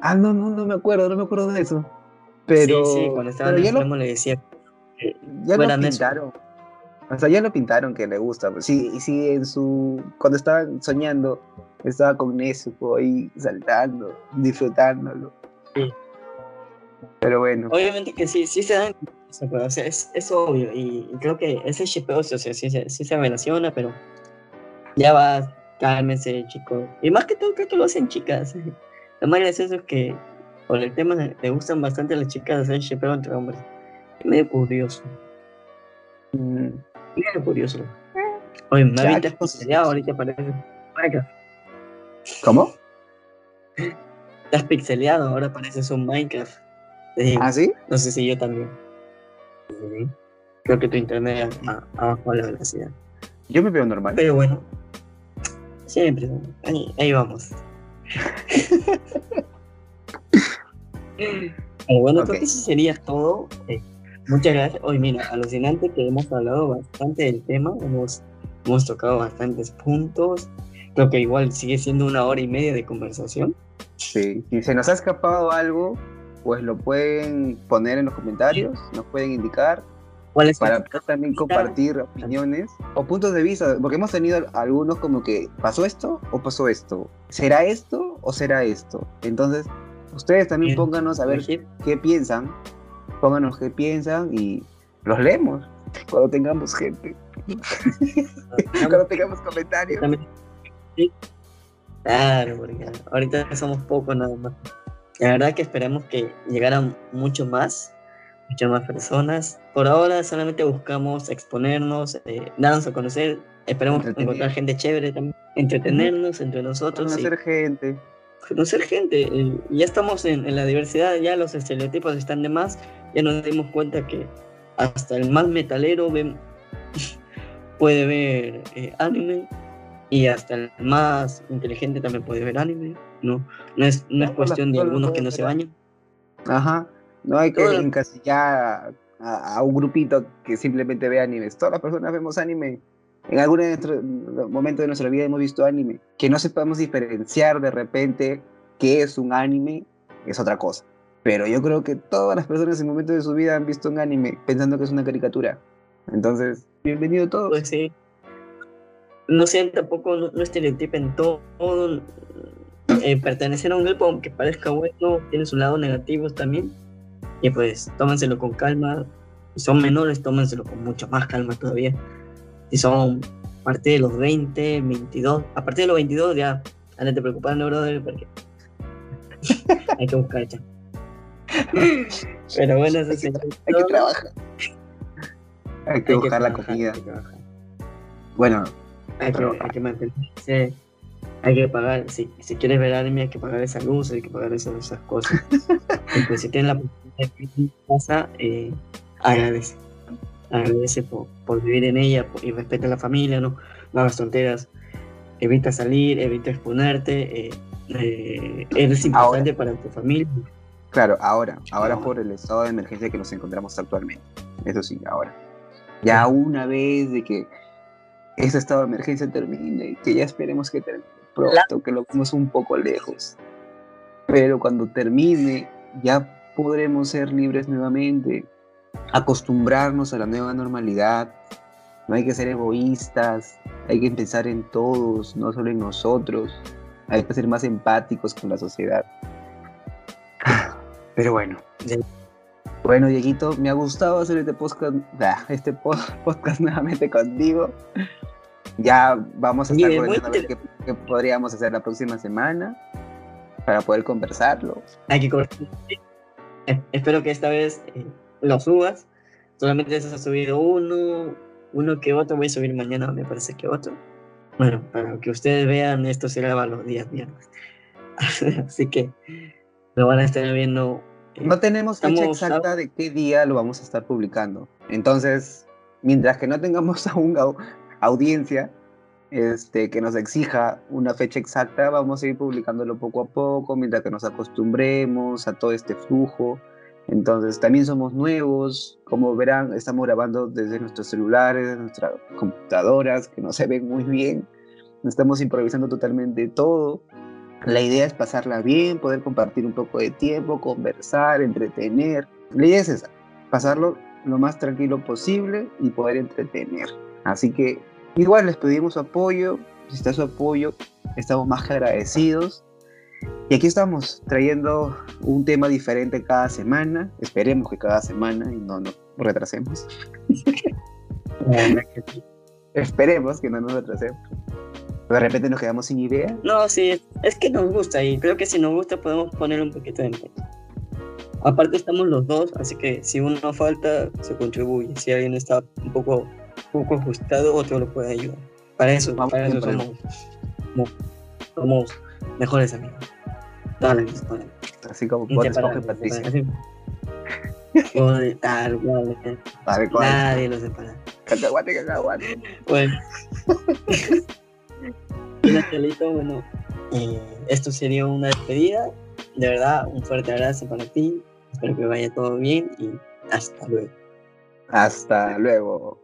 Ah, 0.00 0.14
no, 0.14 0.32
no, 0.32 0.50
no 0.50 0.66
me 0.66 0.74
acuerdo, 0.74 1.08
no 1.08 1.16
me 1.16 1.22
acuerdo 1.22 1.52
de 1.52 1.60
eso. 1.60 1.84
Pero, 2.46 2.84
sí, 2.84 2.92
sí, 2.92 3.10
cuando 3.12 3.30
estaban 3.30 3.56
enfermos 3.56 3.98
le 3.98 4.06
decía. 4.08 4.42
ya 5.44 5.56
lo 5.56 5.80
pintaron. 5.80 6.32
O 7.10 7.18
sea, 7.18 7.28
ya 7.28 7.40
lo 7.40 7.52
pintaron 7.52 7.94
que 7.94 8.06
le 8.06 8.18
gusta. 8.18 8.50
Sí, 8.60 8.90
y 8.92 9.00
sí, 9.00 9.30
en 9.30 9.46
su. 9.46 10.02
Cuando 10.18 10.36
estaban 10.36 10.82
soñando, 10.82 11.40
estaba 11.84 12.16
con 12.16 12.36
Nezuko 12.36 12.96
ahí 12.96 13.30
saltando, 13.36 14.18
disfrutándolo. 14.32 15.32
Sí. 15.74 15.92
Pero 17.20 17.40
bueno. 17.40 17.68
Obviamente 17.70 18.12
que 18.12 18.26
sí, 18.26 18.46
sí 18.46 18.62
se 18.62 18.74
dan. 18.74 18.94
O 19.52 19.70
sea, 19.70 19.86
es, 19.86 20.10
es 20.14 20.30
obvio. 20.30 20.70
Y, 20.72 21.08
creo 21.20 21.36
que 21.36 21.60
ese 21.64 21.84
shipeo, 21.84 22.18
o 22.18 22.22
sea, 22.22 22.38
sí, 22.38 22.54
sí, 22.54 22.70
se 22.70 23.16
relaciona, 23.16 23.72
pero 23.72 23.92
ya 24.96 25.12
va, 25.12 25.54
cálmense, 25.80 26.44
chicos. 26.48 26.84
Y 27.02 27.10
más 27.10 27.24
que 27.26 27.34
todo, 27.36 27.54
creo 27.54 27.68
que 27.68 27.76
lo 27.76 27.84
hacen 27.84 28.08
chicas. 28.08 28.54
Lo 29.20 29.28
más 29.28 29.40
gracioso 29.40 29.74
es 29.74 29.82
que 29.82 30.14
por 30.68 30.78
el 30.78 30.94
tema 30.94 31.14
le 31.14 31.50
gustan 31.50 31.80
bastante 31.82 32.16
las 32.16 32.28
chicas 32.28 32.60
hacer 32.60 32.78
shipeo 32.78 33.14
entre 33.14 33.34
hombres. 33.34 33.58
Es 34.20 34.26
medio 34.26 34.48
curioso. 34.48 35.02
Mm. 36.32 36.68
Medio 37.16 37.44
curioso. 37.44 37.80
Oye, 38.70 38.84
me 38.84 39.00
había 39.02 39.20
ahorita 39.82 40.16
parece. 40.16 40.54
¿Cómo? 42.42 42.72
Estás 44.44 44.62
pixeleado, 44.64 45.28
ahora 45.28 45.52
pareces 45.52 45.90
un 45.90 46.06
Minecraft. 46.06 46.56
¿Ah, 47.40 47.52
sí? 47.52 47.72
No 47.88 47.98
sé 47.98 48.12
si 48.12 48.26
yo 48.26 48.38
también. 48.38 48.70
Creo 50.64 50.78
que 50.78 50.88
tu 50.88 50.96
internet 50.96 51.54
ha, 51.66 51.84
bajado 51.94 52.34
la 52.34 52.46
velocidad. 52.46 52.88
Yo 53.48 53.62
me 53.62 53.70
veo 53.70 53.84
normal. 53.84 54.14
Pero 54.16 54.34
bueno, 54.34 54.60
siempre. 55.86 56.28
Ahí, 56.64 56.92
ahí 56.98 57.12
vamos. 57.12 57.50
bueno, 61.88 62.24
creo 62.24 62.40
que 62.40 62.44
eso 62.44 62.58
sería 62.58 62.94
todo. 62.94 63.48
Eh, 63.68 63.80
muchas 64.28 64.54
gracias. 64.54 64.82
Hoy, 64.82 64.98
mira, 64.98 65.26
alucinante 65.28 65.90
que 65.90 66.08
hemos 66.08 66.32
hablado 66.32 66.68
bastante 66.68 67.24
del 67.24 67.42
tema. 67.42 67.74
Hemos, 67.80 68.22
hemos 68.64 68.86
tocado 68.86 69.18
bastantes 69.18 69.70
puntos. 69.70 70.48
Creo 70.94 71.10
que 71.10 71.20
igual 71.20 71.52
sigue 71.52 71.78
siendo 71.78 72.06
una 72.06 72.24
hora 72.24 72.40
y 72.40 72.48
media 72.48 72.72
de 72.72 72.84
conversación. 72.84 73.54
Sí, 73.96 74.44
si 74.50 74.62
se 74.62 74.74
nos 74.74 74.88
ha 74.88 74.92
escapado 74.92 75.50
algo, 75.50 75.98
pues 76.42 76.62
lo 76.62 76.76
pueden 76.76 77.56
poner 77.68 77.98
en 77.98 78.06
los 78.06 78.14
comentarios, 78.14 78.78
nos 78.94 79.04
pueden 79.06 79.32
indicar 79.32 79.82
para 80.58 80.82
también 81.06 81.34
compartir 81.34 81.98
opiniones 82.00 82.70
o 82.94 83.04
puntos 83.04 83.32
de 83.32 83.42
vista, 83.42 83.76
porque 83.80 83.96
hemos 83.96 84.10
tenido 84.10 84.44
algunos 84.52 84.98
como 84.98 85.22
que 85.22 85.48
pasó 85.60 85.84
esto 85.84 86.20
o 86.32 86.42
pasó 86.42 86.68
esto, 86.68 87.08
será 87.28 87.64
esto 87.64 88.18
o 88.20 88.32
será 88.32 88.64
esto. 88.64 89.06
Entonces, 89.22 89.66
ustedes 90.14 90.48
también 90.48 90.74
pónganos 90.76 91.20
a 91.20 91.26
ver 91.26 91.44
qué 91.84 91.96
piensan, 91.96 92.52
pónganos 93.20 93.58
qué 93.58 93.70
piensan 93.70 94.30
y 94.32 94.62
los 95.04 95.20
leemos 95.20 95.64
cuando 96.10 96.28
tengamos 96.28 96.74
gente, 96.74 97.14
cuando 98.72 99.06
tengamos 99.06 99.40
comentarios. 99.42 100.02
Claro, 102.02 102.56
porque 102.58 102.86
ahorita 103.10 103.56
somos 103.56 103.78
pocos 103.84 104.14
nada 104.14 104.36
más. 104.36 104.52
La 105.20 105.32
verdad 105.32 105.54
que 105.54 105.62
esperamos 105.62 106.04
que 106.04 106.30
llegaran 106.48 106.96
mucho 107.12 107.46
más, 107.46 107.94
muchas 108.50 108.70
más 108.70 108.82
personas. 108.82 109.60
Por 109.72 109.86
ahora 109.86 110.22
solamente 110.22 110.64
buscamos 110.64 111.30
exponernos, 111.30 112.20
eh, 112.26 112.52
darnos 112.58 112.86
a 112.86 112.92
conocer. 112.92 113.38
Esperemos 113.66 114.04
encontrar 114.04 114.50
gente 114.50 114.76
chévere 114.76 115.12
también, 115.12 115.34
entretenernos 115.56 116.40
entre 116.40 116.62
nosotros. 116.62 117.12
Conocer 117.12 117.38
gente. 117.38 117.96
Conocer 118.46 118.82
gente. 118.82 119.22
Eh, 119.22 119.58
ya 119.70 119.84
estamos 119.86 120.24
en, 120.24 120.46
en, 120.46 120.56
la 120.56 120.66
diversidad, 120.66 121.16
ya 121.16 121.36
los 121.36 121.54
estereotipos 121.54 122.16
están 122.16 122.42
de 122.42 122.50
más. 122.50 122.78
Ya 123.14 123.22
nos 123.22 123.42
dimos 123.44 123.70
cuenta 123.70 124.06
que 124.06 124.26
hasta 124.76 125.16
el 125.16 125.30
más 125.30 125.48
metalero 125.48 126.08
puede 127.78 128.06
ver 128.06 128.62
eh, 128.74 128.92
anime 128.98 129.48
y 130.10 130.26
hasta 130.26 130.54
el 130.54 130.72
más 130.78 131.42
inteligente 131.50 132.00
también 132.00 132.24
puede 132.24 132.44
ver 132.44 132.58
anime. 132.58 132.94
No, 133.22 133.44
no 133.76 133.86
es, 133.86 134.06
no 134.10 134.24
es 134.24 134.30
cuestión 134.32 134.72
de 134.72 134.80
algunos 134.80 135.12
que 135.12 135.22
no 135.22 135.30
se 135.30 135.42
bañan. 135.42 135.72
Ajá, 136.46 136.86
no 137.22 137.38
hay 137.38 137.52
que 137.52 137.64
encasillar 137.64 138.94
a, 139.20 139.56
a, 139.56 139.62
un 139.62 139.74
grupito 139.74 140.26
que 140.44 140.56
simplemente 140.56 141.08
ve 141.08 141.20
animes. 141.20 141.56
Todas 141.56 141.72
las 141.72 141.80
personas 141.80 142.12
vemos 142.12 142.38
anime. 142.38 142.80
En 143.28 143.38
algún 143.38 143.60
momento 144.50 144.82
de 144.82 144.88
nuestra 144.88 145.08
vida 145.08 145.24
hemos 145.24 145.40
visto 145.40 145.64
anime. 145.64 146.00
Que 146.18 146.28
no 146.28 146.38
sepamos 146.38 146.78
diferenciar 146.78 147.60
de 147.60 147.70
repente 147.70 148.42
qué 148.78 149.02
es 149.02 149.16
un 149.16 149.32
anime 149.32 149.84
es 150.26 150.38
otra 150.38 150.58
cosa. 150.58 150.84
Pero 151.22 151.46
yo 151.46 151.62
creo 151.62 151.82
que 151.82 151.96
todas 151.96 152.36
las 152.36 152.46
personas 152.46 152.80
en 152.80 152.86
momento 152.86 153.12
de 153.12 153.22
su 153.22 153.32
vida 153.32 153.56
han 153.56 153.64
visto 153.64 153.88
un 153.88 153.98
anime 153.98 154.38
pensando 154.46 154.76
que 154.76 154.84
es 154.84 154.90
una 154.90 155.04
caricatura. 155.04 155.58
Entonces, 156.12 156.66
bienvenido 156.82 157.24
a 157.24 157.30
todos. 157.30 157.48
Pues 157.48 157.68
sí. 157.68 157.90
No 159.28 159.46
sean 159.46 159.70
tampoco, 159.72 160.16
no, 160.16 160.42
estereotipen 160.42 161.14
todo. 161.16 161.40
Eh, 163.02 163.20
pertenecer 163.20 163.72
a 163.72 163.76
un 163.76 163.84
grupo, 163.84 164.04
aunque 164.04 164.30
parezca 164.30 164.70
bueno, 164.70 165.20
tiene 165.30 165.46
su 165.46 165.56
lado 165.56 165.78
negativo 165.78 166.30
también. 166.30 166.72
Y 167.42 167.50
pues, 167.50 167.90
tómenselo 167.98 168.38
con 168.38 168.52
calma. 168.52 169.06
Si 169.54 169.64
son 169.64 169.80
menores, 169.80 170.22
tómenselo 170.22 170.64
con 170.64 170.84
mucho 170.84 171.08
más 171.08 171.26
calma 171.26 171.54
todavía. 171.54 171.94
Si 172.70 172.76
son 172.76 173.20
a 173.60 173.64
partir 173.64 173.94
de 173.94 173.98
los 174.00 174.16
20, 174.18 174.82
22, 174.82 175.42
a 175.54 175.64
partir 175.64 175.84
de 175.84 175.86
los 175.86 175.96
22 175.96 176.36
ya, 176.36 176.62
no 176.98 177.14
te 177.14 177.22
preocupando, 177.22 177.66
brother, 177.66 178.02
porque 178.02 178.26
hay 179.98 180.06
que 180.06 180.16
buscar 180.16 180.46
ya. 180.46 180.60
Pero 182.56 182.78
bueno, 182.78 182.98
eso 182.98 183.10
hay, 183.10 183.16
que, 183.16 183.26
hay 183.28 183.74
que 183.74 183.84
trabajar. 183.84 184.30
Hay 185.86 186.04
que 186.04 186.14
buscar 186.14 186.42
la 186.42 186.52
comida. 186.52 186.92
Bueno, 188.36 188.64
hay 189.20 189.32
que, 189.32 189.44
hay 189.44 189.70
que 189.70 189.80
mantenerse. 189.80 190.74
Hay 191.42 191.54
que 191.54 191.68
pagar, 191.68 192.04
si, 192.08 192.30
si 192.40 192.56
quieres 192.56 192.78
ver 192.78 192.94
anime, 192.94 193.22
hay 193.22 193.28
que 193.28 193.38
pagar 193.38 193.60
esa 193.60 193.80
luz, 193.80 194.10
hay 194.10 194.22
que 194.22 194.30
pagar 194.30 194.52
esas, 194.52 194.74
esas 194.76 195.00
cosas. 195.00 195.44
Entonces, 195.50 196.40
si 196.40 196.48
tienes 196.48 196.74
la 196.74 196.80
oportunidad 196.80 197.16
de 197.18 197.30
vivir 197.36 197.52
en 197.56 197.72
casa, 197.88 198.28
eh, 198.38 198.72
agradece. 199.20 199.76
Agradece 200.50 201.02
por, 201.02 201.26
por, 201.44 201.62
vivir 201.62 201.84
en 201.84 201.96
ella 201.96 202.26
y 202.42 202.50
respeta 202.50 202.86
a 202.86 202.90
la 202.90 202.96
familia, 202.96 203.40
no, 203.40 203.56
no 203.92 204.00
hagas 204.00 204.16
tonteras. 204.16 204.68
Evita 205.40 205.72
salir, 205.72 206.18
evita 206.18 206.50
exponerte. 206.50 207.46
Eh, 207.46 207.50
eh, 207.90 208.66
eres 208.76 209.04
importante 209.04 209.52
para 209.52 209.72
tu 209.74 209.88
familia. 209.90 210.28
Claro, 210.90 211.18
ahora, 211.20 211.58
ahora 211.72 211.98
por 211.98 212.18
el 212.18 212.30
estado 212.30 212.62
de 212.62 212.70
emergencia 212.70 213.10
que 213.10 213.18
nos 213.18 213.32
encontramos 213.32 213.78
actualmente. 213.78 214.22
Eso 214.64 214.82
sí, 214.82 215.00
ahora. 215.06 215.34
Ya 216.02 216.26
una 216.26 216.66
vez 216.66 217.10
de 217.10 217.24
que 217.24 217.46
ese 218.36 218.58
estado 218.58 218.80
de 218.80 218.88
emergencia 218.88 219.30
termine, 219.30 219.96
que 220.02 220.14
ya 220.14 220.24
esperemos 220.24 220.70
que 220.70 220.80
termine 220.80 221.14
pronto, 221.34 221.82
que 221.82 221.92
lo 221.92 222.06
vemos 222.10 222.32
un 222.32 222.48
poco 222.48 222.76
lejos. 222.76 223.36
Pero 224.26 224.58
cuando 224.58 224.86
termine, 224.86 225.68
ya 226.02 226.52
podremos 226.56 227.10
ser 227.10 227.32
libres 227.32 227.68
nuevamente, 227.68 228.44
acostumbrarnos 229.12 230.14
a 230.14 230.18
la 230.18 230.26
nueva 230.26 230.54
normalidad. 230.54 231.34
No 232.08 232.14
hay 232.14 232.24
que 232.24 232.34
ser 232.34 232.48
egoístas, 232.48 233.58
hay 233.88 234.00
que 234.00 234.10
pensar 234.10 234.46
en 234.46 234.62
todos, 234.70 235.36
no 235.36 235.52
solo 235.52 235.70
en 235.70 235.78
nosotros. 235.78 236.52
Hay 237.08 237.22
que 237.22 237.34
ser 237.34 237.46
más 237.46 237.64
empáticos 237.64 238.34
con 238.34 238.50
la 238.50 238.58
sociedad. 238.58 239.04
Pero 241.14 241.32
bueno. 241.32 241.58
Bueno, 242.82 243.08
Dieguito, 243.08 243.56
me 243.56 243.70
ha 243.70 243.72
gustado 243.72 244.18
hacer 244.18 244.38
este 244.38 244.52
podcast, 244.52 244.96
este 245.48 245.72
podcast 246.24 246.60
nuevamente 246.60 247.08
contigo. 247.08 247.70
Ya 248.78 249.16
vamos 249.36 249.70
a 249.70 249.74
estar 249.74 249.90
a 249.92 250.30
ver 250.30 250.46
qué, 250.46 250.94
podríamos 251.06 251.54
hacer 251.54 251.72
la 251.72 251.82
próxima 251.82 252.18
semana 252.18 252.76
para 253.64 253.80
poder 253.80 254.04
conversarlo. 254.04 254.82
Hay 255.08 255.20
que 255.20 255.48
eh, 256.66 256.80
Espero 256.92 257.22
que 257.22 257.30
esta 257.30 257.48
vez 257.48 257.82
eh, 257.94 258.06
lo 258.40 258.58
subas. 258.60 259.06
Solamente 259.56 260.00
se 260.00 260.12
ha 260.12 260.18
subido 260.18 260.58
uno, 260.58 261.34
uno 261.72 262.00
que 262.00 262.12
otro. 262.14 262.36
Voy 262.36 262.46
a 262.46 262.50
subir 262.50 262.74
mañana, 262.74 263.10
me 263.12 263.24
parece 263.24 263.54
que 263.54 263.68
otro. 263.68 263.96
Bueno, 264.58 264.82
para 264.92 265.18
que 265.20 265.30
ustedes 265.30 265.66
vean, 265.66 266.06
esto 266.06 266.28
se 266.28 266.40
graba 266.40 266.66
los 266.66 266.84
días 266.84 267.10
viernes. 267.10 267.48
Así 268.66 268.86
que 268.88 269.10
lo 269.94 270.06
van 270.06 270.18
a 270.18 270.24
estar 270.24 270.52
viendo. 270.52 271.02
Eh, 271.34 271.42
no 271.44 271.58
tenemos 271.58 272.00
fecha 272.00 272.24
exacta 272.24 272.76
de 272.76 272.90
qué 272.90 273.10
día 273.10 273.46
lo 273.46 273.54
vamos 273.54 273.80
a 273.80 273.84
estar 273.84 274.04
publicando. 274.04 274.68
Entonces, 274.88 275.66
mientras 276.02 276.38
que 276.38 276.46
no 276.46 276.60
tengamos 276.60 277.06
aún 277.06 277.34
audiencia 278.04 278.70
este, 279.30 279.90
que 279.90 280.00
nos 280.00 280.14
exija 280.14 280.80
una 280.90 281.12
fecha 281.14 281.40
exacta, 281.40 281.90
vamos 281.90 282.22
a 282.22 282.28
ir 282.28 282.38
publicándolo 282.38 282.96
poco 282.96 283.22
a 283.22 283.24
poco, 283.24 283.74
mientras 283.74 284.02
que 284.02 284.10
nos 284.10 284.24
acostumbremos 284.24 285.48
a 285.48 285.54
todo 285.54 285.72
este 285.72 285.94
flujo. 285.94 286.60
Entonces, 287.08 287.58
también 287.58 287.84
somos 287.84 288.14
nuevos. 288.14 288.98
Como 289.04 289.34
verán, 289.34 289.72
estamos 289.74 290.06
grabando 290.06 290.46
desde 290.46 290.78
nuestros 290.78 291.08
celulares, 291.08 291.76
nuestras 291.76 292.12
computadoras, 292.36 293.28
que 293.28 293.42
no 293.42 293.52
se 293.52 293.66
ven 293.66 293.88
muy 293.88 294.04
bien. 294.04 294.46
Estamos 295.02 295.40
improvisando 295.40 295.88
totalmente 295.88 296.48
todo. 296.48 297.02
La 297.66 297.80
idea 297.80 298.06
es 298.06 298.14
pasarla 298.14 298.62
bien, 298.62 298.98
poder 298.98 299.22
compartir 299.22 299.66
un 299.66 299.72
poco 299.72 299.98
de 299.98 300.10
tiempo, 300.10 300.60
conversar, 300.60 301.42
entretener. 301.42 302.28
La 302.52 302.66
idea 302.66 302.80
es 302.80 302.88
esa, 302.88 303.10
pasarlo 303.50 303.96
lo 304.24 304.38
más 304.38 304.58
tranquilo 304.58 305.02
posible 305.04 305.68
y 305.80 305.90
poder 305.90 306.18
entretener. 306.18 306.88
Así 307.24 307.50
que 307.50 307.82
igual 308.16 308.46
les 308.46 308.56
pedimos 308.56 308.94
su 308.94 309.00
apoyo, 309.00 309.58
si 309.88 309.96
está 309.96 310.12
su 310.12 310.22
apoyo, 310.22 310.74
estamos 311.16 311.46
más 311.46 311.66
que 311.66 311.74
agradecidos. 311.74 312.64
Y 313.48 313.54
aquí 313.54 313.66
estamos 313.66 314.22
trayendo 314.28 314.96
un 315.22 315.44
tema 315.44 315.68
diferente 315.68 316.22
cada 316.22 316.48
semana. 316.48 317.10
Esperemos 317.20 317.70
que 317.70 317.78
cada 317.78 318.02
semana 318.02 318.52
y 318.52 318.56
no 318.56 318.80
nos 318.80 318.98
retrasemos. 319.16 319.86
Esperemos 322.74 323.40
que 323.40 323.50
no 323.50 323.60
nos 323.60 323.72
retrasemos 323.72 324.18
de 325.08 325.20
repente 325.20 325.50
nos 325.50 325.60
quedamos 325.60 325.86
sin 325.86 325.98
idea. 325.98 326.36
No, 326.42 326.68
sí, 326.68 327.00
es 327.22 327.38
que 327.38 327.50
nos 327.50 327.72
gusta 327.72 328.02
y 328.02 328.18
creo 328.18 328.36
que 328.36 328.46
si 328.46 328.58
nos 328.58 328.72
gusta 328.72 329.00
podemos 329.00 329.34
poner 329.36 329.60
un 329.60 329.70
poquito 329.70 330.02
de 330.02 330.08
empeño. 330.08 330.32
Aparte 331.42 331.76
estamos 331.76 332.06
los 332.06 332.26
dos, 332.26 332.50
así 332.56 332.74
que 332.76 333.04
si 333.04 333.20
uno 333.20 333.52
falta, 333.52 334.08
se 334.22 334.34
contribuye. 334.36 334.96
Si 334.96 335.12
alguien 335.12 335.34
está 335.34 335.62
un 335.82 335.92
poco, 335.92 336.26
poco 336.72 336.96
ajustado, 336.96 337.54
otro 337.54 337.78
lo 337.78 337.92
puede 337.92 338.12
ayudar. 338.12 338.38
Para 338.76 338.92
eso, 338.92 339.14
Vamos 339.14 339.32
para 339.32 339.46
eso 339.46 339.60
somos, 339.60 339.90
somos, 341.54 342.00
mejores 342.38 342.74
amigos. 342.74 342.96
Dale, 343.80 344.04
dale. 344.28 344.46
Así 344.90 345.06
como 345.06 345.26
vos 345.26 345.46
escoge 345.46 345.80
Patricia. 345.80 346.22
Tal 348.40 348.80
cual. 349.90 350.08
Nadie 350.08 350.48
lo 350.48 350.58
separa. 350.58 350.94
Cacahuate, 351.24 351.74
cacahuate. 351.74 352.38
Bueno. 352.68 352.98
bueno, 355.42 356.44
eh, 356.92 357.20
esto 357.48 357.72
sería 357.72 358.06
una 358.06 358.28
despedida. 358.28 358.90
De 359.36 359.48
verdad, 359.48 359.86
un 359.88 360.02
fuerte 360.02 360.32
abrazo 360.32 360.66
para 360.68 360.84
ti. 360.84 361.22
Espero 361.52 361.76
que 361.76 361.86
vaya 361.86 362.12
todo 362.12 362.36
bien 362.36 362.70
y 362.78 362.90
hasta 363.30 363.66
luego. 363.68 363.90
Hasta 364.68 365.38
luego. 365.38 366.03